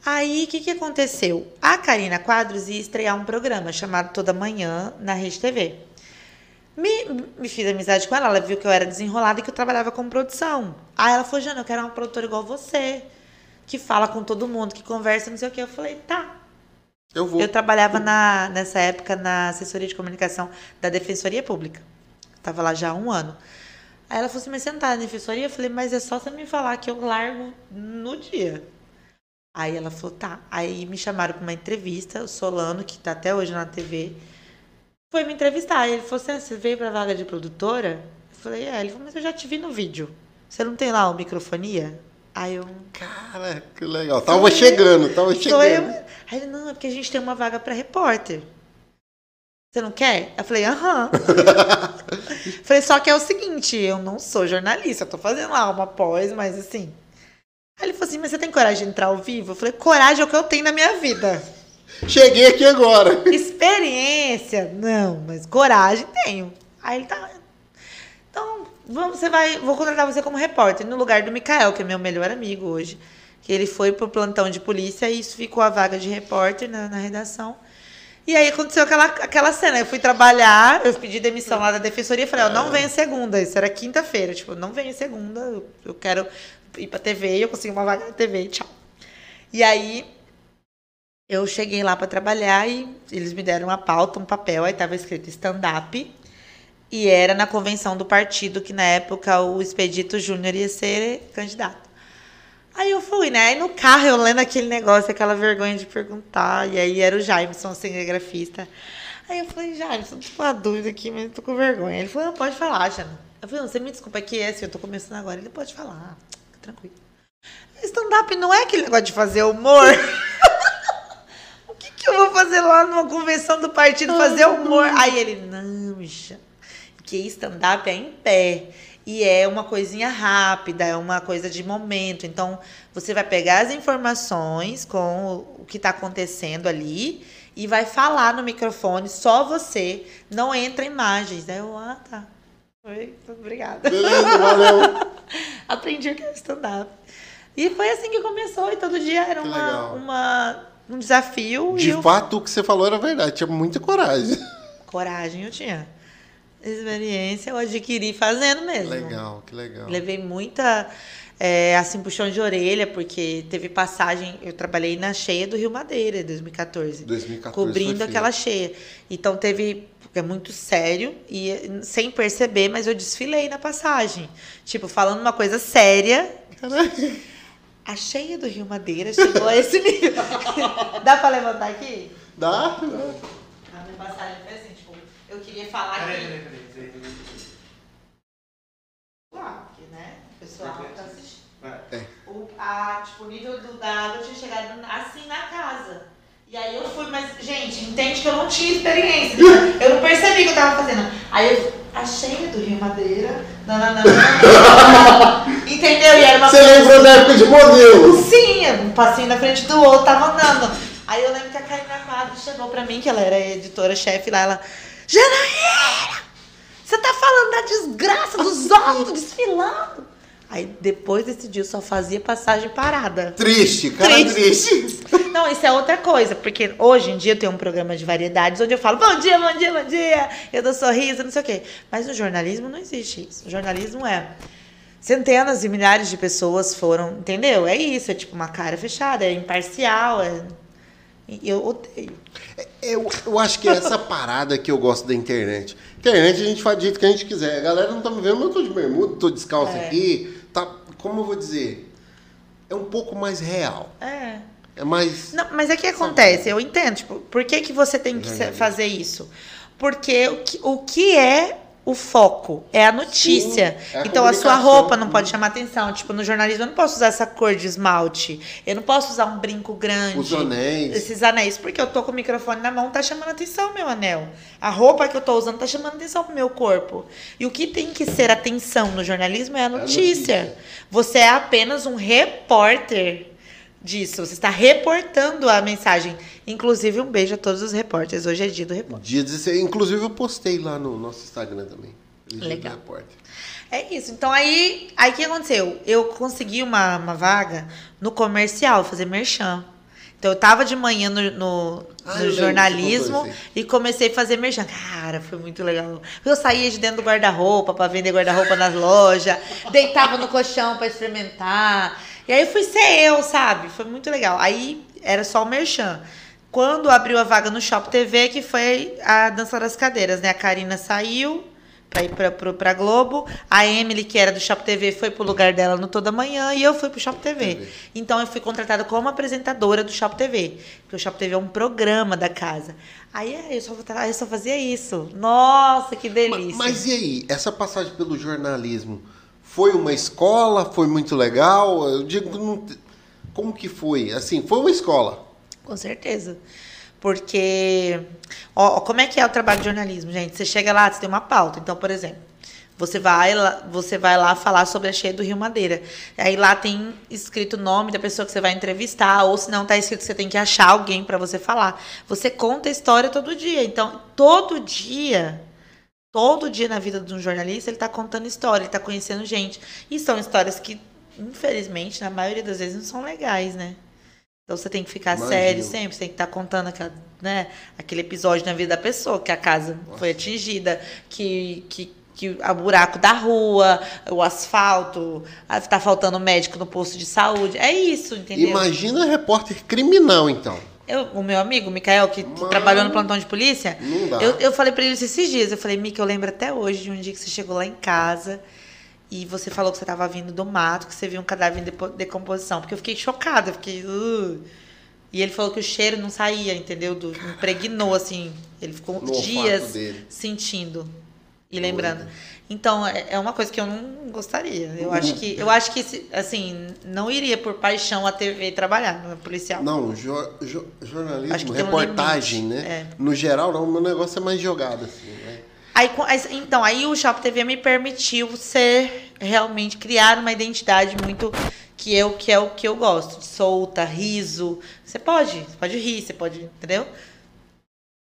[0.05, 1.47] Aí, o que, que aconteceu?
[1.61, 5.75] A Karina Quadros ia estrear um programa chamado Toda Manhã na Rede TV.
[6.77, 7.05] Me,
[7.37, 9.91] me fiz amizade com ela, ela viu que eu era desenrolada e que eu trabalhava
[9.91, 10.77] com produção.
[10.97, 13.03] Aí ela falou, Jana, eu quero uma produtora igual você,
[13.67, 15.63] que fala com todo mundo, que conversa, não sei o quê.
[15.63, 16.37] Eu falei, tá.
[17.15, 17.41] Eu vou.
[17.41, 20.51] Eu trabalhava na, nessa época na assessoria de comunicação
[20.81, 21.81] da Defensoria Pública.
[22.43, 23.37] Tava lá já há um ano.
[24.09, 25.45] Aí ela falou assim, mas você não tá na defensoria?
[25.45, 28.65] Eu falei, mas é só você me falar que eu largo no dia.
[29.55, 30.41] Aí ela falou, tá.
[30.51, 34.13] Aí me chamaram para uma entrevista, o Solano, que tá até hoje na TV,
[35.11, 35.81] foi me entrevistar.
[35.81, 38.03] Aí ele falou assim, ah, você veio pra vaga de produtora?
[38.33, 38.81] Eu falei, é.
[38.81, 40.11] Ele falou, mas eu já te vi no vídeo.
[40.49, 42.01] Você não tem lá o microfonia?
[42.35, 44.23] Aí eu, Cara, que legal.
[44.23, 45.83] Tava chegando, tava Sou eu.
[46.31, 48.43] Aí ele, não, é porque a gente tem uma vaga para repórter.
[49.73, 50.35] Você não quer?
[50.37, 51.11] Eu falei, aham.
[52.65, 55.87] falei, só que é o seguinte, eu não sou jornalista, eu tô fazendo lá uma
[55.87, 56.93] pós, mas assim.
[57.79, 59.53] Aí ele falou assim, mas você tem coragem de entrar ao vivo?
[59.53, 61.43] Eu falei, coragem é o que eu tenho na minha vida.
[62.07, 63.23] Cheguei aqui agora.
[63.31, 66.53] Experiência, não, mas coragem tenho.
[66.83, 67.31] Aí ele tá.
[68.31, 69.59] Então, vamos, você vai.
[69.59, 72.99] Vou contratar você como repórter no lugar do Mikael, que é meu melhor amigo hoje.
[73.49, 76.87] Que ele foi pro plantão de polícia e isso ficou a vaga de repórter na,
[76.87, 77.57] na redação.
[78.27, 79.79] E aí aconteceu aquela, aquela cena.
[79.79, 83.41] Eu fui trabalhar, eu pedi demissão lá da defensoria e falei, ó, não venho segunda.
[83.41, 84.35] Isso era quinta-feira.
[84.35, 86.27] Tipo, não venho segunda, eu, eu quero
[86.77, 88.69] ir pra TV, eu consegui uma vaga na TV, tchau.
[89.51, 90.05] E aí
[91.27, 94.95] eu cheguei lá para trabalhar e eles me deram uma pauta, um papel, aí tava
[94.95, 96.15] escrito stand-up.
[96.93, 101.88] E era na convenção do partido que na época o Expedito Júnior ia ser candidato.
[102.79, 103.49] Aí eu fui, né?
[103.49, 106.73] Aí no carro eu lendo aquele negócio, aquela vergonha de perguntar.
[106.73, 108.69] E aí era o Jameson, cinegrafista.
[109.29, 111.99] Aí eu falei, Jameson, tô com uma dúvida aqui, mas tô com vergonha.
[111.99, 113.19] Ele falou, não, pode falar, Jana.
[113.43, 115.41] Eu falei, não, você me desculpa que é assim, eu tô começando agora.
[115.41, 116.17] Ele pode falar,
[116.53, 116.95] fica tranquilo.
[117.83, 119.89] Stand-up não é aquele negócio de fazer humor.
[121.67, 124.17] o que, que eu vou fazer lá numa convenção do partido?
[124.17, 124.87] Fazer humor.
[124.97, 126.41] Aí ele, não, Jana,
[127.03, 128.69] que stand-up é em pé.
[129.11, 132.27] E é uma coisinha rápida, é uma coisa de momento.
[132.27, 132.59] Então,
[132.93, 138.43] você vai pegar as informações com o que está acontecendo ali e vai falar no
[138.43, 140.05] microfone, só você.
[140.31, 141.49] Não entra imagens.
[141.49, 142.27] Aí eu, ah, tá.
[142.85, 143.89] Oi, obrigada.
[143.89, 145.09] Beleza, valeu.
[145.67, 146.91] Aprendi o que é stand-up.
[147.57, 148.71] E foi assim que começou.
[148.71, 149.97] E todo dia era Que uma, legal.
[149.97, 151.79] uma, um desafio.
[151.79, 153.37] e De eu fato, o que você falou era verdade.
[153.37, 154.39] Tinha muita coragem.
[154.85, 155.89] Coragem eu tinha.
[156.69, 158.91] Experiência eu adquiri fazendo mesmo.
[158.91, 159.89] Legal, que legal.
[159.89, 160.89] Levei muita,
[161.39, 164.39] é, assim, puxão de orelha, porque teve passagem.
[164.43, 167.05] Eu trabalhei na cheia do Rio Madeira em 2014.
[167.05, 168.73] 2014 cobrindo aquela cheia.
[169.11, 169.89] Então teve.
[170.15, 174.29] É muito sério e sem perceber, mas eu desfilei na passagem.
[174.65, 176.29] Tipo, falando uma coisa séria.
[176.61, 177.13] Caraca.
[177.89, 180.13] A cheia do Rio Madeira chegou a esse nível.
[181.05, 182.11] Dá pra levantar aqui?
[182.37, 182.77] Dá?
[182.77, 184.75] A minha passagem foi assim,
[185.29, 186.27] eu queria falar Peraí, que.
[186.27, 186.61] peraí, peraí.
[186.75, 187.49] peraí, peraí.
[189.35, 190.15] Lá, porque, né?
[190.37, 191.39] O pessoal tá assistindo.
[191.61, 191.81] Vai.
[192.27, 196.03] O, a, tipo, o nível do, da água tinha chegado assim na casa.
[196.47, 199.37] E aí eu fui, mas, gente, entende que eu não tinha experiência.
[199.81, 201.07] Eu não percebi o que eu tava fazendo.
[201.31, 203.45] Aí eu a cheia do Rio Madeira.
[203.67, 204.03] nananana.
[205.67, 206.19] Entendeu?
[206.19, 208.23] E era uma Você lembrou da época de modelo?
[208.23, 210.75] Sim, um passinho na frente do outro, tava andando.
[211.07, 214.41] Aí eu lembro que a Karina Quadro chegou pra mim, que ela era editora-chefe lá,
[214.41, 214.61] ela.
[215.09, 216.19] Janaína!
[216.85, 220.07] Você tá falando da desgraça dos outros desfilando?
[220.51, 223.33] Aí depois desse dia eu só fazia passagem parada.
[223.37, 224.35] Triste, cara Triste.
[224.35, 225.05] triste.
[225.33, 228.61] Não, isso é outra coisa, porque hoje em dia eu tenho um programa de variedades
[228.61, 231.45] onde eu falo bom dia, bom dia, bom dia, eu dou sorriso, não sei o
[231.45, 231.63] quê.
[231.91, 233.47] Mas no jornalismo não existe isso.
[233.47, 234.27] O jornalismo é
[235.01, 237.67] centenas e milhares de pessoas foram, entendeu?
[237.67, 240.43] É isso, é tipo uma cara fechada, é imparcial, é.
[241.43, 242.13] Eu odeio.
[242.81, 245.77] Eu, eu acho que é essa parada que eu gosto da internet.
[245.99, 247.59] Internet a gente faz do jeito que a gente quiser.
[247.59, 249.87] A galera não tá me vendo, mas eu tô de bermuda, tô descalço É.
[249.87, 250.39] aqui.
[250.53, 251.93] Tá, como eu vou dizer?
[252.71, 253.95] É um pouco mais real.
[254.01, 254.39] É.
[254.75, 255.33] É mais.
[255.35, 258.57] Não, mas é que acontece, eu entendo, tipo, por que, que você tem que Jornalismo.
[258.57, 259.29] fazer isso?
[259.77, 261.59] Porque o que, o que é
[261.89, 262.63] o foco?
[262.71, 263.79] É a notícia.
[263.81, 265.91] Sim, é a então a sua roupa não pode chamar atenção.
[265.91, 268.39] Tipo, no jornalismo eu não posso usar essa cor de esmalte.
[268.67, 270.19] Eu não posso usar um brinco grande.
[270.19, 270.95] Os anéis.
[270.95, 274.29] Esses anéis, porque eu tô com o microfone na mão, tá chamando atenção meu anel.
[274.61, 277.07] A roupa que eu tô usando tá chamando atenção pro meu corpo.
[277.41, 280.43] E o que tem que ser atenção no jornalismo é a notícia.
[280.43, 280.57] notícia.
[280.91, 283.29] Você é apenas um repórter
[283.81, 284.27] disso.
[284.27, 286.15] Você está reportando a mensagem.
[286.49, 288.25] Inclusive, um beijo a todos os repórteres.
[288.25, 289.07] Hoje é dia do repórter.
[289.07, 289.61] Dia 16.
[289.61, 291.95] Inclusive, eu postei lá no nosso Instagram também.
[292.27, 292.79] Feliz Dia do Legal.
[293.71, 294.13] É isso.
[294.13, 295.79] Então, aí aí o que aconteceu?
[295.87, 297.69] Eu consegui uma, uma vaga
[298.01, 299.63] no comercial, fazer merchan.
[300.19, 304.15] Então eu tava de manhã no, no, Ah, no eu lembro, jornalismo e comecei a
[304.15, 304.65] fazer merchan.
[304.65, 306.03] Cara, foi muito legal.
[306.25, 309.37] Eu saía de dentro do guarda-roupa pra vender guarda-roupa nas lojas,
[309.71, 312.03] deitava no colchão pra experimentar.
[312.27, 313.69] E aí fui ser eu, sabe?
[313.69, 314.39] Foi muito legal.
[314.41, 316.01] Aí era só o merchan.
[316.59, 320.29] Quando abriu a vaga no Shop TV, que foi a Dança das Cadeiras, né?
[320.29, 321.45] A Karina saiu
[321.89, 323.29] pra ir pra Globo.
[323.49, 326.61] A Emily, que era do Shop TV, foi pro lugar dela no Toda Manhã e
[326.65, 327.55] eu fui pro Shop TV.
[327.55, 327.69] TV.
[327.95, 330.59] Então eu fui contratada como apresentadora do Shop TV.
[330.83, 332.75] Porque o Shop TV é um programa da casa.
[333.15, 333.77] Aí é, eu só,
[334.09, 335.11] eu só fazia isso.
[335.15, 336.57] Nossa, que delícia.
[336.57, 339.01] Mas e aí, essa passagem pelo jornalismo
[339.45, 340.65] foi uma escola?
[340.65, 341.89] Foi muito legal?
[341.89, 342.67] Eu digo, não
[343.33, 344.11] como que foi?
[344.11, 345.28] Assim, foi uma escola.
[345.69, 346.39] Com certeza.
[346.99, 348.01] Porque,
[348.57, 350.35] ó, como é que é o trabalho de jornalismo, gente?
[350.35, 351.59] Você chega lá, você tem uma pauta.
[351.59, 352.23] Então, por exemplo,
[352.79, 355.83] você vai lá, você vai lá falar sobre a cheia do Rio Madeira.
[356.17, 359.67] Aí lá tem escrito o nome da pessoa que você vai entrevistar, ou se não
[359.67, 361.79] tá escrito, você tem que achar alguém para você falar.
[362.09, 363.63] Você conta a história todo dia.
[363.63, 365.39] Então, todo dia,
[366.11, 369.61] todo dia na vida de um jornalista, ele tá contando história, ele tá conhecendo gente.
[369.91, 370.81] E são histórias que,
[371.19, 373.77] infelizmente, na maioria das vezes não são legais, né?
[374.49, 375.29] Então você tem que ficar Imagino.
[375.29, 379.21] sério sempre, você tem que estar contando aquela, né, aquele episódio na vida da pessoa,
[379.21, 380.81] que a casa foi atingida,
[381.11, 383.79] que, que, que o buraco da rua,
[384.11, 387.59] o asfalto, ah, tá faltando médico no posto de saúde.
[387.59, 388.49] É isso, entendeu?
[388.49, 390.59] Imagina repórter criminal, então.
[390.87, 392.49] Eu, o meu amigo, Mikael, que Mano.
[392.49, 393.77] trabalhou no plantão de polícia,
[394.19, 395.53] eu, eu falei pra ele esses dias.
[395.53, 397.75] Eu falei, Mika, eu lembro até hoje de um dia que você chegou lá em
[397.75, 398.41] casa
[399.11, 401.97] e você falou que você tava vindo do mato, que você viu um cadáver em
[401.97, 402.61] decomposição.
[402.61, 403.85] Porque eu fiquei chocada, eu fiquei.
[403.85, 404.39] "Uh".
[405.13, 406.95] E ele falou que o cheiro não saía, entendeu?
[406.95, 408.33] Do, impregnou, assim.
[408.61, 409.63] Ele ficou No dias
[410.09, 410.87] sentindo
[411.51, 412.07] e lembrando.
[412.51, 414.69] Então, é é uma coisa que eu não gostaria.
[414.79, 419.17] Eu acho que, eu acho que assim, não iria por paixão a TV trabalhar no
[419.19, 419.63] policial.
[419.63, 422.69] Não, jo- jo- jornalismo, um reportagem, limite, né?
[422.69, 422.87] é.
[422.99, 425.28] No geral, não, o meu negócio é mais jogado, assim, né?
[425.79, 425.93] Aí,
[426.33, 431.31] então, aí o Shop TV me permitiu ser realmente criar uma identidade muito
[431.77, 434.59] que eu que é o que eu gosto, solta, riso.
[434.85, 436.85] Você pode, você pode rir, você pode, entendeu?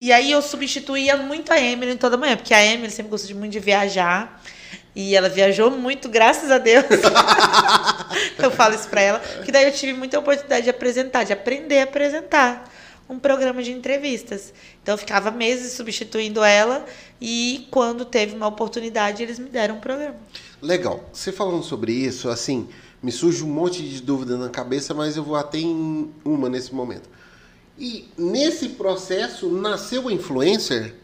[0.02, 3.36] E aí eu substituía muito a Emily toda manhã, porque a Emily sempre gostou de
[3.36, 4.42] muito de viajar.
[4.96, 6.84] E ela viajou muito, graças a Deus.
[8.42, 9.20] eu falo isso pra ela.
[9.46, 12.68] Que daí eu tive muita oportunidade de apresentar, de aprender a apresentar
[13.10, 14.54] um programa de entrevistas.
[14.82, 16.86] Então eu ficava meses substituindo ela
[17.22, 20.16] e quando teve uma oportunidade, eles me deram um programa.
[20.62, 21.08] Legal.
[21.14, 22.68] Você falando sobre isso, assim,
[23.02, 26.74] me surge um monte de dúvida na cabeça, mas eu vou até em uma nesse
[26.74, 27.10] momento.
[27.78, 30.96] E nesse processo nasceu a influencer?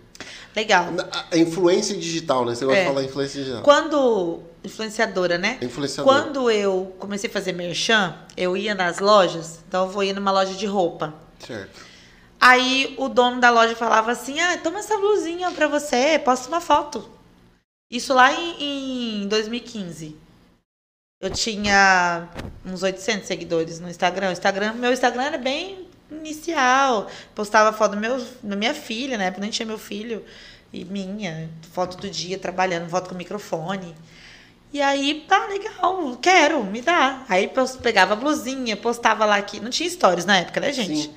[0.55, 0.87] Legal.
[1.31, 2.53] A influência digital, né?
[2.55, 2.83] Você gosta É.
[2.83, 3.63] de falar influência digital.
[3.63, 5.57] Quando influenciadora, né?
[5.61, 6.21] Influenciadora.
[6.23, 10.31] Quando eu comecei a fazer merchan, eu ia nas lojas, então eu vou ir numa
[10.31, 11.13] loja de roupa.
[11.39, 11.92] Certo.
[12.45, 16.59] Aí o dono da loja falava assim: ah, toma essa blusinha pra você, posta uma
[16.59, 17.09] foto.
[17.89, 20.17] Isso lá em, em 2015.
[21.21, 22.27] Eu tinha
[22.65, 24.33] uns 800 seguidores no Instagram.
[24.33, 27.07] Instagram, meu Instagram era bem inicial.
[27.33, 29.31] Postava foto do meu, da minha filha, né?
[29.31, 30.25] Porque nem tinha meu filho
[30.73, 31.49] e minha.
[31.71, 33.95] Foto do dia trabalhando, foto com microfone.
[34.73, 37.23] E aí, tá legal, quero, me dá.
[37.29, 39.61] Aí eu pegava a blusinha, postava lá que.
[39.61, 41.03] Não tinha stories na época, né, gente?
[41.03, 41.15] Sim.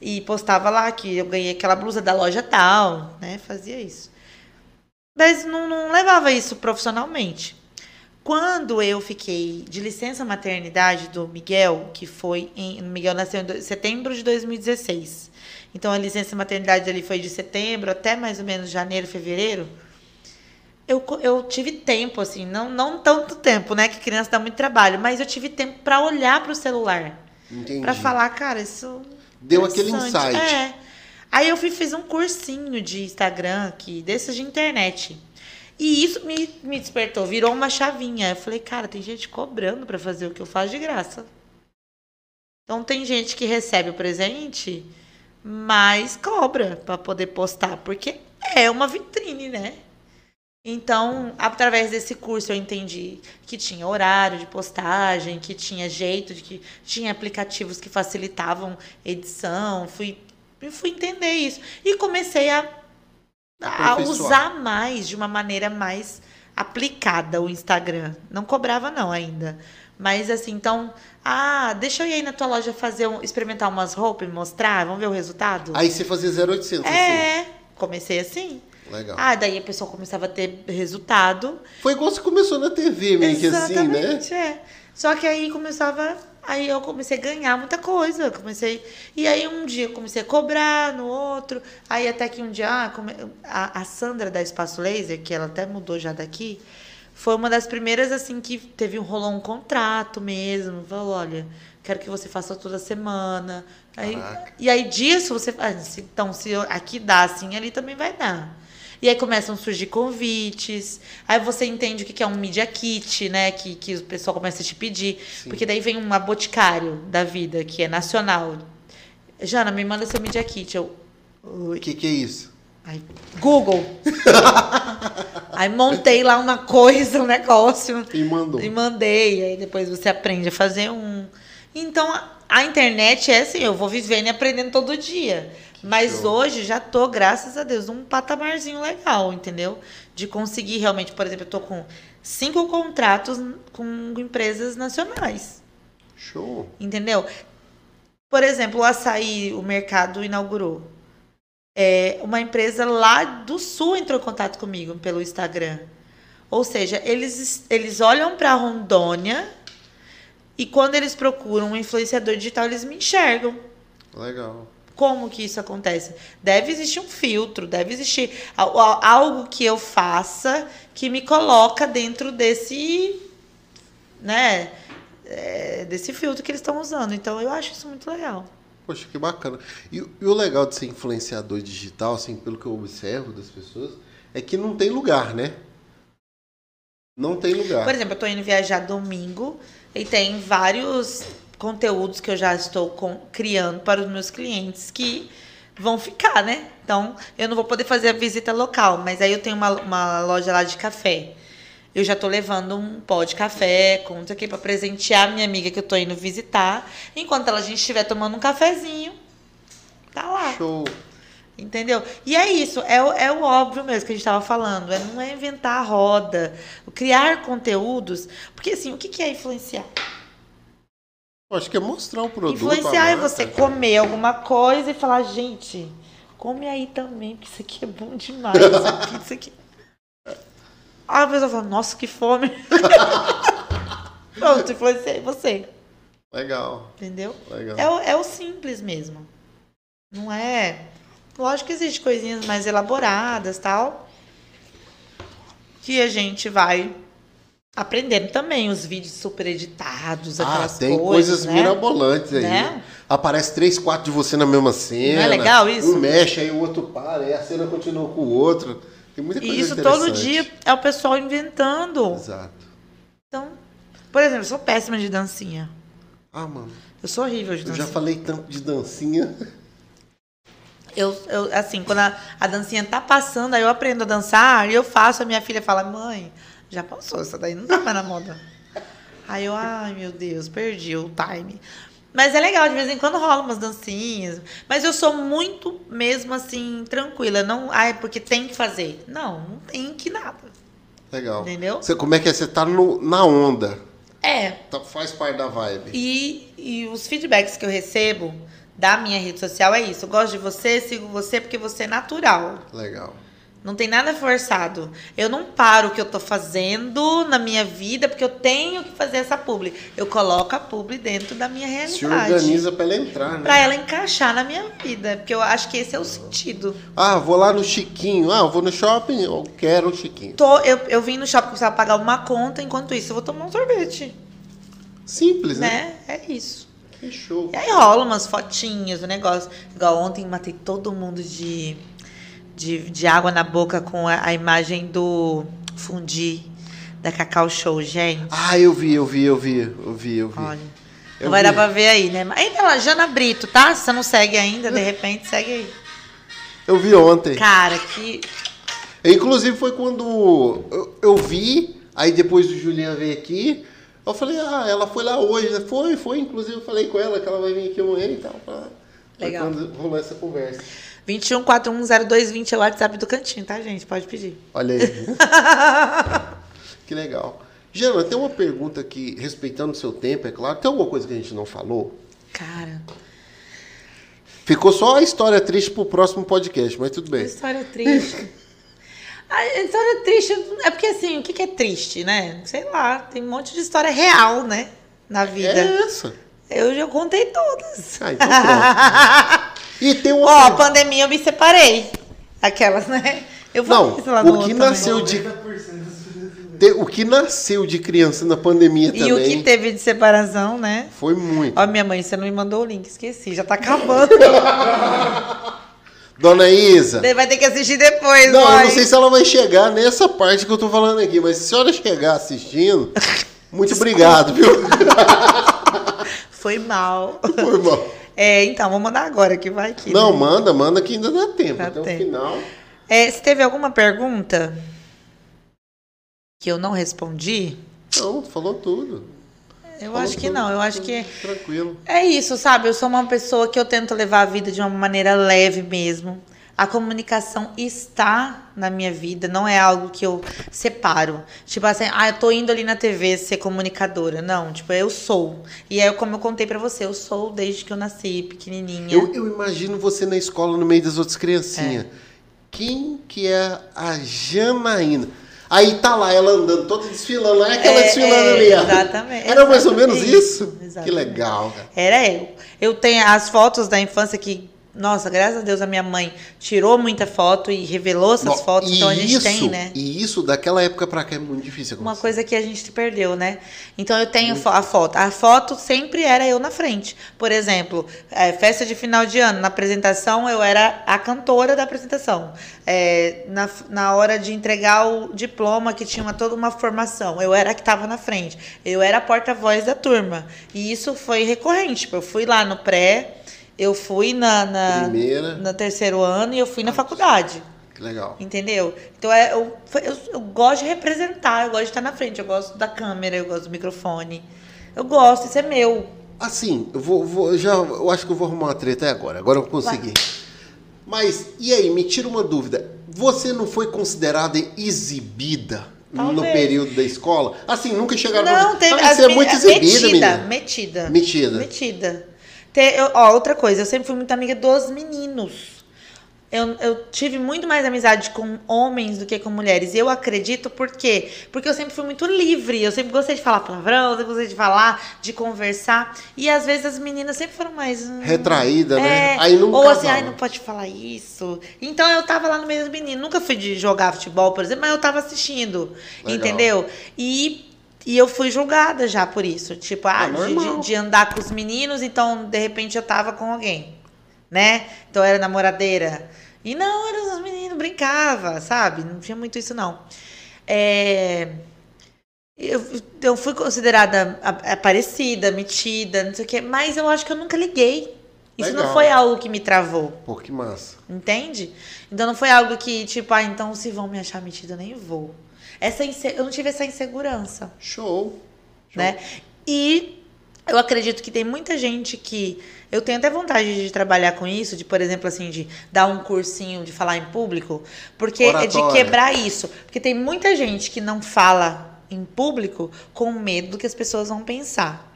[0.00, 3.38] E postava lá que eu ganhei aquela blusa da loja tal, né?
[3.38, 4.10] Fazia isso.
[5.16, 7.56] Mas não, não levava isso profissionalmente.
[8.22, 12.80] Quando eu fiquei de licença maternidade do Miguel, que foi em.
[12.80, 15.30] o Miguel nasceu em setembro de 2016.
[15.72, 19.68] Então a licença maternidade dele foi de setembro até mais ou menos janeiro, fevereiro.
[20.88, 23.88] Eu, eu tive tempo, assim, não, não tanto tempo, né?
[23.88, 27.18] Que criança dá muito trabalho, mas eu tive tempo para olhar para o celular.
[27.50, 27.80] Entendi.
[27.80, 29.02] Para falar, cara, isso.
[29.46, 30.36] Deu aquele insight.
[30.36, 30.74] É.
[31.30, 35.16] Aí eu fui, fiz um cursinho de Instagram aqui, desses de internet.
[35.78, 38.30] E isso me, me despertou, virou uma chavinha.
[38.30, 41.26] Eu falei, cara, tem gente cobrando para fazer o que eu faço de graça.
[42.64, 44.84] Então tem gente que recebe o presente,
[45.44, 48.18] mas cobra para poder postar, porque
[48.54, 49.74] é uma vitrine, né?
[50.68, 56.42] Então, através desse curso eu entendi que tinha horário de postagem, que tinha jeito, de
[56.42, 60.18] que tinha aplicativos que facilitavam edição, fui
[60.72, 62.68] fui entender isso e comecei a,
[63.62, 66.20] a usar mais de uma maneira mais
[66.56, 68.16] aplicada o Instagram.
[68.28, 69.56] Não cobrava não ainda.
[69.96, 70.92] Mas assim, então,
[71.24, 74.84] ah, deixa eu ir aí na tua loja fazer um, experimentar umas roupas e mostrar,
[74.84, 75.70] vamos ver o resultado?
[75.76, 78.60] Aí você fazia 0800, é, comecei assim.
[78.90, 79.16] Legal.
[79.18, 81.58] Ah, daí a pessoa começava a ter resultado.
[81.82, 83.82] Foi igual você começou na TV, meio que assim, né?
[84.00, 84.62] Exatamente, é.
[84.94, 86.16] Só que aí começava
[86.48, 88.30] Aí eu comecei a ganhar muita coisa.
[88.30, 88.80] Comecei.
[89.16, 91.60] E aí um dia eu comecei a cobrar, no outro.
[91.90, 95.46] Aí até que um dia, ah, come- a, a Sandra da Espaço Laser, que ela
[95.46, 96.60] até mudou já daqui,
[97.12, 100.84] foi uma das primeiras assim que teve um rolou um contrato mesmo.
[100.86, 101.44] Falou, olha,
[101.82, 103.64] quero que você faça toda semana.
[103.96, 104.52] Aí, Caraca.
[104.56, 108.56] e aí disso você ah, se- então se aqui dá assim, ali também vai dar.
[109.00, 111.00] E aí começam a surgir convites.
[111.26, 113.50] Aí você entende o que é um media kit, né?
[113.50, 115.18] Que, que o pessoal começa a te pedir.
[115.44, 118.58] Porque daí vem um boticário da vida, que é nacional.
[119.40, 120.76] Jana, me manda seu media kit.
[120.76, 120.94] Eu.
[121.42, 122.52] O que, que é isso?
[122.84, 123.02] Aí,
[123.40, 123.84] Google.
[125.52, 128.06] aí montei lá uma coisa, um negócio.
[128.14, 128.60] E mandou.
[128.60, 129.42] E mandei.
[129.44, 131.26] Aí depois você aprende a fazer um.
[131.74, 135.52] Então, a, a internet é assim, eu vou vivendo e aprendendo todo dia.
[135.86, 136.32] Mas show.
[136.32, 139.78] hoje já tô, graças a Deus, num patamarzinho legal, entendeu?
[140.16, 141.86] De conseguir realmente, por exemplo, eu tô com
[142.20, 143.38] cinco contratos
[143.72, 145.62] com empresas nacionais.
[146.16, 146.68] Show.
[146.80, 147.24] Entendeu?
[148.28, 150.82] Por exemplo, o açaí, o mercado inaugurou.
[151.78, 155.78] É, uma empresa lá do sul entrou em contato comigo pelo Instagram.
[156.50, 159.48] Ou seja, eles, eles olham para Rondônia
[160.58, 163.56] e quando eles procuram um influenciador digital, eles me enxergam.
[164.12, 164.66] Legal.
[164.96, 166.14] Como que isso acontece?
[166.42, 171.86] Deve existir um filtro, deve existir al- al- algo que eu faça que me coloca
[171.86, 173.20] dentro desse,
[174.20, 174.72] né,
[175.24, 177.14] é, desse filtro que eles estão usando.
[177.14, 178.46] Então eu acho isso muito legal.
[178.86, 179.58] Poxa, que bacana.
[179.92, 183.92] E, e o legal de ser influenciador digital, assim, pelo que eu observo das pessoas,
[184.32, 185.54] é que não tem lugar, né?
[187.16, 187.84] Não tem lugar.
[187.84, 189.58] Por exemplo, eu tô indo viajar domingo
[189.94, 191.24] e tem vários
[191.58, 195.30] conteúdos que eu já estou com- criando para os meus clientes que
[195.78, 196.66] vão ficar, né?
[196.84, 200.20] Então, eu não vou poder fazer a visita local, mas aí eu tenho uma, uma
[200.20, 201.32] loja lá de café.
[201.94, 205.28] Eu já tô levando um pó de café, com não sei o que, pra presentear
[205.28, 206.88] a minha amiga que eu tô indo visitar.
[207.16, 209.14] Enquanto ela, a gente estiver tomando um cafezinho,
[210.12, 210.54] tá lá.
[210.56, 210.84] Show.
[211.58, 212.02] Entendeu?
[212.26, 214.92] E é isso, é, o- é o óbvio mesmo que a gente estava falando.
[214.92, 216.54] É, não é inventar a roda.
[216.94, 218.28] Criar conteúdos.
[218.54, 219.84] Porque assim, o que, que é influenciar?
[221.50, 222.56] Acho que é mostrar o produto.
[222.56, 225.90] influenciar é você comer alguma coisa e falar, gente,
[226.36, 228.56] come aí também, porque isso aqui é bom demais.
[228.56, 229.52] Essa pizza aqui.
[231.08, 232.50] Aí a pessoa fala, nossa, que fome.
[234.34, 235.68] Pronto, influenciei você.
[236.32, 237.34] Legal, Entendeu?
[237.48, 237.78] legal.
[237.78, 239.24] É o, é o simples mesmo.
[240.10, 240.88] Não é.
[241.38, 244.08] Lógico que existem coisinhas mais elaboradas tal.
[245.82, 246.92] Que a gente vai
[247.76, 248.70] aprendendo também.
[248.70, 251.36] Os vídeos super editados, Ah, aquelas tem coisas.
[251.38, 251.52] coisas né?
[251.52, 252.42] mirabolantes aí.
[252.42, 252.82] Né?
[253.08, 255.16] Aparece três, quatro de você na mesma cena.
[255.16, 255.92] Não é legal isso?
[255.94, 258.80] Um mexe, aí o outro para, aí a cena continua com o outro.
[259.14, 262.14] Tem muita coisa E isso todo dia é o pessoal inventando.
[262.14, 262.50] Exato.
[263.28, 263.48] Então,
[264.10, 265.70] por exemplo, eu sou péssima de dancinha.
[266.32, 266.70] Ah, mano,
[267.02, 267.86] Eu sou horrível de eu dancinha.
[267.86, 269.34] já falei tanto de dancinha.
[270.96, 274.74] Eu, eu, assim, quando a, a dancinha tá passando, aí eu aprendo a dançar e
[274.74, 276.32] eu faço, a minha filha fala, mãe,
[276.70, 278.38] já passou, essa daí não tá mais na moda.
[279.28, 281.60] Aí eu, ai meu Deus, perdi o time.
[282.12, 284.40] Mas é legal, de vez em quando rola umas dancinhas.
[284.68, 287.42] Mas eu sou muito mesmo assim, tranquila.
[287.42, 289.04] Não, ai, porque tem que fazer.
[289.06, 290.38] Não, não tem que nada.
[291.12, 291.42] Legal.
[291.42, 291.76] Entendeu?
[291.82, 292.32] Você, como é que é?
[292.32, 293.78] Você tá no- na onda.
[294.22, 295.90] É, Tá- faz parte da vibe.
[295.92, 298.34] E, e os feedbacks que eu recebo
[298.76, 300.06] da minha rede social é isso.
[300.06, 302.60] Eu gosto de você, sigo você porque você é natural.
[302.72, 303.14] Legal.
[303.66, 304.92] Não tem nada forçado.
[305.18, 308.92] Eu não paro o que eu tô fazendo na minha vida porque eu tenho que
[308.92, 309.74] fazer essa publi.
[309.96, 311.98] Eu coloco a publi dentro da minha realidade.
[311.98, 313.40] Se organiza pra ela entrar, né?
[313.42, 315.16] Pra ela encaixar na minha vida.
[315.16, 316.76] Porque eu acho que esse é o sentido.
[316.96, 318.30] Ah, vou lá no Chiquinho.
[318.30, 320.34] Ah, eu vou no shopping, eu quero um Chiquinho.
[320.34, 323.46] Tô, eu, eu vim no shopping precisava pagar uma conta, enquanto isso eu vou tomar
[323.46, 324.14] um sorvete.
[325.04, 325.96] Simples, né?
[326.06, 326.20] Né?
[326.22, 326.68] É isso.
[327.00, 327.50] Que show.
[327.52, 329.50] E aí rola umas fotinhas, o negócio.
[329.74, 331.76] Igual ontem matei todo mundo de,
[332.56, 335.44] de, de água na boca com a, a imagem do
[335.76, 336.42] fundi
[337.02, 338.26] da Cacau Show, gente.
[338.30, 340.38] Ah, eu vi, eu vi, eu vi, eu vi, eu vi.
[340.38, 340.58] Olha.
[341.20, 341.48] Eu Não vai vi.
[341.48, 342.26] dar pra ver aí, né?
[342.38, 343.74] Entra lá, Jana Brito, tá?
[343.74, 345.70] Se você não segue ainda, de repente, segue aí.
[346.66, 347.36] Eu vi ontem.
[347.36, 348.22] Cara, que.
[349.04, 353.64] Inclusive foi quando eu, eu vi, aí depois do Julian veio aqui,
[354.04, 355.48] eu falei, ah, ela foi lá hoje.
[355.68, 358.34] Foi, foi, inclusive eu falei com ela que ela vai vir aqui amanhã e tal.
[358.44, 358.54] Foi
[359.18, 359.44] Legal.
[359.46, 360.60] quando rolou essa conversa.
[361.08, 363.86] 21410220 é o WhatsApp do cantinho, tá, gente?
[363.86, 364.36] Pode pedir.
[364.52, 365.06] Olha aí.
[366.86, 367.42] que legal.
[367.72, 370.58] Jana, tem uma pergunta aqui, respeitando o seu tempo, é claro.
[370.58, 371.94] Tem alguma coisa que a gente não falou?
[372.32, 372.80] Cara,
[374.46, 377.24] Ficou só a história triste pro próximo podcast, mas tudo bem.
[377.24, 378.28] história triste.
[379.28, 382.42] A história triste é porque assim, o que que é triste, né?
[382.44, 384.68] Sei lá, tem um monte de história real, né?
[385.10, 385.48] Na vida.
[385.48, 386.14] É essa.
[386.48, 388.00] Eu já contei todas.
[388.00, 389.56] Ah, então pronto.
[389.80, 391.90] E tem um Ó, a pandemia eu me separei.
[392.40, 393.22] Aquelas, né?
[393.54, 395.22] Eu falei Não, lá no o que nasceu também.
[395.22, 395.36] de.
[396.78, 400.86] O que nasceu de criança na pandemia E o que também teve de separação, né?
[400.98, 401.58] foi muito.
[401.58, 404.10] Ó, minha mãe, você não me mandou o link, esqueci, já tá acabando.
[406.18, 407.02] Dona Isa.
[407.14, 408.64] Vai ter que assistir depois, Não, eu mãe.
[408.64, 411.44] não sei se ela vai chegar nessa parte que eu tô falando aqui, mas se
[411.44, 412.90] a senhora chegar assistindo,
[413.52, 414.46] muito obrigado, viu?
[416.30, 417.20] Foi mal.
[417.22, 417.86] Foi bom.
[418.16, 419.92] É, então, vou mandar agora que vai aqui.
[419.92, 420.18] Não, né?
[420.18, 421.58] manda, manda que ainda dá tempo.
[421.58, 422.02] Dá até tempo.
[422.02, 422.38] o final.
[422.88, 424.56] É, se teve alguma pergunta
[426.40, 427.56] que eu não respondi,
[427.98, 429.04] Não, falou tudo.
[429.80, 430.50] eu Falou acho que tudo, não.
[430.50, 431.76] Eu acho que Tranquilo.
[431.84, 432.68] é isso, sabe?
[432.68, 436.22] Eu sou uma pessoa que eu tento levar a vida de uma maneira leve mesmo.
[436.58, 441.22] A comunicação está na minha vida, não é algo que eu separo.
[441.44, 444.22] Tipo assim, ah, eu tô indo ali na TV ser comunicadora.
[444.22, 445.42] Não, tipo, eu sou.
[445.68, 448.94] E é como eu contei pra você, eu sou desde que eu nasci, pequenininha.
[448.94, 451.84] Eu, eu imagino você na escola no meio das outras criancinhas.
[451.84, 451.86] É.
[452.50, 455.08] Quem que é a Janaína?
[455.48, 457.44] Aí tá lá, ela andando, toda desfilando.
[457.44, 460.44] É aquela É, desfilando é, ali, exatamente, Era mais ou menos exatamente isso?
[460.44, 460.94] isso, Que exatamente.
[460.94, 461.68] legal, cara.
[461.76, 462.28] Era eu.
[462.60, 466.76] Eu tenho as fotos da infância que, nossa, graças a Deus a minha mãe tirou
[466.78, 469.70] muita foto e revelou essas Não, fotos, então a gente isso, tem, né?
[469.74, 472.00] E isso, daquela época pra cá, é muito difícil Uma acontecer.
[472.02, 473.38] coisa que a gente perdeu, né?
[473.78, 474.96] Então eu tenho fo- a foto.
[474.96, 476.96] A foto sempre era eu na frente.
[477.18, 481.62] Por exemplo, é, festa de final de ano, na apresentação eu era a cantora da
[481.62, 482.32] apresentação.
[482.66, 487.32] É, na, na hora de entregar o diploma, que tinha uma- toda uma formação, eu
[487.34, 488.36] era a que estava na frente.
[488.64, 490.26] Eu era a porta-voz da turma.
[490.54, 491.82] E isso foi recorrente.
[491.82, 493.14] Tipo, eu fui lá no pré,
[493.58, 495.34] eu fui na, na, Primeira.
[495.36, 497.42] no terceiro ano e eu fui na faculdade.
[497.74, 498.16] Que legal.
[498.18, 498.74] Entendeu?
[498.98, 502.24] Então é, eu, eu, eu gosto de representar, eu gosto de estar na frente, eu
[502.24, 504.22] gosto da câmera, eu gosto do microfone.
[504.74, 505.86] Eu gosto, isso é meu.
[506.18, 509.18] Assim, eu vou, vou- já, eu acho que eu vou arrumar uma treta agora.
[509.18, 509.92] Agora eu consegui.
[510.86, 512.70] Mas, e aí, me tira uma dúvida.
[512.88, 516.32] Você não foi considerada exibida no Talvez.
[516.32, 517.36] período da escola?
[517.46, 520.18] Assim, nunca chegaram Não, tem Ah, você é muito exibida, metida, menina.
[520.28, 520.90] metida.
[520.90, 521.38] Metida.
[521.38, 522.08] Metida.
[522.56, 525.56] Tem, eu- ó, outra coisa, eu sempre fui muito amiga dos meninos.
[526.32, 529.74] Eu, eu tive muito mais amizade com homens do que com mulheres.
[529.74, 531.10] E eu acredito por quê?
[531.30, 532.62] Porque eu sempre fui muito livre.
[532.62, 535.96] Eu sempre gostei de falar palavrão, eu sempre gostei de falar, de conversar.
[536.16, 537.82] E às vezes as meninas sempre foram mais.
[537.86, 539.14] hum, Retraída, né?
[539.14, 541.38] é, Aí não Ou assim, ai, não pode falar isso.
[541.60, 543.02] Então eu tava lá no meio dos meninos.
[543.02, 545.76] Nunca fui de jogar futebol, por exemplo, mas eu tava assistindo.
[546.02, 546.16] Legal.
[546.16, 546.66] Entendeu?
[546.98, 547.45] E,
[547.86, 549.56] e eu fui julgada já por isso.
[549.56, 550.26] Tipo, ah, É
[550.58, 553.74] de, de- andar com os meninos, então de repente eu tava com alguém.
[554.30, 554.66] Né?
[554.90, 556.10] Então eu era namoradeira.
[556.44, 558.84] E não, eram os meninos, brincava, sabe?
[558.84, 559.78] Não tinha muito isso, não.
[560.46, 561.28] É.
[562.38, 562.62] Eu,
[563.00, 567.36] eu fui considerada aparecida, metida, não sei o quê, mas eu acho que eu nunca
[567.36, 567.96] liguei.
[568.36, 568.72] Isso não Legal.
[568.74, 570.76] foi algo que me travou, Pô, que massa.
[570.90, 571.50] entende?
[571.90, 574.74] Então não foi algo que, tipo, ah, então se vão me achar metida, eu nem
[574.74, 575.14] vou.
[575.60, 578.18] Essa inse- Eu não tive essa insegurança, Show.
[578.70, 578.82] Show.
[578.82, 578.98] né?
[579.46, 580.02] E
[580.46, 582.42] eu acredito que tem muita gente que.
[582.70, 585.98] Eu tenho até vontade de trabalhar com isso, de, por exemplo, assim, de dar um
[586.02, 587.62] cursinho de falar em público,
[587.96, 589.48] porque é de quebrar isso.
[589.64, 594.08] Porque tem muita gente que não fala em público com medo do que as pessoas
[594.08, 594.92] vão pensar.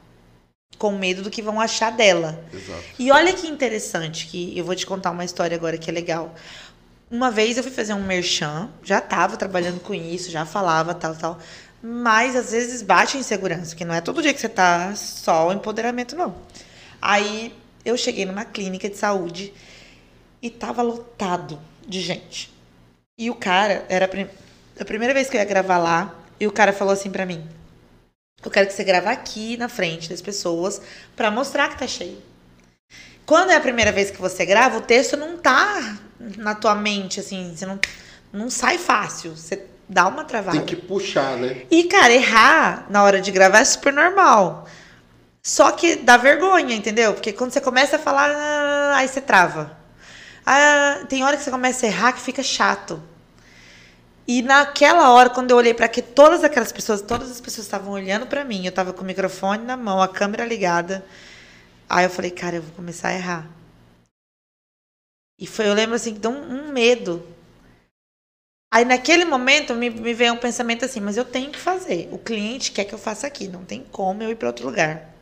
[0.78, 2.43] Com medo do que vão achar dela.
[2.53, 2.82] Exato.
[2.99, 6.35] E olha que interessante, que eu vou te contar uma história agora que é legal.
[7.11, 11.15] Uma vez eu fui fazer um merchan, já estava trabalhando com isso, já falava tal,
[11.16, 11.39] tal.
[11.82, 15.53] Mas às vezes bate insegurança, porque não é todo dia que você tá só o
[15.53, 16.35] empoderamento, não.
[17.03, 17.53] Aí
[17.85, 19.53] eu cheguei numa clínica de saúde
[20.43, 22.53] e tava lotado de gente.
[23.19, 24.28] E o cara, era a prim-
[24.78, 27.47] a primeira vez que eu ia gravar lá, e o cara falou assim pra mim:
[28.45, 30.81] Eu quero que você grave aqui na frente das pessoas
[31.16, 32.23] pra mostrar que tá cheio.
[33.27, 35.99] Quando é a primeira vez que você grava, o texto não tá
[36.36, 37.78] na tua mente, assim, você não,
[38.32, 39.34] não sai fácil.
[39.36, 40.56] Você dá uma travada.
[40.56, 41.62] Tem que puxar, né?
[41.70, 44.66] E, cara, errar na hora de gravar é super normal.
[45.42, 47.14] Só que dá vergonha, entendeu?
[47.14, 49.76] Porque quando você começa a falar, aí você trava.
[50.44, 53.02] Ah, tem hora que você começa a errar que fica chato.
[54.28, 57.92] E naquela hora, quando eu olhei para que todas aquelas pessoas, todas as pessoas estavam
[57.92, 61.05] olhando para mim, eu tava com o microfone na mão, a câmera ligada.
[61.88, 63.60] Aí eu falei, cara, eu vou começar a errar.
[65.41, 67.27] E foi, eu lembro assim, deu um, um medo.
[68.73, 72.09] Aí naquele momento me, me veio um pensamento assim, mas eu tenho que fazer.
[72.12, 75.12] O cliente quer que eu faça aqui, não tem como eu ir para outro lugar.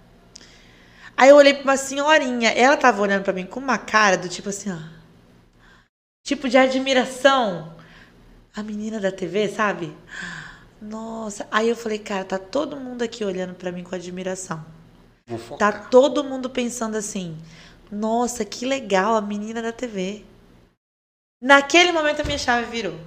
[1.17, 4.29] Aí eu olhei para uma senhorinha, ela tava olhando para mim com uma cara do
[4.29, 4.79] tipo assim, ó.
[6.25, 7.77] Tipo de admiração.
[8.55, 9.97] A menina da TV, sabe?
[10.83, 11.47] Nossa.
[11.51, 14.65] Aí eu falei, cara, tá todo mundo aqui olhando para mim com admiração.
[15.59, 17.37] Tá todo mundo pensando assim:
[17.91, 20.25] nossa, que legal a menina da TV.
[21.43, 22.99] Naquele momento a minha chave virou.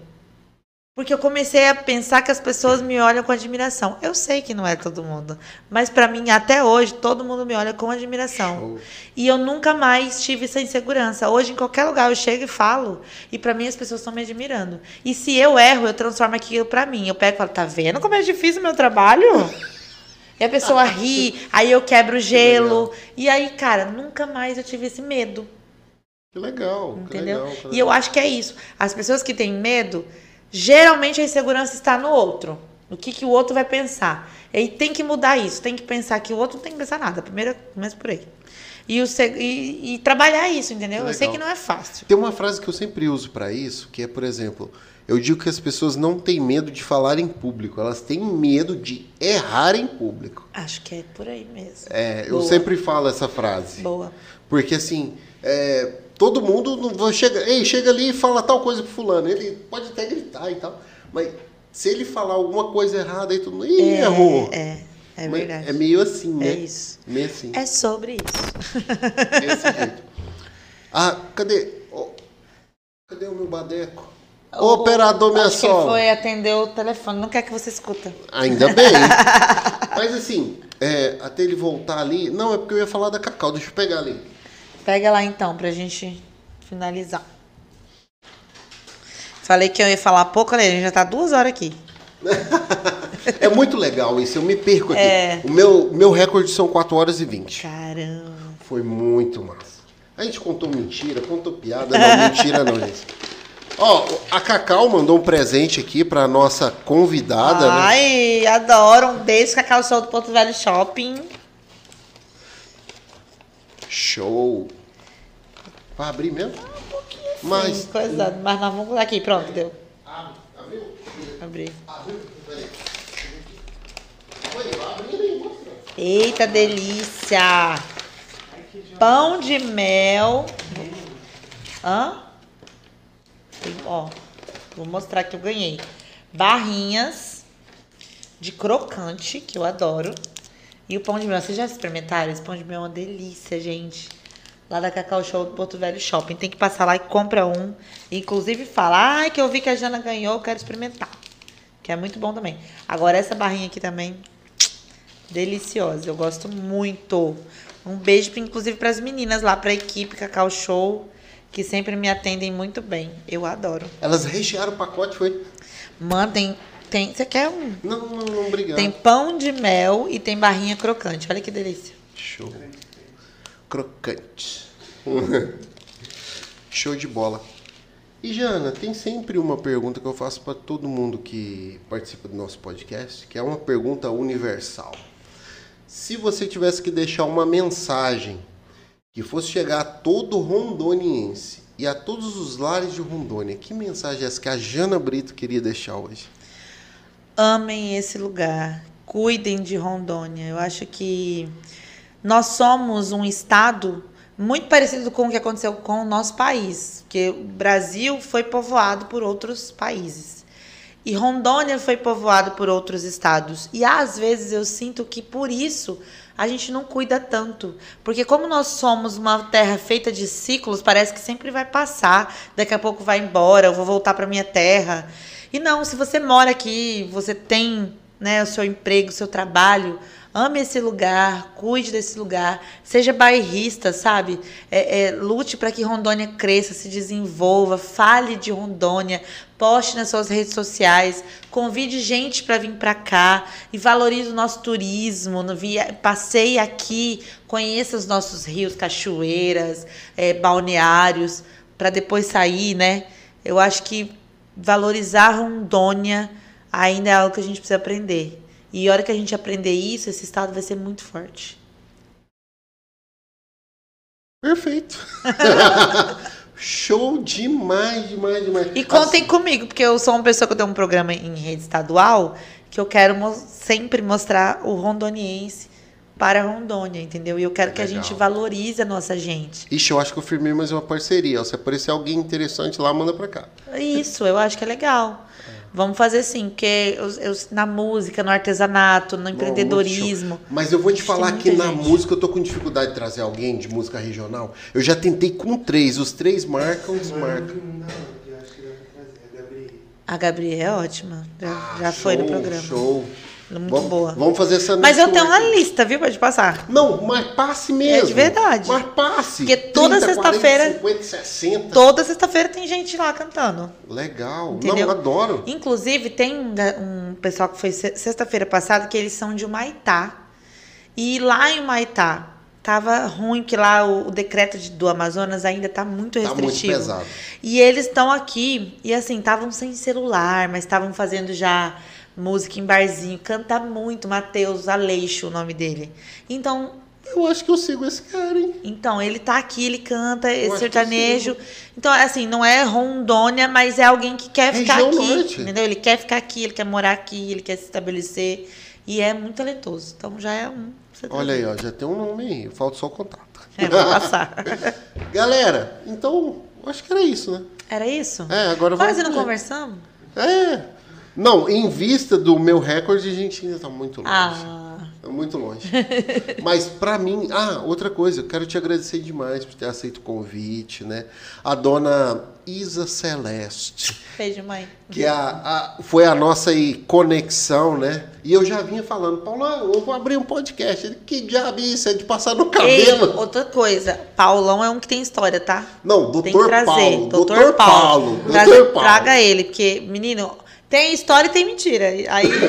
[0.94, 3.98] Porque eu comecei a pensar que as pessoas me olham com admiração.
[4.02, 5.40] Eu sei que não é todo mundo,
[5.70, 8.60] mas pra mim até hoje todo mundo me olha com admiração.
[8.60, 8.80] Show.
[9.16, 11.30] E eu nunca mais tive essa insegurança.
[11.30, 13.02] Hoje em qualquer lugar eu chego e falo,
[13.32, 14.82] e pra mim as pessoas estão me admirando.
[15.04, 17.08] E se eu erro, eu transformo aquilo pra mim.
[17.08, 19.50] Eu pego e falo: "Tá vendo como é difícil o meu trabalho?"
[20.42, 22.92] E a pessoa ri, aí eu quebro o gelo.
[23.16, 25.48] E aí, cara, nunca mais eu tive esse medo.
[26.34, 26.96] Que legal.
[26.96, 27.44] que Entendeu?
[27.44, 27.78] legal, que E legal.
[27.78, 28.56] eu acho que é isso.
[28.80, 30.04] As pessoas que têm medo,
[30.50, 32.58] geralmente a insegurança está no outro.
[32.90, 34.34] No que, que o outro vai pensar.
[34.52, 35.62] E aí tem que mudar isso.
[35.62, 37.22] Tem que pensar que o outro não tem que pensar nada.
[37.22, 38.22] Primeiro, começa por aí.
[38.90, 39.06] E, o,
[39.38, 41.04] e, e trabalhar isso, entendeu?
[41.04, 42.08] Que Eu sei que não é fácil.
[42.08, 44.72] Tem uma frase que eu sempre uso pra isso, que é, por exemplo,
[45.12, 48.78] eu digo que as pessoas não têm medo de falar em público, elas têm medo
[48.78, 50.48] de errar em público.
[50.54, 51.88] Acho que é por aí mesmo.
[51.90, 52.48] É, eu Boa.
[52.48, 53.82] sempre falo essa frase.
[53.82, 54.14] Boa.
[54.48, 58.82] Porque assim, é, todo mundo não vai chegar, ei, chega ali e fala tal coisa
[58.84, 59.28] pro fulano.
[59.28, 60.82] Ele pode até gritar e tal,
[61.12, 61.34] mas
[61.74, 64.48] se ele falar alguma coisa errada aí todo mundo, ih, errou.
[64.54, 64.80] É,
[65.18, 65.70] é Mas verdade.
[65.70, 66.48] É meio assim, né?
[66.48, 67.00] É isso.
[67.06, 67.52] Meio assim.
[67.54, 69.42] É sobre isso.
[69.42, 70.04] Desse jeito.
[70.90, 71.68] Ah, cadê?
[71.92, 72.12] Ô,
[73.10, 74.21] cadê o meu badeco?
[74.60, 77.20] O operador me Acho que foi atender o telefone.
[77.20, 78.14] Não quer que você escuta.
[78.32, 78.92] Ainda bem.
[79.96, 82.30] Mas assim, é, até ele voltar ali.
[82.30, 83.52] Não, é porque eu ia falar da Cacau.
[83.52, 84.20] Deixa eu pegar ali.
[84.84, 86.22] Pega lá então, pra gente
[86.68, 87.24] finalizar.
[89.44, 91.74] Falei que eu ia falar pouco, olha, a gente já tá duas horas aqui.
[93.40, 94.40] É muito legal isso.
[94.40, 95.02] Eu me perco aqui.
[95.02, 95.42] É.
[95.44, 97.62] O meu, meu recorde são 4 horas e 20.
[97.62, 98.32] Caramba.
[98.62, 99.82] Foi muito massa.
[100.18, 101.96] A gente contou mentira, contou piada.
[101.98, 103.06] Não, mentira não, gente.
[103.78, 107.66] Ó, a Cacau mandou um presente aqui pra nossa convidada.
[107.68, 107.74] né?
[107.82, 109.08] Ai, adoro.
[109.10, 111.16] Um beijo, Cacau Show do Porto Velho Shopping.
[113.90, 114.68] Show.
[115.98, 116.54] Vai abrir mesmo?
[117.44, 117.78] Mas.
[117.78, 119.72] Sim, coisa, mas nós vamos aqui, pronto, deu.
[120.60, 120.96] Abriu?
[121.42, 121.74] Abri.
[121.88, 122.20] Abriu?
[125.98, 127.76] Eita delícia!
[128.98, 130.46] Pão de mel.
[131.84, 132.24] Hã?
[133.86, 134.10] Ó,
[134.76, 135.80] vou mostrar que eu ganhei.
[136.34, 137.44] Barrinhas
[138.40, 140.14] de crocante, que eu adoro.
[140.90, 141.42] E o pão de mel.
[141.42, 142.32] Vocês já experimentaram?
[142.32, 144.10] Esse pão de mel é uma delícia, gente.
[144.70, 146.36] Lá da Cacau Show do Porto Velho Shopping.
[146.36, 147.74] Tem que passar lá e compra um.
[148.12, 151.10] Inclusive fala, ai, que eu vi que a Jana ganhou, eu quero experimentar.
[151.84, 152.58] Que é muito bom também.
[152.88, 154.18] Agora essa barrinha aqui também,
[155.30, 156.08] deliciosa.
[156.08, 157.36] Eu gosto muito.
[157.86, 161.10] Um beijo, inclusive, para as meninas lá, para a equipe Cacau Show,
[161.52, 163.12] que sempre me atendem muito bem.
[163.28, 163.86] Eu adoro.
[164.00, 165.44] Elas rechearam o pacote, foi?
[166.00, 166.58] Mandem.
[166.90, 167.74] Tem, você quer um?
[167.84, 168.78] Não, não, não, obrigado.
[168.78, 171.28] Tem pão de mel e tem barrinha crocante.
[171.30, 171.96] Olha que delícia.
[172.16, 172.54] Show.
[173.70, 174.68] Crocante.
[176.70, 177.42] Show de bola.
[178.24, 182.36] E Jana, tem sempre uma pergunta que eu faço para todo mundo que participa do
[182.36, 184.94] nosso podcast, que é uma pergunta universal.
[185.88, 188.40] Se você tivesse que deixar uma mensagem
[189.14, 194.24] que fosse chegar a todo rondoniense e a todos os lares de Rondônia, que mensagem
[194.24, 196.30] é essa que a Jana Brito queria deixar hoje?
[197.36, 200.48] amem esse lugar, cuidem de Rondônia.
[200.48, 201.50] Eu acho que
[202.24, 204.04] nós somos um estado
[204.38, 209.06] muito parecido com o que aconteceu com o nosso país, que o Brasil foi povoado
[209.06, 210.46] por outros países.
[211.04, 213.70] E Rondônia foi povoado por outros estados.
[213.74, 216.00] E às vezes eu sinto que por isso
[216.42, 217.76] a gente não cuida tanto.
[218.04, 222.74] Porque como nós somos uma terra feita de ciclos, parece que sempre vai passar, daqui
[222.74, 225.08] a pouco vai embora, eu vou voltar para minha terra.
[225.54, 230.00] E não, se você mora aqui, você tem né, o seu emprego, o seu trabalho,
[230.34, 234.40] ame esse lugar, cuide desse lugar, seja bairrista, sabe?
[234.70, 239.22] É, é, lute para que Rondônia cresça, se desenvolva, fale de Rondônia,
[239.58, 244.62] poste nas suas redes sociais, convide gente para vir para cá e valorize o nosso
[244.62, 249.86] turismo, no via, passeie aqui, conheça os nossos rios, cachoeiras,
[250.16, 251.44] é, balneários,
[251.78, 253.04] para depois sair, né?
[253.44, 254.12] Eu acho que
[254.56, 256.30] valorizar Rondônia
[256.72, 258.42] ainda é algo que a gente precisa aprender.
[258.74, 261.58] E a hora que a gente aprender isso, esse estado vai ser muito forte.
[264.42, 264.98] Perfeito.
[266.56, 268.68] Show demais, demais, demais.
[268.76, 271.62] E contem comigo, porque eu sou uma pessoa que eu tenho um programa em rede
[271.64, 272.38] estadual
[272.70, 275.70] que eu quero mo- sempre mostrar o rondoniense
[276.18, 277.38] para Rondônia, entendeu?
[277.40, 278.02] E eu quero que a Legal.
[278.04, 279.66] gente valorize a nossa gente.
[279.72, 281.44] Ixi, eu acho que eu firmei mais uma parceria.
[281.44, 283.50] Se aparecer alguém interessante lá, manda pra cá.
[283.76, 285.28] Isso, eu acho que é legal.
[285.74, 290.38] Vamos fazer sim, porque eu, eu- na música, no artesanato, no empreendedorismo.
[290.50, 291.78] Mas eu vou te falar que na gente.
[291.88, 294.54] música eu tô com dificuldade de trazer alguém de música regional.
[294.74, 297.56] Eu já tentei com três, os três marcam, desmarcam.
[297.56, 297.88] Não,
[298.28, 299.22] eu acho que dá pra trazer.
[299.36, 299.72] A Gabriel.
[300.08, 301.28] A Gabriela é ótima.
[301.40, 302.62] Já, Ah, já foi no programa.
[302.64, 303.06] Show.
[303.60, 304.12] Muito vamos, boa.
[304.14, 306.00] Vamos fazer essa Mas eu tenho uma lista, viu?
[306.00, 306.66] Pode passar.
[306.70, 308.04] Não, mas passe mesmo.
[308.04, 308.68] É de verdade.
[308.68, 309.38] Mas passe.
[309.44, 311.70] Porque toda 30, sexta-feira- 40, 50, 60.
[311.74, 313.72] Toda sexta-feira tem gente lá cantando.
[313.90, 314.56] Legal.
[314.56, 314.88] Entendeu?
[314.88, 315.44] Não, adoro.
[315.48, 320.18] Inclusive, tem um, pessoal que foi se- sexta-feira passada que eles são de Humaitá.
[320.96, 322.28] E lá em Humaitá
[322.64, 326.42] tava ruim, que lá o, o decreto de- do Amazonas ainda tá muito Tá muito
[326.46, 326.78] restritivo.
[326.78, 327.06] pesado.
[327.42, 331.76] E eles estão aqui, e assim, estavam sem celular, mas estavam fazendo já
[332.16, 333.20] música em barzinho.
[333.20, 335.92] Canta muito, Matheus Aleixo, o nome dele.
[336.30, 336.74] Então,
[337.14, 338.54] Eu acho que eu sigo esse cara, hein?
[338.64, 341.36] então, ele tá aqui, ele canta esse sertanejo.
[341.78, 345.16] Então, assim, não é Rondônia, mas é alguém que quer ficar Região aqui.
[345.16, 345.42] norte.
[345.42, 345.64] Entendeu?
[345.66, 348.50] Ele quer ficar aqui, ele quer morar aqui, ele quer se estabelecer.
[348.88, 349.94] E é muito talentoso.
[349.98, 350.72] Então já é um.
[351.10, 352.50] Olha aí, ó, já tem um nome aí.
[352.50, 353.42] Falta só o contato.
[353.58, 354.36] É, vou passar.
[355.12, 357.42] Galera, então, acho que era isso, né?
[357.70, 358.26] Era isso?
[358.30, 359.20] É, agora vamos Quase não ver.
[359.20, 359.78] conversamos?
[360.16, 360.62] É.
[361.16, 364.12] Não, em vista do meu recorde, a gente ainda tá muito longe.
[364.14, 365.70] Ah, É muito longe.
[366.42, 370.02] Mas pra mim, ah, outra coisa, eu quero te agradecer demais por ter aceito o
[370.02, 371.06] convite, né?
[371.44, 374.68] A dona Isa Celeste, beijo, mãe.
[374.90, 378.06] que é a, a- foi a nossa aí, conexão, né?
[378.24, 380.96] E eu já vinha falando, Paulo, eu vou abrir um podcast.
[381.06, 381.90] Que diabo é isso?
[381.90, 383.18] É de passar no Ei, cabelo?
[383.20, 384.00] outra coisa.
[384.16, 385.66] Paulão é um que tem história, tá?
[385.84, 386.50] Não, doutor.
[386.66, 387.08] Paulo.
[387.10, 388.18] Doutor, Doutor Paulo.
[388.18, 388.20] Paulo.
[388.32, 388.80] Traga- Doutor Paulo.
[388.88, 390.38] Traga ele, porque, menino,
[390.72, 391.90] tem história e tem mentira.
[392.08, 392.32] Aí.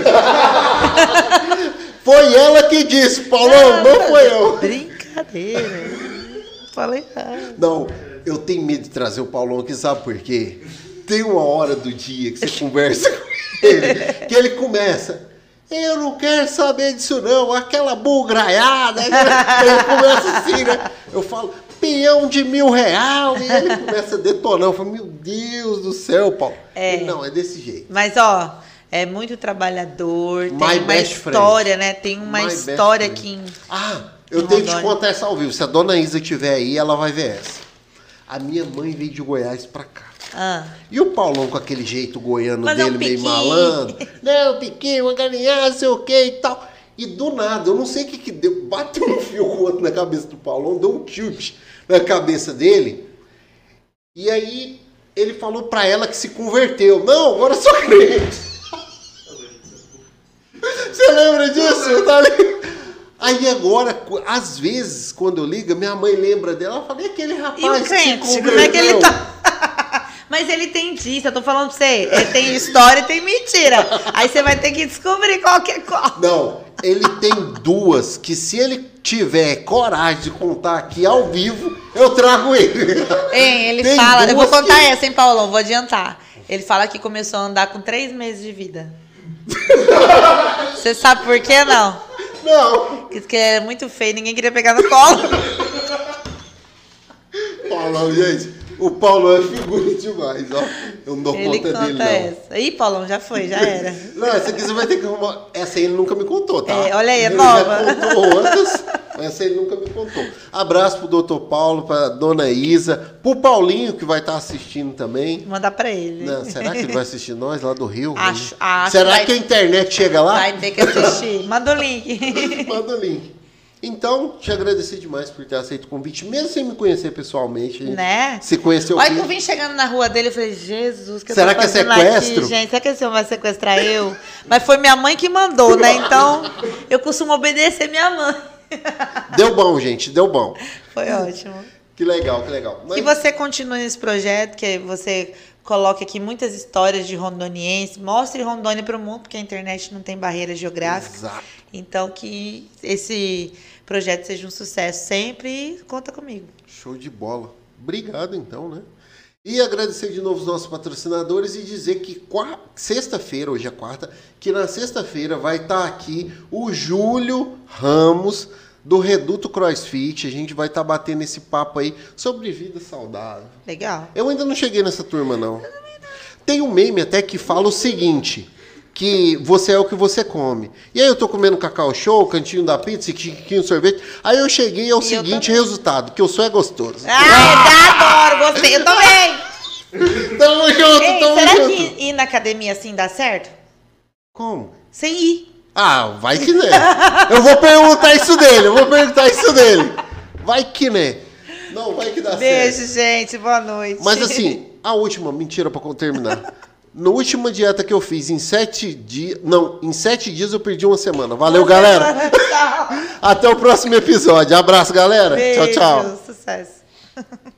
[2.04, 4.56] Foi ela que disse, Paulão, não foi eu.
[4.56, 5.90] Brincadeira.
[6.72, 7.54] Falei errado.
[7.58, 7.86] Não,
[8.26, 10.58] eu tenho medo de trazer o Paulão aqui, sabe por quê?
[11.06, 13.94] Tem uma hora do dia que você conversa com ele,
[14.26, 15.28] que ele começa.
[15.70, 19.00] Eu não quero saber disso não, aquela bugraiada.
[19.00, 20.90] Ele começa assim, né?
[21.12, 23.36] Eu falo, peão de mil real.
[23.36, 24.68] E ele começa a detonar.
[24.68, 26.54] Eu falo, meu Deus do céu, Paulo.
[26.74, 26.94] É.
[26.94, 27.86] Ele, não, é desse jeito.
[27.90, 28.58] Mas, ó,
[28.90, 31.36] é muito trabalhador, tem My uma best friend.
[31.36, 31.92] história, né?
[31.92, 33.44] Tem uma My história aqui em.
[33.68, 34.00] Ah,
[34.30, 35.52] eu Em tenho que te contar essa ao vivo.
[35.52, 37.60] Se a dona Isa estiver aí, ela vai ver essa.
[38.28, 40.04] A minha mãe veio de Goiás pra cá.
[40.34, 43.96] Ah, E o Paulão com aquele jeito goiano Mas é dele, um meio malandro.
[44.22, 46.66] Não, piquinho, ganhar, não sei o que e tal.
[46.96, 48.64] E do nada, eu não sei o que que deu.
[48.64, 51.52] Bateu um fio com o outro na cabeça do Paulão, deu um tilt
[51.88, 53.08] na cabeça dele.
[54.14, 54.80] E aí
[55.16, 57.02] ele falou pra ela que se converteu.
[57.04, 58.52] Não, agora eu sou crente.
[60.92, 62.04] Você lembra disso?
[62.04, 62.62] Tá ali?
[63.18, 66.76] Aí agora, às vezes, quando eu ligo, minha mãe lembra dela.
[66.76, 68.42] Ela fala, e aquele rapaz e o que se crente?
[68.42, 69.41] Como é que ele converteu?" tá?
[70.32, 72.08] Mas ele tem disso, eu tô falando pra você.
[72.10, 73.86] Ele tem história e tem mentira.
[74.14, 76.16] Aí você vai ter que descobrir qual que é qual.
[76.22, 77.30] Não, ele tem
[77.62, 83.02] duas que se ele tiver coragem de contar aqui ao vivo, eu trago ele.
[83.30, 85.48] Hein, ele Tem fala, eu vou contar que- essa, hein, Paulão?
[85.50, 86.18] Vou adiantar.
[86.48, 88.90] Ele fala que começou a andar com três meses de vida.
[90.74, 92.00] Você sabe por quê, não?
[92.42, 92.86] Não.
[93.02, 95.20] Porque que era muito feio, ninguém queria pegar no colo.
[97.68, 98.61] Paulão, gente.
[98.84, 100.62] O Paulo é figura demais, ó.
[101.06, 102.04] Eu não dou Ele conta dele, não.
[102.04, 102.58] essa.
[102.58, 103.94] Ih, Paulão, já foi, já era.
[104.16, 105.46] Não, essa aqui você vai ter que arrumar.
[105.54, 106.72] Essa aí ele nunca me contou, tá?
[106.72, 107.84] É, olha aí, é ele nova.
[107.84, 108.84] já contou outras,
[109.16, 110.24] mas essa aí ele nunca me contou.
[110.52, 115.44] Abraço pro doutor Paulo, pra dona Isa, pro Paulinho, que vai estar assistindo também.
[115.46, 116.24] Mandar pra ele.
[116.24, 118.14] Não, será que ele vai assistir nós lá do Rio?
[118.16, 120.34] Acho- acho será que que, vai- a internet chega lá?
[120.34, 121.44] Vai ter que assistir.
[121.48, 122.66] Manda o link.
[122.68, 123.41] Manda o link.
[123.82, 127.82] Então, te agradecer demais por ter aceito o convite, mesmo sem me conhecer pessoalmente.
[127.82, 128.38] Né?
[128.40, 131.34] Se conheceu Olha que eu vim chegando na rua dele, eu falei, Jesus, que eu
[131.34, 132.38] Será tô que é sequestro?
[132.38, 132.70] Aqui, gente?
[132.70, 134.16] Será que esse homem vai sequestrar eu?
[134.46, 135.94] Mas foi minha mãe que mandou, né?
[135.94, 136.42] Então,
[136.88, 138.36] eu costumo obedecer minha mãe.
[139.36, 140.56] Deu bom, gente, deu bom.
[140.94, 141.54] Foi ótimo.
[141.96, 142.84] Que legal, que legal.
[142.86, 148.42] Mas- Que você continue nesse projeto, que você coloque aqui muitas histórias de rondoniense, mostre
[148.42, 151.16] Rondônia para o mundo, porque a internet não tem barreira geográfica.
[151.16, 151.44] Exato.
[151.72, 153.52] Então, que esse
[153.84, 156.46] projeto seja um sucesso sempre e conta comigo.
[156.66, 157.54] Show de bola.
[157.80, 158.82] Obrigado, então, né?
[159.44, 162.22] E agradecer de novo os nossos patrocinadores e dizer que
[162.76, 168.48] sexta-feira, hoje é quarta, que na sexta-feira vai estar aqui o Júlio Ramos
[168.84, 170.28] do Reduto CrossFit.
[170.28, 173.48] A gente vai estar batendo esse papo aí sobre vida saudável.
[173.66, 174.08] Legal.
[174.14, 175.60] Eu ainda não cheguei nessa turma, não.
[176.46, 178.48] Tem um meme até que fala o seguinte:
[178.94, 180.70] que você é o que você come.
[180.94, 184.02] E aí eu tô comendo cacau show, cantinho da pizza, quinho sorvete.
[184.22, 187.04] Aí eu cheguei ao E eu seguinte resultado: que eu sou é gostoso.
[187.06, 188.76] Ai, adoro, gostei.
[188.76, 189.52] Eu também.
[190.38, 191.68] Tamo junto, Ei, tamo será junto.
[191.68, 193.50] que ir na academia assim dá certo?
[194.32, 194.74] Como?
[194.90, 195.54] Sem ir.
[195.74, 196.70] Ah, vai que né.
[197.30, 199.92] Eu vou perguntar isso dele, eu vou perguntar isso dele.
[200.44, 201.18] Vai que né.
[201.72, 202.40] Não, vai que dá certo.
[202.40, 203.36] Beijo, gente.
[203.36, 204.00] Boa noite.
[204.02, 206.42] Mas assim, a última, mentira pra terminar.
[206.94, 209.38] Na última dieta que eu fiz, em sete dias.
[209.42, 211.34] Não, em sete dias eu perdi uma semana.
[211.34, 212.30] Valeu, galera.
[213.22, 214.56] Até o próximo episódio.
[214.56, 215.36] Abraço, galera.
[215.36, 216.18] Beijo, Tchau, tchau.
[216.26, 216.82] Sucesso.